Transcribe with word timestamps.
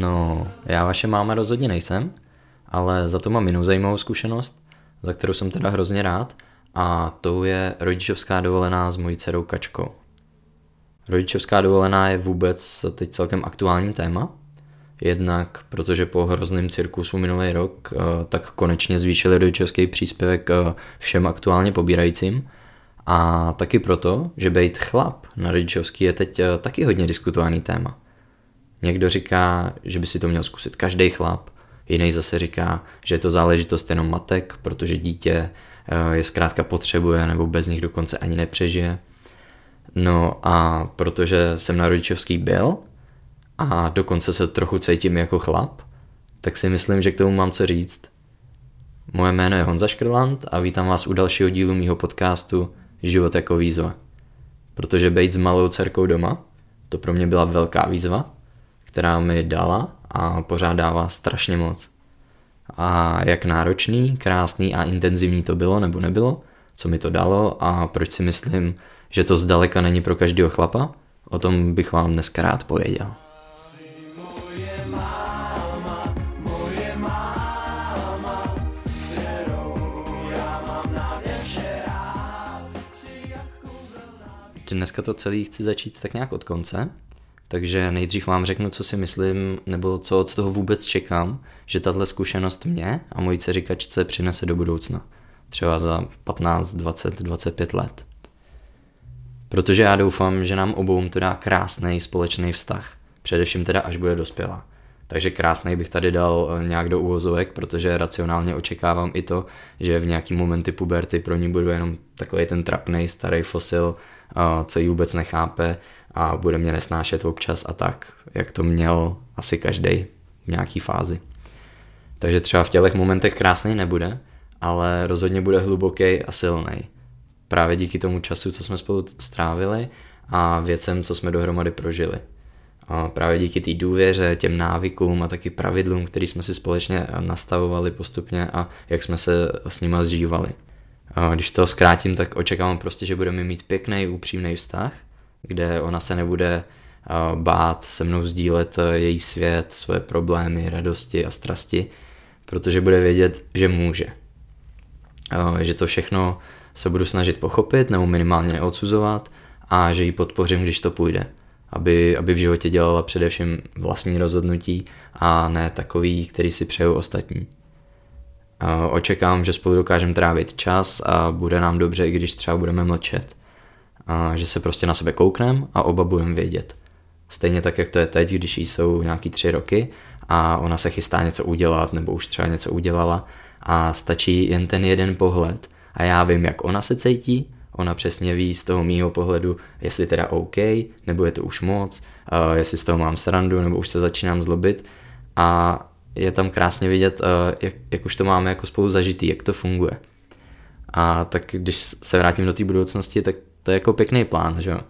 No, 0.00 0.46
já 0.66 0.84
vaše 0.84 1.06
máma 1.06 1.34
rozhodně 1.34 1.68
nejsem, 1.68 2.12
ale 2.68 3.08
za 3.08 3.18
to 3.18 3.30
mám 3.30 3.46
jinou 3.46 3.64
zajímavou 3.64 3.96
zkušenost, 3.96 4.64
za 5.02 5.12
kterou 5.12 5.32
jsem 5.32 5.50
teda 5.50 5.70
hrozně 5.70 6.02
rád, 6.02 6.36
a 6.74 7.18
to 7.20 7.44
je 7.44 7.74
rodičovská 7.80 8.40
dovolená 8.40 8.90
s 8.90 8.96
mojí 8.96 9.16
dcerou 9.16 9.42
Kačkou. 9.42 9.90
Rodičovská 11.08 11.60
dovolená 11.60 12.08
je 12.08 12.18
vůbec 12.18 12.86
teď 12.94 13.10
celkem 13.10 13.44
aktuální 13.44 13.92
téma, 13.92 14.28
jednak 15.00 15.64
protože 15.68 16.06
po 16.06 16.26
hrozném 16.26 16.68
cirkusu 16.68 17.18
minulý 17.18 17.52
rok 17.52 17.92
eh, 17.92 17.98
tak 18.28 18.50
konečně 18.50 18.98
zvýšili 18.98 19.38
rodičovský 19.38 19.86
příspěvek 19.86 20.50
eh, 20.50 20.74
všem 20.98 21.26
aktuálně 21.26 21.72
pobírajícím 21.72 22.48
a 23.06 23.52
taky 23.52 23.78
proto, 23.78 24.30
že 24.36 24.50
být 24.50 24.78
chlap 24.78 25.26
na 25.36 25.50
rodičovský 25.50 26.04
je 26.04 26.12
teď 26.12 26.38
eh, 26.38 26.58
taky 26.58 26.84
hodně 26.84 27.06
diskutovaný 27.06 27.60
téma. 27.60 27.98
Někdo 28.82 29.10
říká, 29.10 29.72
že 29.84 29.98
by 29.98 30.06
si 30.06 30.18
to 30.18 30.28
měl 30.28 30.42
zkusit 30.42 30.76
každý 30.76 31.10
chlap, 31.10 31.50
jiný 31.88 32.12
zase 32.12 32.38
říká, 32.38 32.84
že 33.04 33.14
je 33.14 33.18
to 33.18 33.30
záležitost 33.30 33.90
jenom 33.90 34.10
matek, 34.10 34.58
protože 34.62 34.96
dítě 34.96 35.50
je 36.12 36.24
zkrátka 36.24 36.62
potřebuje 36.62 37.26
nebo 37.26 37.46
bez 37.46 37.66
nich 37.66 37.80
dokonce 37.80 38.18
ani 38.18 38.36
nepřežije. 38.36 38.98
No 39.94 40.40
a 40.42 40.84
protože 40.96 41.52
jsem 41.56 41.76
na 41.76 41.88
rodičovský 41.88 42.38
byl 42.38 42.76
a 43.58 43.88
dokonce 43.88 44.32
se 44.32 44.46
trochu 44.46 44.78
cítím 44.78 45.16
jako 45.16 45.38
chlap, 45.38 45.82
tak 46.40 46.56
si 46.56 46.68
myslím, 46.68 47.02
že 47.02 47.10
k 47.10 47.18
tomu 47.18 47.36
mám 47.36 47.50
co 47.50 47.66
říct. 47.66 48.02
Moje 49.12 49.32
jméno 49.32 49.56
je 49.56 49.62
Honza 49.62 49.88
Škrland 49.88 50.44
a 50.50 50.60
vítám 50.60 50.88
vás 50.88 51.06
u 51.06 51.12
dalšího 51.12 51.48
dílu 51.48 51.74
mýho 51.74 51.96
podcastu 51.96 52.74
Život 53.02 53.34
jako 53.34 53.56
výzva. 53.56 53.94
Protože 54.74 55.10
být 55.10 55.32
s 55.32 55.36
malou 55.36 55.68
dcerkou 55.68 56.06
doma, 56.06 56.44
to 56.88 56.98
pro 56.98 57.12
mě 57.12 57.26
byla 57.26 57.44
velká 57.44 57.86
výzva, 57.88 58.34
která 58.90 59.20
mi 59.20 59.42
dala 59.42 59.96
a 60.10 60.42
pořád 60.42 60.72
dává 60.72 61.08
strašně 61.08 61.56
moc. 61.56 61.90
A 62.76 63.20
jak 63.28 63.44
náročný, 63.44 64.16
krásný 64.16 64.74
a 64.74 64.84
intenzivní 64.84 65.42
to 65.42 65.56
bylo 65.56 65.80
nebo 65.80 66.00
nebylo, 66.00 66.40
co 66.76 66.88
mi 66.88 66.98
to 66.98 67.10
dalo 67.10 67.62
a 67.62 67.86
proč 67.86 68.12
si 68.12 68.22
myslím, 68.22 68.74
že 69.10 69.24
to 69.24 69.36
zdaleka 69.36 69.80
není 69.80 70.02
pro 70.02 70.16
každého 70.16 70.50
chlapa, 70.50 70.92
o 71.28 71.38
tom 71.38 71.74
bych 71.74 71.92
vám 71.92 72.12
dneska 72.12 72.42
rád 72.42 72.64
pověděl. 72.64 73.14
Dneska 84.70 85.02
to 85.02 85.14
celý 85.14 85.44
chci 85.44 85.64
začít 85.64 86.00
tak 86.00 86.14
nějak 86.14 86.32
od 86.32 86.44
konce, 86.44 86.90
takže 87.50 87.90
nejdřív 87.90 88.26
vám 88.26 88.44
řeknu, 88.44 88.70
co 88.70 88.84
si 88.84 88.96
myslím, 88.96 89.58
nebo 89.66 89.98
co 89.98 90.20
od 90.20 90.34
toho 90.34 90.50
vůbec 90.50 90.84
čekám, 90.84 91.40
že 91.66 91.80
tahle 91.80 92.06
zkušenost 92.06 92.66
mě 92.66 93.00
a 93.12 93.20
mojí 93.20 93.38
dceřikačce 93.38 94.04
přinese 94.04 94.46
do 94.46 94.56
budoucna. 94.56 95.06
Třeba 95.48 95.78
za 95.78 96.04
15, 96.24 96.74
20, 96.74 97.22
25 97.22 97.74
let. 97.74 98.06
Protože 99.48 99.82
já 99.82 99.96
doufám, 99.96 100.44
že 100.44 100.56
nám 100.56 100.74
obou 100.74 101.08
to 101.08 101.20
dá 101.20 101.34
krásný 101.34 102.00
společný 102.00 102.52
vztah. 102.52 102.92
Především 103.22 103.64
teda, 103.64 103.80
až 103.80 103.96
bude 103.96 104.14
dospělá. 104.14 104.66
Takže 105.06 105.30
krásný 105.30 105.76
bych 105.76 105.88
tady 105.88 106.12
dal 106.12 106.50
eh, 106.50 106.68
nějak 106.68 106.88
do 106.88 107.00
úvozovek, 107.00 107.52
protože 107.52 107.98
racionálně 107.98 108.54
očekávám 108.54 109.10
i 109.14 109.22
to, 109.22 109.46
že 109.80 109.98
v 109.98 110.06
nějaký 110.06 110.34
momenty 110.36 110.72
puberty 110.72 111.18
pro 111.18 111.36
ní 111.36 111.52
budu 111.52 111.68
jenom 111.68 111.96
takový 112.14 112.46
ten 112.46 112.62
trapný 112.62 113.08
starý 113.08 113.42
fosil, 113.42 113.96
eh, 114.36 114.64
co 114.64 114.78
ji 114.78 114.88
vůbec 114.88 115.14
nechápe 115.14 115.76
a 116.14 116.36
bude 116.36 116.58
mě 116.58 116.72
nesnášet 116.72 117.24
občas 117.24 117.64
a 117.68 117.72
tak, 117.72 118.12
jak 118.34 118.52
to 118.52 118.62
měl 118.62 119.16
asi 119.36 119.58
každý 119.58 120.06
v 120.44 120.48
nějaký 120.48 120.80
fázi. 120.80 121.20
Takže 122.18 122.40
třeba 122.40 122.64
v 122.64 122.68
těchto 122.68 122.98
momentech 122.98 123.34
krásný 123.34 123.74
nebude, 123.74 124.18
ale 124.60 125.06
rozhodně 125.06 125.40
bude 125.40 125.60
hluboký 125.60 126.22
a 126.22 126.32
silný 126.32 126.84
právě 127.50 127.76
díky 127.76 127.98
tomu 127.98 128.20
času, 128.20 128.52
co 128.52 128.64
jsme 128.64 128.76
spolu 128.76 129.04
strávili 129.18 129.88
a 130.28 130.60
věcem, 130.60 131.02
co 131.02 131.14
jsme 131.14 131.30
dohromady 131.30 131.70
prožili. 131.70 132.18
A 132.88 133.08
právě 133.08 133.38
díky 133.38 133.60
té 133.60 133.74
důvěře, 133.74 134.36
těm 134.36 134.58
návykům 134.58 135.22
a 135.22 135.28
taky 135.28 135.50
pravidlům, 135.50 136.04
které 136.04 136.26
jsme 136.26 136.42
si 136.42 136.54
společně 136.54 137.06
nastavovali 137.20 137.90
postupně 137.90 138.46
a 138.46 138.68
jak 138.88 139.02
jsme 139.02 139.18
se 139.18 139.52
s 139.68 139.80
nima 139.80 140.02
zžívali. 140.02 140.48
A 141.14 141.34
když 141.34 141.50
to 141.50 141.66
zkrátím, 141.66 142.14
tak 142.16 142.36
očekávám 142.36 142.78
prostě, 142.78 143.06
že 143.06 143.16
budeme 143.16 143.44
mít 143.44 143.62
pěkný, 143.62 144.08
upřímný 144.08 144.56
vztah, 144.56 144.92
kde 145.42 145.80
ona 145.80 146.00
se 146.00 146.16
nebude 146.16 146.64
bát 147.34 147.84
se 147.84 148.04
mnou 148.04 148.24
sdílet 148.24 148.76
její 148.92 149.20
svět, 149.20 149.72
své 149.72 150.00
problémy, 150.00 150.70
radosti 150.70 151.26
a 151.26 151.30
strasti, 151.30 151.86
protože 152.44 152.80
bude 152.80 153.00
vědět, 153.00 153.44
že 153.54 153.68
může. 153.68 154.06
Že 155.60 155.74
to 155.74 155.86
všechno 155.86 156.38
se 156.74 156.90
budu 156.90 157.04
snažit 157.04 157.40
pochopit 157.40 157.90
nebo 157.90 158.06
minimálně 158.06 158.52
neodsuzovat 158.52 159.28
a 159.68 159.92
že 159.92 160.04
ji 160.04 160.12
podpořím, 160.12 160.62
když 160.62 160.80
to 160.80 160.90
půjde. 160.90 161.26
Aby, 161.72 162.16
aby 162.16 162.34
v 162.34 162.36
životě 162.36 162.70
dělala 162.70 163.02
především 163.02 163.62
vlastní 163.78 164.18
rozhodnutí 164.18 164.84
a 165.14 165.48
ne 165.48 165.70
takový, 165.70 166.26
který 166.26 166.50
si 166.50 166.64
přejou 166.64 166.94
ostatní. 166.94 167.46
Očekávám, 168.90 169.44
že 169.44 169.52
spolu 169.52 169.74
dokážeme 169.74 170.14
trávit 170.14 170.54
čas 170.54 171.00
a 171.00 171.32
bude 171.32 171.60
nám 171.60 171.78
dobře, 171.78 172.08
i 172.08 172.10
když 172.10 172.34
třeba 172.34 172.56
budeme 172.56 172.84
mlčet. 172.84 173.36
A 174.06 174.36
že 174.36 174.46
se 174.46 174.60
prostě 174.60 174.86
na 174.86 174.94
sebe 174.94 175.12
koukneme 175.12 175.66
a 175.74 175.82
oba 175.82 176.04
budeme 176.04 176.34
vědět. 176.34 176.76
Stejně 177.28 177.62
tak, 177.62 177.78
jak 177.78 177.90
to 177.90 177.98
je 177.98 178.06
teď, 178.06 178.30
když 178.30 178.58
jí 178.58 178.66
jsou 178.66 179.02
nějaký 179.02 179.30
tři 179.30 179.50
roky 179.50 179.88
a 180.28 180.58
ona 180.58 180.76
se 180.76 180.90
chystá 180.90 181.22
něco 181.22 181.44
udělat 181.44 181.92
nebo 181.92 182.12
už 182.12 182.26
třeba 182.26 182.48
něco 182.48 182.70
udělala 182.70 183.26
a 183.62 183.92
stačí 183.92 184.50
jen 184.50 184.66
ten 184.66 184.84
jeden 184.84 185.16
pohled– 185.16 185.68
a 185.94 186.02
já 186.02 186.24
vím, 186.24 186.44
jak 186.44 186.64
ona 186.64 186.82
se 186.82 186.96
cítí, 186.96 187.50
ona 187.72 187.94
přesně 187.94 188.34
ví 188.34 188.54
z 188.54 188.64
toho 188.64 188.84
mýho 188.84 189.10
pohledu, 189.10 189.56
jestli 189.80 190.06
teda 190.06 190.26
OK, 190.30 190.56
nebo 191.06 191.24
je 191.24 191.32
to 191.32 191.42
už 191.42 191.60
moc, 191.60 192.02
uh, 192.32 192.56
jestli 192.56 192.78
z 192.78 192.84
toho 192.84 192.98
mám 192.98 193.16
srandu, 193.16 193.60
nebo 193.60 193.76
už 193.76 193.88
se 193.88 194.00
začínám 194.00 194.42
zlobit 194.42 194.84
a 195.36 195.78
je 196.14 196.32
tam 196.32 196.50
krásně 196.50 196.88
vidět, 196.88 197.20
uh, 197.20 197.26
jak, 197.60 197.74
jak 197.90 198.06
už 198.06 198.16
to 198.16 198.24
máme 198.24 198.50
jako 198.50 198.66
spolu 198.66 198.88
zažitý, 198.88 199.26
jak 199.26 199.42
to 199.42 199.52
funguje. 199.52 199.92
A 200.92 201.24
tak 201.24 201.42
když 201.52 201.76
se 202.02 202.18
vrátím 202.18 202.46
do 202.46 202.52
té 202.52 202.64
budoucnosti, 202.64 203.22
tak 203.22 203.34
to 203.62 203.70
je 203.70 203.74
jako 203.74 203.92
pěkný 203.92 204.24
plán, 204.24 204.56
že 204.58 204.70
jo. 204.70 204.80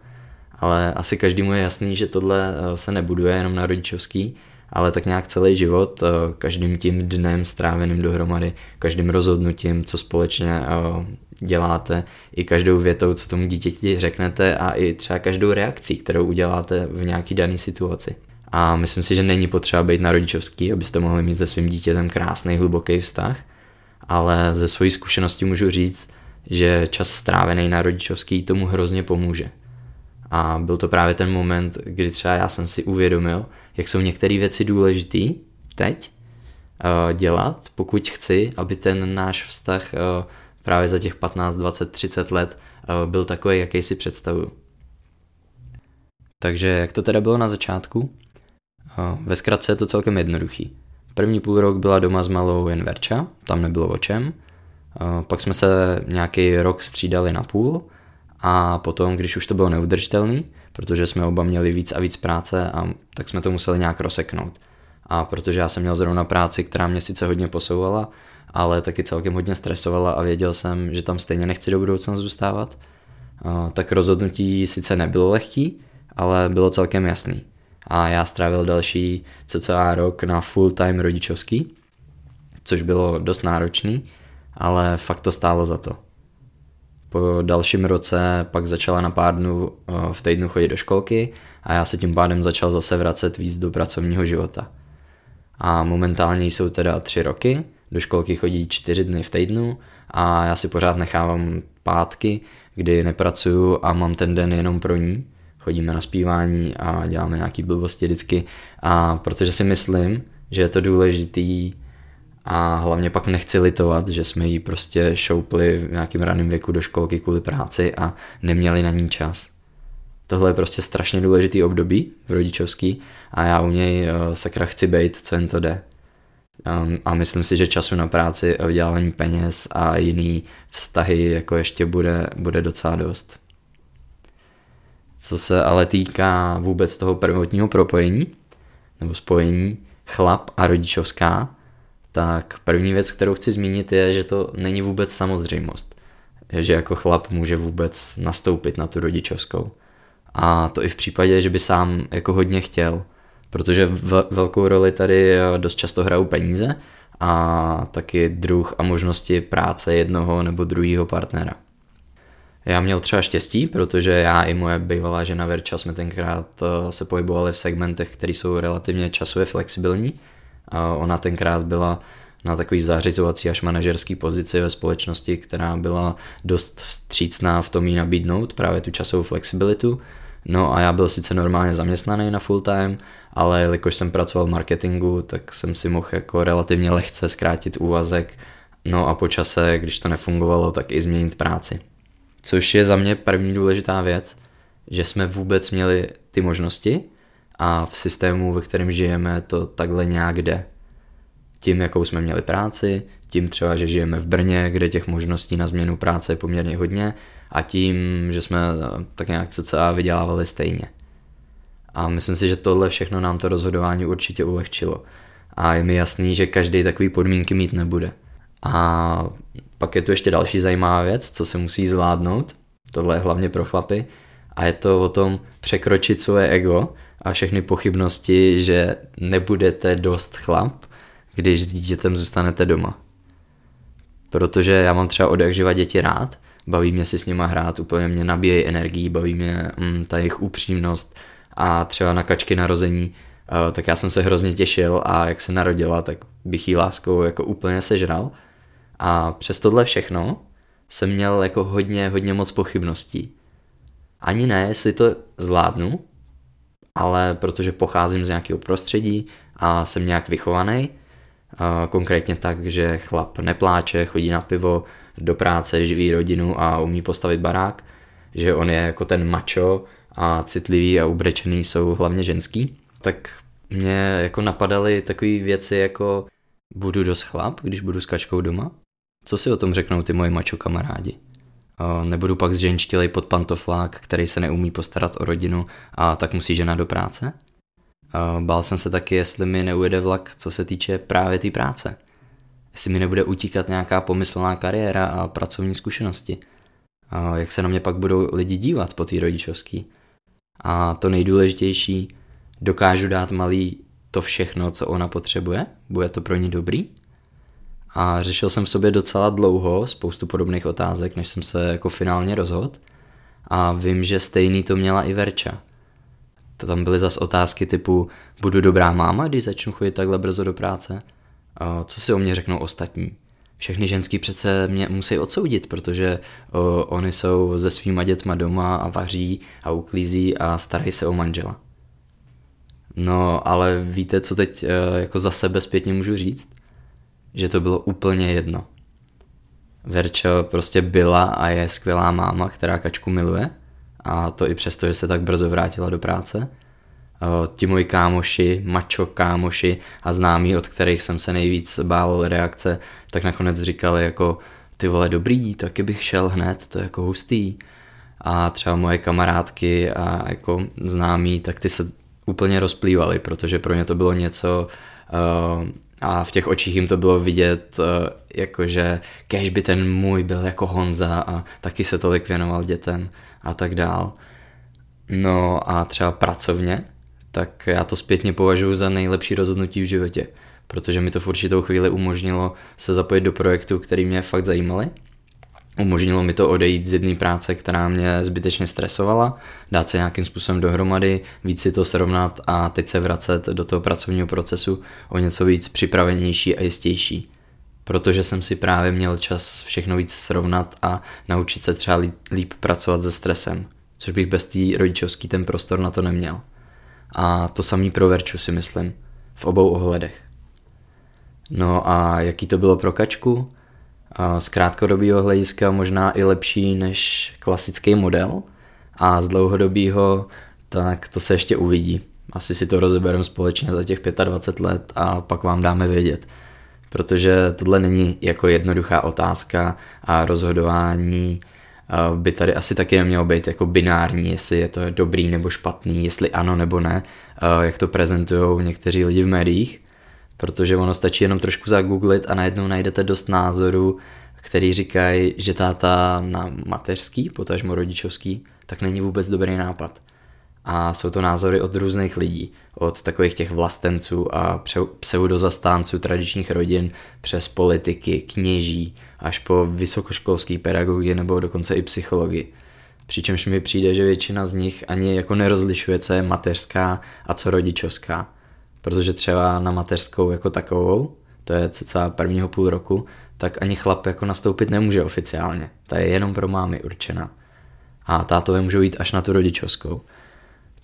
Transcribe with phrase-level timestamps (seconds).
[0.59, 4.37] Ale asi každému je jasný, že tohle se nebuduje jenom na rodičovský,
[4.73, 10.61] ale tak nějak celý život, eh, každým tím dnem stráveným dohromady, každým rozhodnutím, co společně
[10.61, 11.07] eh,
[11.41, 12.05] děláte,
[12.37, 17.05] i každou větou, co tomu dítěti řeknete a i třeba každou reakcí, kterou uděláte v
[17.05, 18.17] nějaký dané situaci.
[18.53, 22.11] A myslím si, že není potřeba být na rodičovský, abyste mohli mít se svým dítětem
[22.11, 23.39] krásný, hluboký vztah,
[24.09, 26.11] ale ze své zkušenosti můžu říct,
[26.47, 29.51] že čas strávený na rodičovský tomu hrozně pomůže.
[30.31, 33.47] A byl to právě ten moment, kdy třeba já jsem si uvědomil,
[33.77, 35.19] jak jsou některé věci důležité
[35.75, 36.11] teď
[36.85, 40.25] uh, dělat, pokud chci, aby ten náš vztah uh,
[40.63, 44.53] právě za těch 15, 20, 30 let uh, byl takový, jaký si představuju.
[46.43, 48.11] Takže jak to teda bylo na začátku?
[49.21, 50.77] Ve zkratce je to celkem jednoduchý.
[51.15, 54.33] První půl rok byla doma s malou jen Verča, tam nebylo o čem.
[55.23, 57.83] Pak jsme se nějaký rok střídali na půl
[58.41, 62.71] a potom, když už to bylo neudržitelný, protože jsme oba měli víc a víc práce,
[62.71, 64.61] a tak jsme to museli nějak rozseknout.
[65.07, 68.11] A protože já jsem měl zrovna práci, která mě sice hodně posouvala,
[68.51, 72.79] ale taky celkem hodně stresovala a věděl jsem, že tam stejně nechci do budoucna zůstávat,
[73.73, 75.81] tak rozhodnutí sice nebylo lehký,
[76.17, 77.43] ale bylo celkem jasný.
[77.87, 81.75] A já strávil další cca rok na full time rodičovský,
[82.65, 84.05] což bylo dost náročný,
[84.55, 85.97] ale fakt to stálo za to.
[87.09, 91.33] Po dalším roce pak začala na pár dnů eh, v týdnu chodit do školky
[91.63, 94.71] a já se tím pádem začal zase vracet víc do pracovního života.
[95.59, 99.79] a momentálně jsou teda tři roky, do školky chodí čtyři dny v týdnu
[100.11, 102.41] a já si pořád nechávám pátky,
[102.75, 105.27] kdy nepracuju a mám ten den jenom pro ní.
[105.59, 108.45] Chodíme na zpívání a děláme nějaký blbosti vždycky
[108.83, 111.73] a protože si myslím, že je to důležitý
[112.45, 116.81] a hlavně pak nechci litovat, že jsme jí prostě šoupli v nějakým raném věku do
[116.81, 119.51] školky kvůli práci a neměli na ní čas.
[120.27, 123.01] Tohle je prostě strašně důležitý období v rodičovský
[123.31, 125.83] a já u něj uh, sakra chci být, co jen to jde.
[126.85, 131.87] Um, a myslím si, že času na práci vydělávání peněz a jiný vztahy jako ještě
[131.87, 133.41] bude, bude docela dost.
[135.21, 138.27] Co se ale týká vůbec toho prvotního propojení
[139.01, 141.55] nebo spojení chlap a rodičovská,
[142.13, 145.95] tak první věc, kterou chci zmínit je, že to není vůbec samozřejmost.
[146.53, 149.71] Že jako chlap může vůbec nastoupit na tu rodičovskou.
[150.35, 153.03] A to i v případě, že by sám jako hodně chtěl.
[153.51, 156.75] Protože v, velkou roli tady dost často hrajou peníze
[157.21, 161.55] a taky druh a možnosti práce jednoho nebo druhého partnera.
[162.65, 167.05] Já měl třeba štěstí, protože já i moje bývalá žena Verča jsme tenkrát eh, se
[167.05, 170.21] pohybovali v segmentech, které jsou relativně časově flexibilní.
[170.97, 172.01] Ona tenkrát byla
[172.45, 177.95] na takový zařizovací až manažerský pozici ve společnosti, která byla dost vstřícná v tom jí
[177.95, 180.01] nabídnout právě tu časovou flexibilitu.
[180.45, 182.99] No a já byl sice normálně zaměstnaný na full time,
[183.33, 188.39] ale jelikož jsem pracoval v marketingu, tak jsem si mohl jako relativně lehce zkrátit úvazek,
[188.85, 191.81] no a po čase, když to nefungovalo, tak i změnit práci.
[192.43, 194.37] Což je za mě první důležitá věc,
[194.91, 197.05] že jsme vůbec měli ty možnosti
[197.63, 200.65] a v systému, ve kterém žijeme, to takhle nějak jde.
[201.59, 205.67] Tím, jakou jsme měli práci, tím třeba, že žijeme v Brně, kde těch možností na
[205.67, 207.15] změnu práce je poměrně hodně
[207.51, 207.97] a tím,
[208.29, 208.59] že jsme
[209.15, 210.83] tak nějak cca vydělávali stejně.
[211.95, 215.03] A myslím si, že tohle všechno nám to rozhodování určitě ulehčilo.
[215.55, 218.13] A je mi jasný, že každý takový podmínky mít nebude.
[218.63, 219.27] A
[219.79, 222.57] pak je tu ještě další zajímavá věc, co se musí zvládnout.
[222.93, 224.07] Tohle je hlavně pro chlapy.
[224.57, 230.85] A je to o tom překročit svoje ego a všechny pochybnosti, že nebudete dost chlap,
[231.35, 232.99] když s dítětem zůstanete doma.
[234.31, 237.81] Protože já mám třeba od jak živa děti rád, baví mě si s nima hrát,
[237.81, 241.17] úplně mě nabíjejí energii, baví mě mm, ta jejich upřímnost
[241.55, 243.15] a třeba na kačky narození,
[243.53, 247.23] uh, tak já jsem se hrozně těšil a jak se narodila, tak bych jí láskou
[247.23, 248.31] jako úplně sežral.
[248.99, 250.43] A přes tohle všechno
[250.89, 253.33] jsem měl jako hodně, hodně moc pochybností.
[254.21, 256.01] Ani ne, jestli to zvládnu,
[257.01, 259.27] ale protože pocházím z nějakého prostředí
[259.57, 260.89] a jsem nějak vychovaný,
[261.91, 264.85] konkrétně tak, že chlap nepláče, chodí na pivo,
[265.19, 267.85] do práce, živí rodinu a umí postavit barák,
[268.35, 273.29] že on je jako ten macho a citlivý a ubrečený jsou hlavně ženský, tak
[273.71, 276.27] mě jako napadaly takové věci jako
[276.75, 278.71] budu dost chlap, když budu s kačkou doma?
[279.25, 281.19] Co si o tom řeknou ty moji mačo kamarádi?
[282.05, 286.75] Nebudu pak zženštilej pod pantoflák, který se neumí postarat o rodinu a tak musí žena
[286.75, 287.33] do práce?
[288.41, 291.97] Bál jsem se taky, jestli mi neujede vlak, co se týče právě té práce.
[292.73, 296.39] Jestli mi nebude utíkat nějaká pomyslná kariéra a pracovní zkušenosti.
[297.35, 299.87] Jak se na mě pak budou lidi dívat po té rodičovský.
[300.61, 302.09] A to nejdůležitější,
[302.61, 305.67] dokážu dát malý to všechno, co ona potřebuje?
[305.89, 306.89] Bude to pro ní dobrý?
[307.95, 312.35] A řešil jsem v sobě docela dlouho spoustu podobných otázek, než jsem se jako finálně
[312.35, 312.73] rozhodl.
[313.47, 315.63] A vím, že stejný to měla i Verča.
[316.57, 318.09] To tam byly zas otázky typu,
[318.41, 321.03] budu dobrá máma, když začnu chodit takhle brzo do práce?
[321.57, 323.13] A co si o mě řeknou ostatní?
[323.57, 326.19] Všechny ženský přece mě musí odsoudit, protože
[326.53, 331.13] o, oni jsou se svýma dětma doma a vaří a uklízí a starají se o
[331.13, 331.61] manžela.
[332.97, 334.69] No, ale víte, co teď e,
[335.01, 336.53] jako za sebe zpětně můžu říct?
[337.35, 338.67] Že to bylo úplně jedno.
[339.85, 343.51] Verča prostě byla a je skvělá máma, která kačku miluje
[344.05, 346.49] a to i přesto, že se tak brzo vrátila do práce.
[347.55, 352.79] Ti moji kámoši, mačo kámoši a známí, od kterých jsem se nejvíc bál reakce,
[353.11, 354.39] tak nakonec říkali jako
[354.77, 357.59] ty vole dobrý, taky bych šel hned, to je jako hustý.
[358.21, 361.93] A třeba moje kamarádky a jako známí, tak ty se
[362.27, 364.67] úplně rozplývaly, protože pro ně to bylo něco
[365.59, 365.69] uh,
[366.01, 367.85] a v těch očích jim to bylo vidět, uh,
[368.35, 373.11] jakože kež by ten můj byl jako Honza a taky se tolik věnoval dětem
[373.43, 374.13] a tak dál.
[375.09, 376.85] No a třeba pracovně,
[377.31, 380.27] tak já to zpětně považuji za nejlepší rozhodnutí v životě,
[380.67, 384.91] protože mi to v určitou chvíli umožnilo se zapojit do projektu, který mě fakt zajímaly.
[385.81, 389.39] Umožnilo mi to odejít z jedné práce, která mě zbytečně stresovala,
[389.73, 393.81] dát se nějakým způsobem dohromady, víc si to srovnat a teď se vracet do toho
[393.81, 397.29] pracovního procesu o něco víc připravenější a jistější.
[397.85, 402.01] Protože jsem si právě měl čas všechno víc srovnat a naučit se třeba
[402.33, 403.67] líp pracovat se stresem,
[403.99, 406.41] což bych bez té rodičovský ten prostor na to neměl.
[407.13, 408.95] A to samý pro Verču si myslím,
[409.35, 410.15] v obou ohledech.
[411.51, 413.53] No a jaký to bylo pro Kačku?
[414.39, 418.43] Z krátkodobého hlediska možná i lepší než klasický model
[418.95, 420.27] a z dlouhodobého
[420.69, 422.01] tak to se ještě uvidí.
[422.33, 426.27] Asi si to rozebereme společně za těch 25 let a pak vám dáme vědět.
[426.89, 431.41] Protože tohle není jako jednoduchá otázka a rozhodování
[432.15, 436.31] by tady asi taky nemělo být jako binární, jestli je to dobrý nebo špatný, jestli
[436.31, 437.03] ano nebo ne,
[437.61, 439.81] jak to prezentují někteří lidi v médiích
[440.41, 443.99] protože ono stačí jenom trošku zagooglit a najednou najdete dost názorů,
[444.37, 450.03] který říkají, že táta na mateřský, potažmo rodičovský, tak není vůbec dobrý nápad.
[450.65, 454.65] A jsou to názory od různých lidí, od takových těch vlastenců a
[455.01, 462.53] pseudozastánců tradičních rodin přes politiky, kněží, až po vysokoškolský pedagogy nebo dokonce i psychologii.
[463.07, 467.51] Přičemž mi přijde, že většina z nich ani jako nerozlišuje, co je mateřská a co
[467.51, 468.29] rodičovská
[468.81, 473.07] protože třeba na mateřskou jako takovou, to je cca prvního půl roku,
[473.37, 475.71] tak ani chlap jako nastoupit nemůže oficiálně.
[475.87, 477.31] Ta je jenom pro mámy určena.
[478.07, 480.01] A tátové můžou jít až na tu rodičovskou.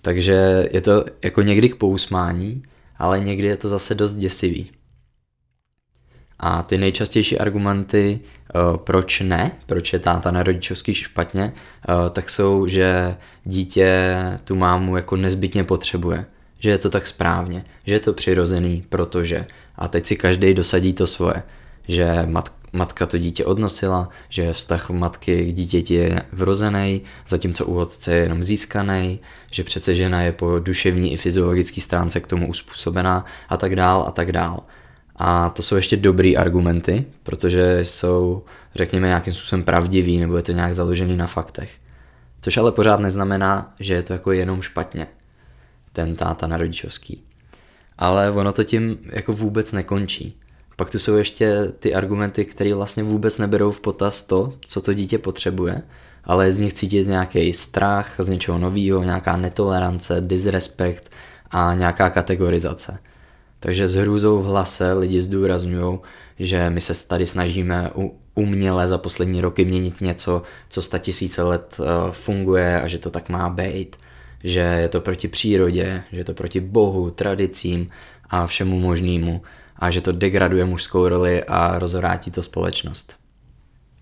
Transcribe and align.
Takže 0.01 0.69
je 0.71 0.81
to 0.81 1.05
jako 1.23 1.41
někdy 1.41 1.69
k 1.69 1.75
pousmání, 1.75 2.63
ale 2.97 3.19
někdy 3.19 3.47
je 3.47 3.57
to 3.57 3.69
zase 3.69 3.95
dost 3.95 4.13
děsivý. 4.13 4.71
A 6.39 6.63
ty 6.63 6.77
nejčastější 6.77 7.39
argumenty, 7.39 8.19
eh, 8.19 8.77
proč 8.77 9.19
ne, 9.19 9.51
proč 9.65 9.93
je 9.93 9.99
táta 9.99 10.31
na 10.31 10.43
rodičovský 10.43 10.93
špatně, 10.93 11.53
eh, 11.53 12.09
tak 12.09 12.29
jsou, 12.29 12.67
že 12.67 13.15
dítě 13.43 14.13
tu 14.43 14.55
mámu 14.55 14.95
jako 14.95 15.15
nezbytně 15.15 15.63
potřebuje 15.63 16.25
že 16.59 16.69
je 16.69 16.77
to 16.77 16.89
tak 16.89 17.07
správně, 17.07 17.65
že 17.85 17.93
je 17.93 17.99
to 17.99 18.13
přirozený, 18.13 18.83
protože 18.89 19.45
a 19.75 19.87
teď 19.87 20.05
si 20.05 20.15
každý 20.15 20.53
dosadí 20.53 20.93
to 20.93 21.07
svoje, 21.07 21.43
že 21.87 22.23
mat, 22.25 22.53
matka 22.73 23.05
to 23.05 23.17
dítě 23.17 23.45
odnosila, 23.45 24.09
že 24.29 24.53
vztah 24.53 24.89
matky 24.89 25.45
k 25.45 25.55
dítěti 25.55 25.93
je 25.93 26.21
vrozený, 26.31 27.01
zatímco 27.27 27.65
u 27.65 27.77
otce 27.77 28.13
je 28.13 28.23
jenom 28.23 28.43
získaný, 28.43 29.19
že 29.51 29.63
přece 29.63 29.95
žena 29.95 30.21
je 30.21 30.31
po 30.31 30.59
duševní 30.59 31.13
i 31.13 31.17
fyziologické 31.17 31.81
stránce 31.81 32.19
k 32.19 32.27
tomu 32.27 32.49
uspůsobená 32.49 33.25
a 33.49 33.57
tak 33.57 33.75
dál 33.75 34.05
a 34.07 34.11
tak 34.11 34.31
dál. 34.31 34.63
A 35.15 35.49
to 35.49 35.63
jsou 35.63 35.75
ještě 35.75 35.97
dobrý 35.97 36.37
argumenty, 36.37 37.05
protože 37.23 37.79
jsou, 37.83 38.43
řekněme, 38.75 39.07
nějakým 39.07 39.33
způsobem 39.33 39.63
pravdivý 39.63 40.19
nebo 40.19 40.37
je 40.37 40.43
to 40.43 40.51
nějak 40.51 40.73
založený 40.73 41.17
na 41.17 41.27
faktech. 41.27 41.71
Což 42.41 42.57
ale 42.57 42.71
pořád 42.71 42.99
neznamená, 42.99 43.73
že 43.79 43.93
je 43.93 44.03
to 44.03 44.13
jako 44.13 44.31
jenom 44.31 44.61
špatně 44.61 45.07
ten 45.97 46.15
táta 46.15 46.47
na 46.47 46.57
rodičovský. 46.57 47.23
Ale 47.97 48.31
ono 48.31 48.53
to 48.53 48.63
tím 48.63 48.97
jako 49.09 49.33
vůbec 49.33 49.71
nekončí. 49.71 50.37
Pak 50.75 50.89
tu 50.89 50.99
jsou 50.99 51.15
ještě 51.15 51.73
ty 51.79 51.93
argumenty, 51.93 52.45
které 52.45 52.73
vlastně 52.73 53.03
vůbec 53.03 53.37
neberou 53.37 53.71
v 53.71 53.79
potaz 53.79 54.23
to, 54.23 54.53
co 54.67 54.81
to 54.81 54.93
dítě 54.93 55.17
potřebuje, 55.17 55.81
ale 56.23 56.45
je 56.45 56.51
z 56.51 56.59
nich 56.59 56.73
cítit 56.73 57.07
nějaký 57.07 57.53
strach 57.53 58.15
z 58.19 58.27
něčeho 58.27 58.57
nového, 58.57 59.03
nějaká 59.03 59.37
netolerance, 59.37 60.21
disrespekt 60.21 61.11
a 61.51 61.73
nějaká 61.73 62.09
kategorizace. 62.09 62.99
Takže 63.59 63.87
s 63.87 63.95
hrůzou 63.95 64.41
v 64.41 64.45
hlase 64.45 64.93
lidi 64.93 65.21
zdůrazňují, 65.21 65.99
že 66.39 66.69
my 66.69 66.81
se 66.81 67.07
tady 67.07 67.25
snažíme 67.25 67.91
uměle 68.35 68.87
za 68.87 68.97
poslední 68.97 69.41
roky 69.41 69.65
měnit 69.65 70.01
něco, 70.01 70.41
co 70.69 70.81
sta 70.81 70.97
tisíce 70.97 71.43
let 71.43 71.77
eh, 71.79 72.11
funguje 72.11 72.81
a 72.81 72.87
že 72.87 72.97
to 72.97 73.09
tak 73.09 73.29
má 73.29 73.49
být 73.49 73.95
že 74.43 74.59
je 74.59 74.89
to 74.89 75.01
proti 75.01 75.27
přírodě, 75.27 76.03
že 76.11 76.17
je 76.17 76.23
to 76.23 76.33
proti 76.33 76.59
bohu, 76.59 77.09
tradicím 77.09 77.89
a 78.29 78.47
všemu 78.47 78.79
možnému 78.79 79.41
a 79.75 79.91
že 79.91 80.01
to 80.01 80.11
degraduje 80.11 80.65
mužskou 80.65 81.07
roli 81.07 81.43
a 81.43 81.79
rozvrátí 81.79 82.31
to 82.31 82.43
společnost. 82.43 83.17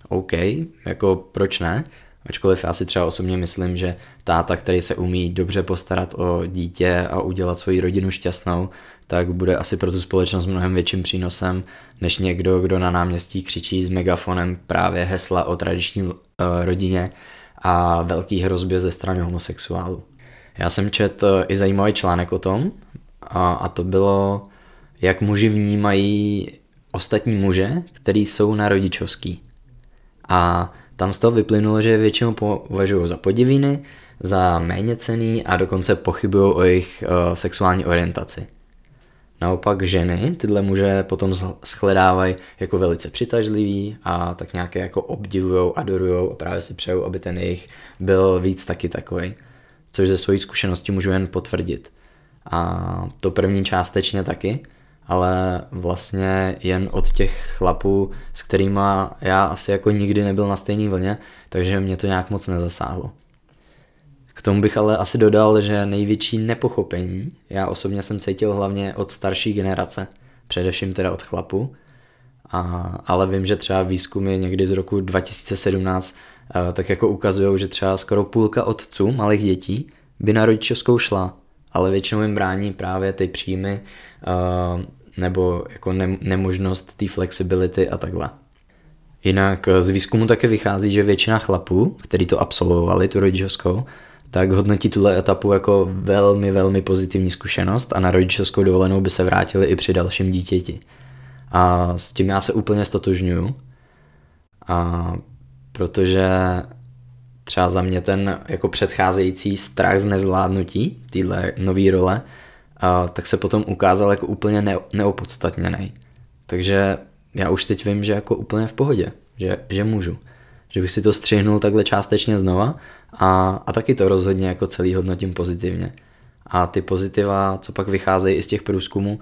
OK, 0.09 0.31
jako 0.85 1.15
proč 1.31 1.59
ne? 1.59 1.83
Ačkoliv 2.25 2.63
já 2.63 2.73
si 2.73 2.85
třeba 2.85 3.05
osobně 3.05 3.37
myslím, 3.37 3.77
že 3.77 3.95
táta, 4.23 4.55
který 4.55 4.81
se 4.81 4.95
umí 4.95 5.29
dobře 5.29 5.63
postarat 5.63 6.13
o 6.17 6.45
dítě 6.45 7.07
a 7.11 7.21
udělat 7.21 7.59
svoji 7.59 7.81
rodinu 7.81 8.11
šťastnou, 8.11 8.69
tak 9.07 9.33
bude 9.33 9.55
asi 9.55 9.77
pro 9.77 9.91
tu 9.91 10.01
společnost 10.01 10.45
mnohem 10.45 10.73
větším 10.73 11.03
přínosem, 11.03 11.63
než 12.01 12.17
někdo, 12.17 12.59
kdo 12.59 12.79
na 12.79 12.91
náměstí 12.91 13.43
křičí 13.43 13.83
s 13.83 13.89
megafonem 13.89 14.57
právě 14.67 15.03
hesla 15.03 15.43
o 15.43 15.55
tradiční 15.55 16.03
uh, 16.03 16.13
rodině 16.61 17.11
a 17.57 18.01
velký 18.01 18.41
hrozbě 18.41 18.79
ze 18.79 18.91
strany 18.91 19.19
homosexuálů. 19.19 20.03
Já 20.57 20.69
jsem 20.69 20.91
četl 20.91 21.45
i 21.47 21.55
zajímavý 21.55 21.93
článek 21.93 22.31
o 22.33 22.39
tom 22.39 22.71
a, 23.21 23.53
a 23.53 23.69
to 23.69 23.83
bylo, 23.83 24.47
jak 25.01 25.21
muži 25.21 25.49
vnímají 25.49 26.47
ostatní 26.91 27.35
muže, 27.35 27.83
který 27.93 28.25
jsou 28.25 28.55
na 28.55 28.69
rodičovský. 28.69 29.41
A 30.29 30.73
tam 30.95 31.13
z 31.13 31.19
toho 31.19 31.31
vyplynulo, 31.31 31.81
že 31.81 31.97
většinou 31.97 32.33
považují 32.33 33.07
za 33.07 33.17
podivíny, 33.17 33.83
za 34.19 34.59
méně 34.59 34.95
cený 34.95 35.43
a 35.43 35.57
dokonce 35.57 35.95
pochybují 35.95 36.53
o 36.53 36.63
jejich 36.63 37.03
uh, 37.07 37.33
sexuální 37.33 37.85
orientaci. 37.85 38.47
Naopak 39.41 39.83
ženy 39.83 40.31
tyhle 40.31 40.61
muže 40.61 41.03
potom 41.03 41.33
shledávají 41.65 42.35
jako 42.59 42.77
velice 42.77 43.09
přitažlivý 43.09 43.97
a 44.03 44.33
tak 44.33 44.53
nějaké 44.53 44.79
jako 44.79 45.01
obdivujou, 45.01 45.77
adorujou 45.77 46.31
a 46.31 46.35
právě 46.35 46.61
si 46.61 46.73
přejou, 46.73 47.03
aby 47.03 47.19
ten 47.19 47.37
jejich 47.37 47.69
byl 47.99 48.39
víc 48.39 48.65
taky 48.65 48.89
takový 48.89 49.33
což 49.95 50.07
ze 50.07 50.17
svojí 50.17 50.39
zkušenosti 50.39 50.91
můžu 50.91 51.11
jen 51.11 51.27
potvrdit. 51.27 51.93
A 52.51 53.09
to 53.19 53.31
první 53.31 53.65
částečně 53.65 54.23
taky, 54.23 54.59
ale 55.07 55.61
vlastně 55.71 56.55
jen 56.59 56.89
od 56.91 57.11
těch 57.11 57.53
chlapů, 57.57 58.11
s 58.33 58.43
kterými 58.43 58.79
já 59.21 59.45
asi 59.45 59.71
jako 59.71 59.91
nikdy 59.91 60.23
nebyl 60.23 60.47
na 60.47 60.55
stejné 60.55 60.89
vlně, 60.89 61.17
takže 61.49 61.79
mě 61.79 61.97
to 61.97 62.07
nějak 62.07 62.29
moc 62.29 62.47
nezasáhlo. 62.47 63.11
K 64.33 64.41
tomu 64.41 64.61
bych 64.61 64.77
ale 64.77 64.97
asi 64.97 65.17
dodal, 65.17 65.61
že 65.61 65.85
největší 65.85 66.37
nepochopení 66.37 67.31
já 67.49 67.67
osobně 67.67 68.01
jsem 68.01 68.19
cítil 68.19 68.53
hlavně 68.53 68.93
od 68.95 69.11
starší 69.11 69.53
generace, 69.53 70.07
především 70.47 70.93
teda 70.93 71.11
od 71.11 71.21
chlapu, 71.21 71.75
a, 72.51 72.61
ale 73.05 73.27
vím, 73.27 73.45
že 73.45 73.55
třeba 73.55 73.83
výzkumy 73.83 74.37
někdy 74.37 74.65
z 74.65 74.71
roku 74.71 75.01
2017 75.01 76.15
tak 76.73 76.89
jako 76.89 77.07
ukazují, 77.07 77.59
že 77.59 77.67
třeba 77.67 77.97
skoro 77.97 78.23
půlka 78.23 78.63
otců 78.63 79.11
malých 79.11 79.43
dětí 79.43 79.89
by 80.19 80.33
na 80.33 80.45
rodičovskou 80.45 80.97
šla, 80.97 81.37
ale 81.71 81.91
většinou 81.91 82.21
jim 82.21 82.35
brání 82.35 82.73
právě 82.73 83.13
ty 83.13 83.27
příjmy 83.27 83.81
nebo 85.17 85.63
jako 85.69 85.93
ne- 85.93 86.17
nemožnost 86.21 86.97
té 86.97 87.07
flexibility 87.07 87.89
a 87.89 87.97
takhle. 87.97 88.29
Jinak 89.23 89.69
z 89.79 89.89
výzkumu 89.89 90.25
také 90.25 90.47
vychází, 90.47 90.91
že 90.91 91.03
většina 91.03 91.39
chlapů, 91.39 91.97
kteří 92.01 92.25
to 92.25 92.41
absolvovali, 92.41 93.07
tu 93.07 93.19
rodičovskou, 93.19 93.83
tak 94.31 94.51
hodnotí 94.51 94.89
tuhle 94.89 95.17
etapu 95.17 95.53
jako 95.53 95.89
velmi, 95.91 96.51
velmi 96.51 96.81
pozitivní 96.81 97.29
zkušenost 97.29 97.93
a 97.95 97.99
na 97.99 98.11
rodičovskou 98.11 98.63
dovolenou 98.63 99.01
by 99.01 99.09
se 99.09 99.23
vrátili 99.23 99.65
i 99.65 99.75
při 99.75 99.93
dalším 99.93 100.31
dítěti. 100.31 100.79
A 101.51 101.93
s 101.97 102.13
tím 102.13 102.29
já 102.29 102.41
se 102.41 102.53
úplně 102.53 102.85
stotožňuju. 102.85 103.55
A 104.67 105.13
protože 105.75 106.29
třeba 107.43 107.69
za 107.69 107.81
mě 107.81 108.01
ten 108.01 108.39
jako 108.47 108.69
předcházející 108.69 109.57
strach 109.57 109.99
z 109.99 110.05
nezvládnutí 110.05 111.03
téhle 111.11 111.51
nové 111.57 111.91
role, 111.91 112.21
tak 113.13 113.27
se 113.27 113.37
potom 113.37 113.63
ukázal 113.67 114.11
jako 114.11 114.27
úplně 114.27 114.61
ne, 114.61 114.77
neopodstatněný. 114.93 115.93
Takže 116.45 116.97
já 117.33 117.49
už 117.49 117.65
teď 117.65 117.85
vím, 117.85 118.03
že 118.03 118.13
jako 118.13 118.35
úplně 118.35 118.67
v 118.67 118.73
pohodě, 118.73 119.11
že, 119.37 119.57
že 119.69 119.83
můžu. 119.83 120.17
že 120.69 120.81
bych 120.81 120.91
si 120.91 121.01
to 121.01 121.13
střihnul 121.13 121.59
takhle 121.59 121.83
částečně 121.83 122.37
znova 122.37 122.75
a, 123.13 123.63
a 123.67 123.73
taky 123.73 123.95
to 123.95 124.07
rozhodně 124.07 124.47
jako 124.47 124.67
celý 124.67 124.95
hodnotím 124.95 125.33
pozitivně. 125.33 125.93
A 126.45 126.67
ty 126.67 126.81
pozitiva, 126.81 127.57
co 127.61 127.71
pak 127.71 127.87
vycházejí 127.87 128.37
i 128.37 128.43
z 128.43 128.47
těch 128.47 128.63
průzkumů, 128.63 129.19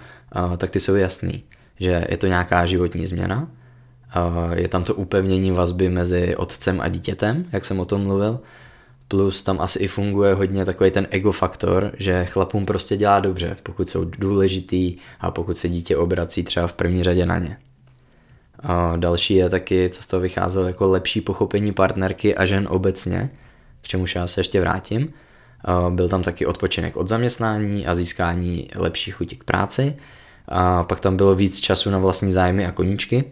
tak 0.57 0.69
ty 0.69 0.79
jsou 0.79 0.95
jasný, 0.95 1.43
že 1.79 2.05
je 2.09 2.17
to 2.17 2.27
nějaká 2.27 2.65
životní 2.65 3.05
změna, 3.05 3.47
je 4.55 4.67
tam 4.67 4.83
to 4.83 4.95
upevnění 4.95 5.51
vazby 5.51 5.89
mezi 5.89 6.35
otcem 6.35 6.81
a 6.81 6.87
dítětem, 6.87 7.45
jak 7.51 7.65
jsem 7.65 7.79
o 7.79 7.85
tom 7.85 8.01
mluvil, 8.01 8.39
plus 9.07 9.43
tam 9.43 9.61
asi 9.61 9.79
i 9.79 9.87
funguje 9.87 10.33
hodně 10.33 10.65
takový 10.65 10.91
ten 10.91 11.07
ego 11.09 11.31
faktor, 11.31 11.91
že 11.97 12.25
chlapům 12.25 12.65
prostě 12.65 12.97
dělá 12.97 13.19
dobře, 13.19 13.57
pokud 13.63 13.89
jsou 13.89 14.05
důležitý 14.05 14.97
a 15.19 15.31
pokud 15.31 15.57
se 15.57 15.69
dítě 15.69 15.97
obrací 15.97 16.43
třeba 16.43 16.67
v 16.67 16.73
první 16.73 17.03
řadě 17.03 17.25
na 17.25 17.37
ně. 17.37 17.57
A 18.59 18.95
další 18.97 19.35
je 19.35 19.49
taky, 19.49 19.89
co 19.89 20.03
z 20.03 20.07
toho 20.07 20.21
vycházelo, 20.21 20.67
jako 20.67 20.87
lepší 20.87 21.21
pochopení 21.21 21.73
partnerky 21.73 22.35
a 22.35 22.45
žen 22.45 22.67
obecně, 22.71 23.29
k 23.81 23.87
čemu 23.87 24.05
já 24.15 24.27
se 24.27 24.39
ještě 24.39 24.61
vrátím. 24.61 25.13
Byl 25.89 26.09
tam 26.09 26.23
taky 26.23 26.45
odpočinek 26.45 26.97
od 26.97 27.07
zaměstnání 27.07 27.87
a 27.87 27.95
získání 27.95 28.67
lepší 28.75 29.11
chuti 29.11 29.35
k 29.35 29.43
práci. 29.43 29.95
A 30.47 30.83
pak 30.83 30.99
tam 30.99 31.17
bylo 31.17 31.35
víc 31.35 31.59
času 31.59 31.89
na 31.89 31.97
vlastní 31.97 32.31
zájmy 32.31 32.65
a 32.65 32.71
koníčky, 32.71 33.23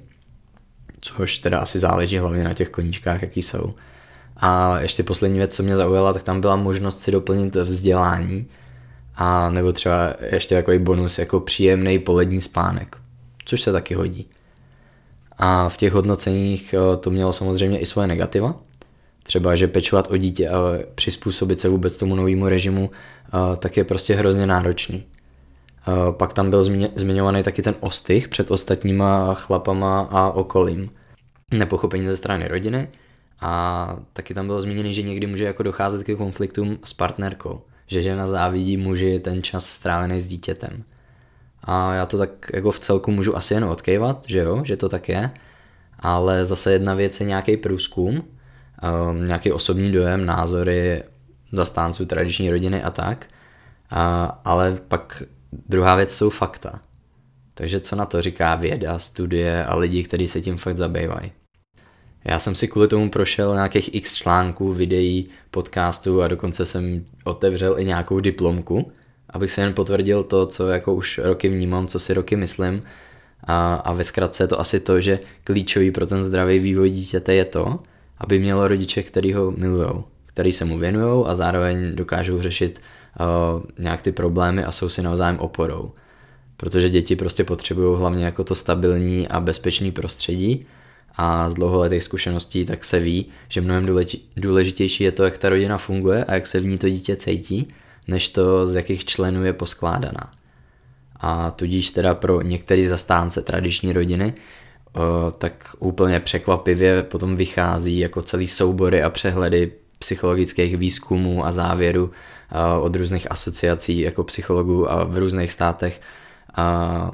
což 1.01 1.37
teda 1.37 1.59
asi 1.59 1.79
záleží 1.79 2.17
hlavně 2.17 2.43
na 2.43 2.53
těch 2.53 2.69
koníčkách, 2.69 3.21
jaký 3.21 3.41
jsou. 3.41 3.73
A 4.37 4.79
ještě 4.79 5.03
poslední 5.03 5.37
věc, 5.37 5.55
co 5.55 5.63
mě 5.63 5.75
zaujala, 5.75 6.13
tak 6.13 6.23
tam 6.23 6.41
byla 6.41 6.55
možnost 6.55 6.99
si 6.99 7.11
doplnit 7.11 7.55
vzdělání 7.55 8.47
a 9.15 9.49
nebo 9.49 9.71
třeba 9.71 10.13
ještě 10.31 10.55
takový 10.55 10.79
bonus 10.79 11.19
jako 11.19 11.39
příjemný 11.39 11.99
polední 11.99 12.41
spánek, 12.41 12.97
což 13.45 13.61
se 13.61 13.71
taky 13.71 13.93
hodí. 13.93 14.27
A 15.37 15.69
v 15.69 15.77
těch 15.77 15.93
hodnoceních 15.93 16.73
eh, 16.73 16.97
to 16.97 17.11
mělo 17.11 17.33
samozřejmě 17.33 17.79
i 17.79 17.85
svoje 17.85 18.07
negativa, 18.07 18.55
třeba, 19.23 19.55
že 19.55 19.67
pečovat 19.67 20.07
o 20.11 20.17
dítě 20.17 20.49
a 20.49 20.59
přizpůsobit 20.95 21.59
se 21.59 21.69
vůbec 21.69 21.97
tomu 21.97 22.15
novému 22.15 22.47
režimu, 22.47 22.91
eh, 23.27 23.55
tak 23.57 23.77
je 23.77 23.83
prostě 23.83 24.15
hrozně 24.15 24.45
náročný. 24.45 25.03
Eh, 25.87 26.11
pak 26.11 26.33
tam 26.33 26.49
byl 26.49 26.63
zmiňovaný 26.95 27.43
taky 27.43 27.61
ten 27.61 27.75
ostych 27.79 28.27
před 28.27 28.51
ostatníma 28.51 29.33
chlapama 29.33 30.01
a 30.01 30.31
okolím. 30.31 30.89
Nepochopení 31.53 32.05
ze 32.05 32.17
strany 32.17 32.47
rodiny 32.47 32.87
a 33.39 33.95
taky 34.13 34.33
tam 34.33 34.47
bylo 34.47 34.61
zmíněno, 34.61 34.91
že 34.91 35.01
někdy 35.01 35.27
může 35.27 35.43
jako 35.43 35.63
docházet 35.63 36.03
ke 36.03 36.15
konfliktům 36.15 36.77
s 36.83 36.93
partnerkou, 36.93 37.61
že 37.87 38.01
žena 38.01 38.27
závidí 38.27 38.77
muži 38.77 39.19
ten 39.19 39.43
čas 39.43 39.65
strávený 39.65 40.19
s 40.19 40.27
dítětem. 40.27 40.83
A 41.63 41.93
já 41.93 42.05
to 42.05 42.17
tak 42.17 42.29
jako 42.53 42.71
v 42.71 42.79
celku 42.79 43.11
můžu 43.11 43.37
asi 43.37 43.53
jen 43.53 43.65
odkejvat, 43.65 44.23
že 44.27 44.39
jo, 44.39 44.63
že 44.63 44.77
to 44.77 44.89
tak 44.89 45.09
je, 45.09 45.31
ale 45.99 46.45
zase 46.45 46.73
jedna 46.73 46.93
věc 46.93 47.19
je 47.19 47.25
nějaký 47.25 47.57
průzkum, 47.57 48.15
um, 48.15 49.25
nějaký 49.25 49.51
osobní 49.51 49.91
dojem, 49.91 50.25
názory 50.25 51.03
zastánců 51.51 52.05
tradiční 52.05 52.49
rodiny 52.49 52.83
a 52.83 52.91
tak, 52.91 53.27
a, 53.89 54.25
ale 54.45 54.77
pak 54.87 55.23
druhá 55.51 55.95
věc 55.95 56.15
jsou 56.15 56.29
fakta. 56.29 56.81
Takže 57.53 57.79
co 57.79 57.95
na 57.95 58.05
to 58.05 58.21
říká 58.21 58.55
věda, 58.55 58.99
studie 58.99 59.65
a 59.65 59.75
lidi, 59.75 60.03
kteří 60.03 60.27
se 60.27 60.41
tím 60.41 60.57
fakt 60.57 60.77
zabývají. 60.77 61.31
Já 62.25 62.39
jsem 62.39 62.55
si 62.55 62.67
kvůli 62.67 62.87
tomu 62.87 63.09
prošel 63.09 63.53
nějakých 63.53 63.95
x 63.95 64.15
článků, 64.15 64.73
videí, 64.73 65.29
podcastů 65.51 66.21
a 66.21 66.27
dokonce 66.27 66.65
jsem 66.65 67.05
otevřel 67.23 67.79
i 67.79 67.85
nějakou 67.85 68.19
diplomku, 68.19 68.91
abych 69.29 69.51
se 69.51 69.61
jen 69.61 69.73
potvrdil 69.73 70.23
to, 70.23 70.45
co 70.45 70.67
jako 70.67 70.93
už 70.93 71.17
roky 71.23 71.49
vnímám, 71.49 71.87
co 71.87 71.99
si 71.99 72.13
roky 72.13 72.35
myslím. 72.35 72.83
A, 73.43 73.75
a 73.75 73.93
ve 73.93 74.03
zkratce 74.03 74.43
je 74.43 74.47
to 74.47 74.59
asi 74.59 74.79
to, 74.79 75.01
že 75.01 75.19
klíčový 75.43 75.91
pro 75.91 76.07
ten 76.07 76.23
zdravý 76.23 76.59
vývoj 76.59 76.89
dítěte 76.89 77.33
je 77.33 77.45
to, 77.45 77.79
aby 78.17 78.39
mělo 78.39 78.67
rodiče, 78.67 79.03
který 79.03 79.33
ho 79.33 79.51
milujou, 79.51 80.03
který 80.25 80.53
se 80.53 80.65
mu 80.65 80.77
věnují 80.77 81.25
a 81.27 81.35
zároveň 81.35 81.95
dokážou 81.95 82.41
řešit 82.41 82.81
uh, 83.19 83.61
nějak 83.79 84.01
ty 84.01 84.11
problémy 84.11 84.63
a 84.63 84.71
jsou 84.71 84.89
si 84.89 85.01
navzájem 85.01 85.39
oporou. 85.39 85.91
Protože 86.57 86.89
děti 86.89 87.15
prostě 87.15 87.43
potřebují 87.43 87.99
hlavně 87.99 88.25
jako 88.25 88.43
to 88.43 88.55
stabilní 88.55 89.27
a 89.27 89.39
bezpečný 89.39 89.91
prostředí 89.91 90.65
a 91.15 91.49
z 91.49 91.53
dlouholetých 91.53 92.03
zkušeností 92.03 92.65
tak 92.65 92.83
se 92.83 92.99
ví, 92.99 93.25
že 93.49 93.61
mnohem 93.61 94.05
důležitější 94.37 95.03
je 95.03 95.11
to, 95.11 95.23
jak 95.23 95.37
ta 95.37 95.49
rodina 95.49 95.77
funguje 95.77 96.25
a 96.25 96.33
jak 96.33 96.47
se 96.47 96.59
v 96.59 96.65
ní 96.65 96.77
to 96.77 96.89
dítě 96.89 97.15
cítí, 97.15 97.67
než 98.07 98.29
to, 98.29 98.67
z 98.67 98.75
jakých 98.75 99.05
členů 99.05 99.43
je 99.43 99.53
poskládaná. 99.53 100.31
A 101.15 101.51
tudíž 101.51 101.91
teda 101.91 102.15
pro 102.15 102.41
některé 102.41 102.87
zastánce 102.87 103.41
tradiční 103.41 103.93
rodiny 103.93 104.33
tak 105.37 105.75
úplně 105.79 106.19
překvapivě 106.19 107.03
potom 107.03 107.35
vychází 107.35 107.99
jako 107.99 108.21
celý 108.21 108.47
soubory 108.47 109.03
a 109.03 109.09
přehledy 109.09 109.71
psychologických 110.01 110.77
výzkumů 110.77 111.45
a 111.45 111.51
závěrů 111.51 112.11
od 112.81 112.95
různých 112.95 113.31
asociací 113.31 113.99
jako 113.99 114.23
psychologů 114.23 114.91
a 114.91 115.03
v 115.03 115.17
různých 115.17 115.51
státech, 115.51 116.01
a, 116.55 117.11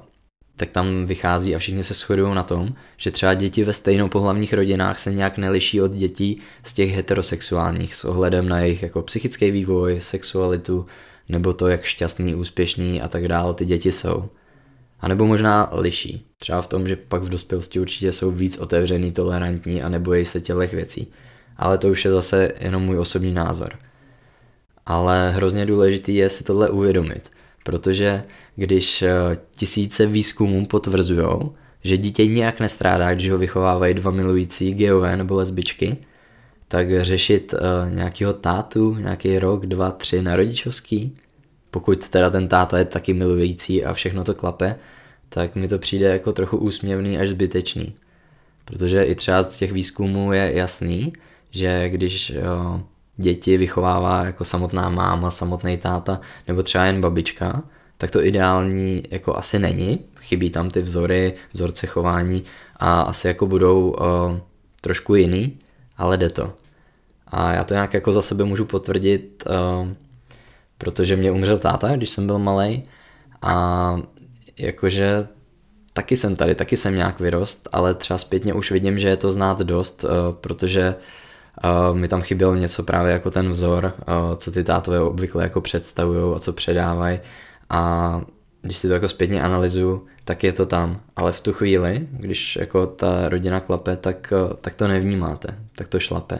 tak 0.56 0.70
tam 0.70 1.06
vychází 1.06 1.56
a 1.56 1.60
všichni 1.60 1.84
se 1.84 1.94
shodují 1.94 2.36
na 2.36 2.44
tom, 2.44 2.74
že 2.98 3.12
třeba 3.12 3.34
děti 3.34 3.64
ve 3.64 3.74
stejnopohlavních 3.74 4.54
rodinách 4.54 5.00
se 5.00 5.14
nějak 5.14 5.38
neliší 5.38 5.82
od 5.82 5.92
dětí 5.92 6.42
z 6.64 6.74
těch 6.74 6.96
heterosexuálních 6.96 7.96
s 7.96 8.06
ohledem 8.06 8.50
na 8.50 8.60
jejich 8.60 8.84
jako 8.84 9.02
psychický 9.02 9.52
vývoj, 9.52 10.02
sexualitu 10.02 10.86
nebo 11.30 11.54
to, 11.54 11.68
jak 11.68 11.84
šťastný, 11.84 12.36
úspěšný 12.36 13.02
a 13.02 13.08
tak 13.08 13.28
dále 13.28 13.54
ty 13.54 13.66
děti 13.66 13.92
jsou. 13.92 14.30
A 15.00 15.08
nebo 15.08 15.26
možná 15.26 15.70
liší. 15.72 16.26
Třeba 16.38 16.62
v 16.62 16.68
tom, 16.68 16.88
že 16.88 16.96
pak 16.96 17.24
v 17.24 17.30
dospělosti 17.30 17.80
určitě 17.80 18.12
jsou 18.12 18.32
víc 18.32 18.58
otevřený, 18.58 19.12
tolerantní 19.12 19.84
a 19.84 19.90
nebojí 19.90 20.26
se 20.26 20.42
tělech 20.42 20.74
věcí. 20.74 21.08
Ale 21.58 21.78
to 21.78 21.88
už 21.88 22.06
je 22.06 22.12
zase 22.12 22.52
jenom 22.60 22.84
můj 22.84 23.00
osobní 23.00 23.34
názor. 23.34 23.80
Ale 24.86 25.32
hrozně 25.32 25.66
důležitý 25.66 26.16
je 26.16 26.30
si 26.30 26.44
tohle 26.44 26.70
uvědomit, 26.70 27.32
protože 27.64 28.24
když 28.56 29.02
eh, 29.02 29.12
tisíce 29.56 30.06
výzkumů 30.06 30.66
potvrzují, 30.66 31.28
že 31.84 31.98
dítě 31.98 32.28
nijak 32.28 32.60
nestrádá, 32.60 33.14
když 33.14 33.30
ho 33.30 33.38
vychovávají 33.38 33.94
dva 33.94 34.12
milující 34.12 34.74
geové 34.74 35.18
nebo 35.18 35.36
lesbičky, 35.36 35.98
tak 36.68 37.02
řešit 37.02 37.54
uh, 37.54 37.94
nějakýho 37.94 38.34
tátu, 38.34 38.96
nějaký 38.96 39.40
rok, 39.40 39.66
dva, 39.66 39.92
tři 39.92 40.22
na 40.22 40.36
rodičovský, 40.36 41.18
pokud 41.72 42.10
teda 42.10 42.30
ten 42.30 42.48
táta 42.48 42.78
je 42.78 42.86
taky 42.86 43.14
milující 43.14 43.86
a 43.86 43.94
všechno 43.94 44.24
to 44.24 44.34
klape, 44.34 44.76
tak 45.30 45.56
mi 45.56 45.68
to 45.68 45.80
přijde 45.80 46.08
jako 46.08 46.32
trochu 46.32 46.58
úsměvný 46.58 47.18
až 47.18 47.30
zbytečný. 47.30 47.96
Protože 48.66 49.04
i 49.04 49.16
třeba 49.16 49.44
z 49.44 49.58
těch 49.58 49.72
výzkumů 49.72 50.34
je 50.34 50.52
jasný, 50.56 51.14
že 51.58 51.90
když 51.90 52.30
jo, 52.30 52.82
děti 53.18 53.58
vychovává 53.58 54.24
jako 54.26 54.46
samotná 54.46 54.90
máma, 54.90 55.32
samotný 55.32 55.78
táta 55.78 56.22
nebo 56.48 56.64
třeba 56.64 56.86
jen 56.86 57.02
babička, 57.02 57.64
tak 57.98 58.12
to 58.12 58.26
ideální 58.26 59.04
jako 59.12 59.38
asi 59.38 59.60
není. 59.60 60.00
Chybí 60.22 60.50
tam 60.50 60.70
ty 60.70 60.82
vzory, 60.82 61.34
vzorce 61.54 61.88
chování 61.88 62.44
a 62.78 63.02
asi 63.02 63.28
jako 63.28 63.48
budou 63.48 63.90
uh, 63.90 63.98
trošku 64.82 65.16
jiný, 65.16 65.60
ale 65.98 66.18
jde 66.18 66.30
to. 66.30 66.54
A 67.28 67.54
já 67.54 67.64
to 67.64 67.74
nějak 67.74 67.94
jako 67.94 68.12
za 68.12 68.22
sebe 68.22 68.44
můžu 68.44 68.66
potvrdit, 68.66 69.44
uh, 69.50 69.88
protože 70.78 71.16
mě 71.16 71.32
umřel 71.32 71.58
táta, 71.58 71.96
když 71.96 72.10
jsem 72.10 72.26
byl 72.28 72.40
malý 72.40 72.84
a 73.42 73.98
jakože 74.58 75.28
taky 75.94 76.18
jsem 76.18 76.36
tady, 76.36 76.56
taky 76.56 76.78
jsem 76.78 76.96
nějak 76.96 77.20
vyrost, 77.20 77.70
ale 77.72 77.94
třeba 77.94 78.18
zpětně 78.18 78.54
už 78.54 78.72
vidím, 78.72 79.00
že 79.00 79.08
je 79.08 79.18
to 79.18 79.32
znát 79.32 79.60
dost, 79.60 80.06
protože 80.32 80.96
uh, 81.64 81.98
mi 81.98 82.08
tam 82.08 82.22
chybělo 82.22 82.56
něco 82.56 82.84
právě 82.84 83.14
jako 83.14 83.32
ten 83.32 83.50
vzor, 83.50 83.94
uh, 84.08 84.36
co 84.36 84.52
ty 84.52 84.64
tátové 84.64 85.00
obvykle 85.00 85.44
jako 85.44 85.62
představují 85.62 86.36
a 86.36 86.40
co 86.40 86.54
předávají 86.54 87.20
a 87.70 88.22
když 88.62 88.78
si 88.78 88.88
to 88.88 88.94
jako 88.94 89.08
zpětně 89.08 89.42
analyzuju, 89.42 90.06
tak 90.24 90.44
je 90.44 90.54
to 90.54 90.66
tam. 90.66 91.02
Ale 91.16 91.32
v 91.32 91.42
tu 91.42 91.54
chvíli, 91.54 92.08
když 92.12 92.56
jako 92.56 92.88
ta 92.88 93.30
rodina 93.30 93.60
klape, 93.60 93.98
tak, 93.98 94.34
tak 94.62 94.76
to 94.76 94.88
nevnímáte, 94.88 95.56
tak 95.76 95.88
to 95.88 96.00
šlape. 96.00 96.40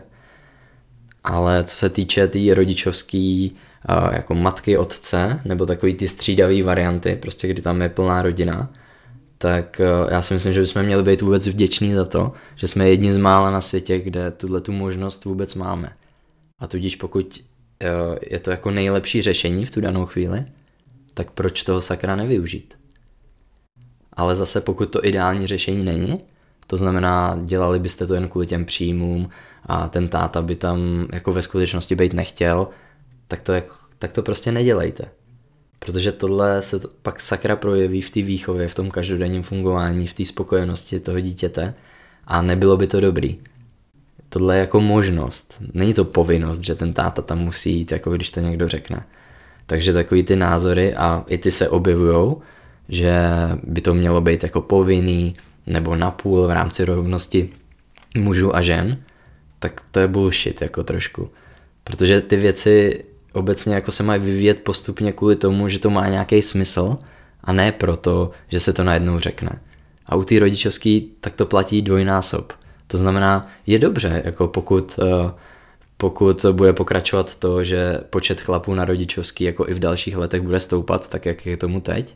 Ale 1.24 1.64
co 1.64 1.76
se 1.76 1.90
týče 1.90 2.22
té 2.22 2.28
tý 2.28 2.54
rodičovský 2.54 3.56
jako 4.12 4.36
matky, 4.36 4.78
otce, 4.78 5.42
nebo 5.46 5.66
takový 5.66 5.94
ty 5.94 6.08
střídavý 6.08 6.62
varianty, 6.62 7.16
prostě 7.22 7.48
kdy 7.48 7.62
tam 7.62 7.82
je 7.82 7.90
plná 7.90 8.22
rodina, 8.22 8.70
tak 9.38 9.82
já 10.10 10.22
si 10.22 10.34
myslím, 10.34 10.54
že 10.54 10.60
bychom 10.60 10.84
měli 10.84 11.04
být 11.04 11.22
vůbec 11.22 11.48
vděční 11.48 11.94
za 11.94 12.06
to, 12.06 12.34
že 12.56 12.68
jsme 12.68 12.90
jedni 12.90 13.14
z 13.14 13.18
mála 13.18 13.52
na 13.52 13.62
světě, 13.62 14.00
kde 14.00 14.32
tuhle 14.32 14.62
tu 14.62 14.72
možnost 14.72 15.26
vůbec 15.26 15.56
máme. 15.56 15.94
A 16.60 16.68
tudíž 16.68 16.96
pokud 16.96 17.44
je 18.32 18.40
to 18.40 18.52
jako 18.52 18.72
nejlepší 18.72 19.22
řešení 19.22 19.66
v 19.66 19.72
tu 19.72 19.82
danou 19.82 20.06
chvíli, 20.06 20.46
tak 21.14 21.32
proč 21.32 21.64
toho 21.64 21.82
sakra 21.82 22.16
nevyužít? 22.16 22.74
Ale 24.14 24.36
zase 24.36 24.62
pokud 24.62 24.86
to 24.86 25.06
ideální 25.06 25.48
řešení 25.48 25.84
není, 25.84 26.22
to 26.68 26.78
znamená, 26.78 27.40
dělali 27.46 27.80
byste 27.80 28.08
to 28.08 28.14
jen 28.14 28.28
kvůli 28.28 28.48
těm 28.48 28.66
příjmům 28.66 29.30
a 29.66 29.88
ten 29.88 30.08
táta 30.08 30.42
by 30.42 30.56
tam 30.56 31.08
jako 31.14 31.32
ve 31.32 31.42
skutečnosti 31.42 31.96
být 31.96 32.14
nechtěl, 32.14 32.68
tak 33.28 33.42
to, 33.42 33.54
jako, 33.54 33.76
tak 33.98 34.12
to 34.12 34.24
prostě 34.24 34.52
nedělejte. 34.52 35.06
Protože 35.80 36.12
tohle 36.12 36.62
se 36.62 36.80
pak 37.02 37.22
sakra 37.22 37.56
projeví 37.56 38.02
v 38.02 38.10
té 38.10 38.22
výchově, 38.22 38.68
v 38.68 38.74
tom 38.74 38.92
každodenním 38.92 39.44
fungování, 39.44 40.08
v 40.08 40.14
té 40.14 40.26
spokojenosti 40.26 41.00
toho 41.00 41.20
dítěte 41.20 41.74
a 42.28 42.42
nebylo 42.42 42.78
by 42.78 42.88
to 42.88 43.02
dobrý. 43.02 43.36
tohle 44.30 44.56
je 44.56 44.60
jako 44.60 44.82
možnost. 44.82 45.62
Není 45.74 45.94
to 45.94 46.06
povinnost, 46.06 46.62
že 46.62 46.76
ten 46.76 46.94
táta 46.94 47.22
tam 47.22 47.40
musí 47.40 47.74
jít, 47.78 47.92
jako 47.92 48.12
když 48.12 48.32
to 48.32 48.40
někdo 48.40 48.68
řekne. 48.68 49.06
Takže 49.66 49.94
takový 49.94 50.24
ty 50.24 50.36
názory 50.36 50.96
a 50.96 51.24
i 51.28 51.38
ty 51.38 51.52
se 51.52 51.70
objevují, 51.70 52.36
že 52.90 53.14
by 53.64 53.82
to 53.82 53.94
mělo 53.94 54.22
být 54.22 54.44
jako 54.44 54.62
povinný 54.62 55.36
nebo 55.68 55.96
napůl 55.96 56.48
v 56.48 56.52
rámci 56.52 56.86
rovnosti 56.86 57.50
mužů 58.18 58.56
a 58.56 58.62
žen, 58.62 58.98
tak 59.60 59.82
to 59.92 60.00
je 60.00 60.08
bullshit 60.08 60.62
jako 60.62 60.84
trošku. 60.84 61.30
Protože 61.84 62.22
ty 62.22 62.36
věci 62.36 63.04
obecně 63.38 63.76
jako 63.76 63.92
se 63.92 64.04
mají 64.04 64.22
vyvíjet 64.22 64.64
postupně 64.64 65.12
kvůli 65.12 65.36
tomu, 65.36 65.70
že 65.70 65.80
to 65.80 65.90
má 65.90 66.10
nějaký 66.10 66.42
smysl 66.42 66.98
a 67.44 67.54
ne 67.54 67.72
proto, 67.72 68.32
že 68.48 68.60
se 68.60 68.74
to 68.74 68.84
najednou 68.84 69.20
řekne. 69.20 69.50
A 70.06 70.16
u 70.16 70.24
té 70.24 70.40
rodičovský 70.40 71.12
tak 71.22 71.36
to 71.36 71.46
platí 71.46 71.82
dvojnásob. 71.82 72.54
To 72.88 72.98
znamená, 72.98 73.48
je 73.68 73.80
dobře, 73.80 74.22
jako 74.26 74.48
pokud, 74.48 75.00
eh, 75.04 75.32
pokud 75.98 76.46
bude 76.52 76.74
pokračovat 76.74 77.36
to, 77.36 77.64
že 77.64 78.00
počet 78.10 78.42
chlapů 78.42 78.74
na 78.74 78.86
rodičovský 78.86 79.44
jako 79.44 79.70
i 79.70 79.74
v 79.74 79.80
dalších 79.80 80.18
letech 80.18 80.42
bude 80.42 80.60
stoupat, 80.60 81.10
tak 81.10 81.26
jak 81.26 81.46
je 81.46 81.58
tomu 81.58 81.82
teď, 81.82 82.16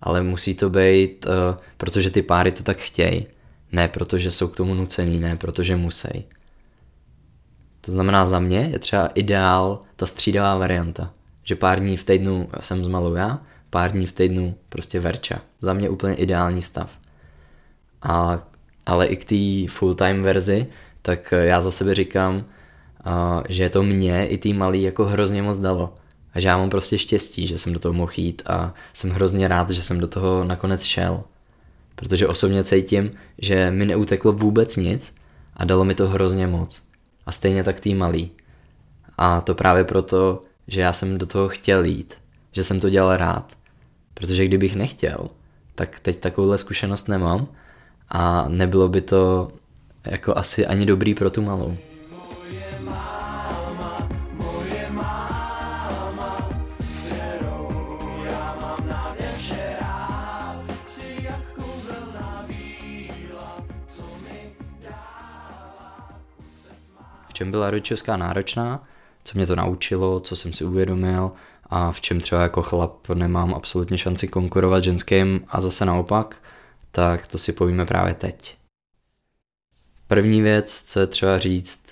ale 0.00 0.22
musí 0.22 0.54
to 0.54 0.70
být, 0.70 1.26
eh, 1.26 1.56
protože 1.76 2.10
ty 2.10 2.22
páry 2.22 2.52
to 2.52 2.62
tak 2.62 2.78
chtějí, 2.78 3.26
ne 3.72 3.88
protože 3.88 4.30
jsou 4.30 4.48
k 4.48 4.56
tomu 4.56 4.74
nucený, 4.74 5.20
ne 5.20 5.36
protože 5.36 5.76
musí. 5.76 6.24
To 7.84 7.92
znamená 7.92 8.26
za 8.26 8.38
mě 8.38 8.58
je 8.58 8.78
třeba 8.78 9.06
ideál 9.06 9.82
ta 9.96 10.06
střídavá 10.06 10.56
varianta, 10.56 11.10
že 11.42 11.56
pár 11.56 11.80
dní 11.80 11.96
v 11.96 12.04
týdnu 12.04 12.48
jsem 12.60 12.84
zmalu 12.84 13.14
já, 13.14 13.40
pár 13.70 13.92
dní 13.92 14.06
v 14.06 14.12
týdnu 14.12 14.54
prostě 14.68 15.00
Verča. 15.00 15.40
Za 15.60 15.74
mě 15.74 15.88
úplně 15.88 16.14
ideální 16.14 16.62
stav. 16.62 16.98
A, 18.02 18.38
ale 18.86 19.06
i 19.06 19.16
k 19.16 19.24
té 19.24 19.72
full-time 19.72 20.22
verzi, 20.22 20.66
tak 21.02 21.34
já 21.36 21.60
za 21.60 21.70
sebe 21.70 21.94
říkám, 21.94 22.44
že 23.48 23.68
to 23.68 23.82
mě 23.82 24.26
i 24.26 24.38
tý 24.38 24.52
malý 24.52 24.82
jako 24.82 25.04
hrozně 25.04 25.42
moc 25.42 25.58
dalo. 25.58 25.94
A 26.34 26.40
že 26.40 26.48
já 26.48 26.56
mám 26.56 26.70
prostě 26.70 26.98
štěstí, 26.98 27.46
že 27.46 27.58
jsem 27.58 27.72
do 27.72 27.78
toho 27.78 27.92
mohl 27.92 28.12
jít 28.16 28.42
a 28.46 28.74
jsem 28.92 29.10
hrozně 29.10 29.48
rád, 29.48 29.70
že 29.70 29.82
jsem 29.82 30.00
do 30.00 30.08
toho 30.08 30.44
nakonec 30.44 30.82
šel. 30.82 31.22
Protože 31.94 32.28
osobně 32.28 32.64
cítím, 32.64 33.10
že 33.38 33.70
mi 33.70 33.86
neuteklo 33.86 34.32
vůbec 34.32 34.76
nic 34.76 35.14
a 35.56 35.64
dalo 35.64 35.84
mi 35.84 35.94
to 35.94 36.08
hrozně 36.08 36.46
moc. 36.46 36.82
A 37.26 37.32
stejně 37.32 37.64
tak 37.64 37.80
tý 37.80 37.94
malý. 37.94 38.30
A 39.18 39.40
to 39.40 39.54
právě 39.54 39.84
proto, 39.84 40.42
že 40.66 40.80
já 40.80 40.92
jsem 40.92 41.18
do 41.18 41.26
toho 41.26 41.48
chtěl 41.48 41.84
jít. 41.84 42.14
Že 42.52 42.64
jsem 42.64 42.80
to 42.80 42.90
dělal 42.90 43.16
rád. 43.16 43.56
Protože 44.14 44.44
kdybych 44.44 44.76
nechtěl, 44.76 45.28
tak 45.74 45.98
teď 45.98 46.18
takovouhle 46.18 46.58
zkušenost 46.58 47.08
nemám 47.08 47.46
a 48.08 48.48
nebylo 48.48 48.88
by 48.88 49.00
to 49.00 49.52
jako 50.04 50.38
asi 50.38 50.66
ani 50.66 50.86
dobrý 50.86 51.14
pro 51.14 51.30
tu 51.30 51.42
malou. 51.42 51.76
Čem 67.44 67.50
byla 67.50 67.70
rodičovská 67.70 68.16
náročná, 68.16 68.82
co 69.24 69.32
mě 69.38 69.46
to 69.46 69.56
naučilo, 69.56 70.20
co 70.20 70.36
jsem 70.36 70.52
si 70.52 70.64
uvědomil 70.64 71.32
a 71.64 71.92
v 71.92 72.00
čem 72.00 72.20
třeba 72.20 72.42
jako 72.42 72.62
chlap 72.62 73.08
nemám 73.08 73.54
absolutně 73.54 73.98
šanci 73.98 74.28
konkurovat 74.28 74.84
ženským 74.84 75.44
a 75.48 75.60
zase 75.60 75.84
naopak, 75.84 76.36
tak 76.90 77.28
to 77.28 77.38
si 77.38 77.52
povíme 77.52 77.86
právě 77.86 78.14
teď. 78.14 78.56
První 80.06 80.42
věc, 80.42 80.84
co 80.86 81.00
je 81.00 81.06
třeba 81.06 81.38
říct, 81.38 81.84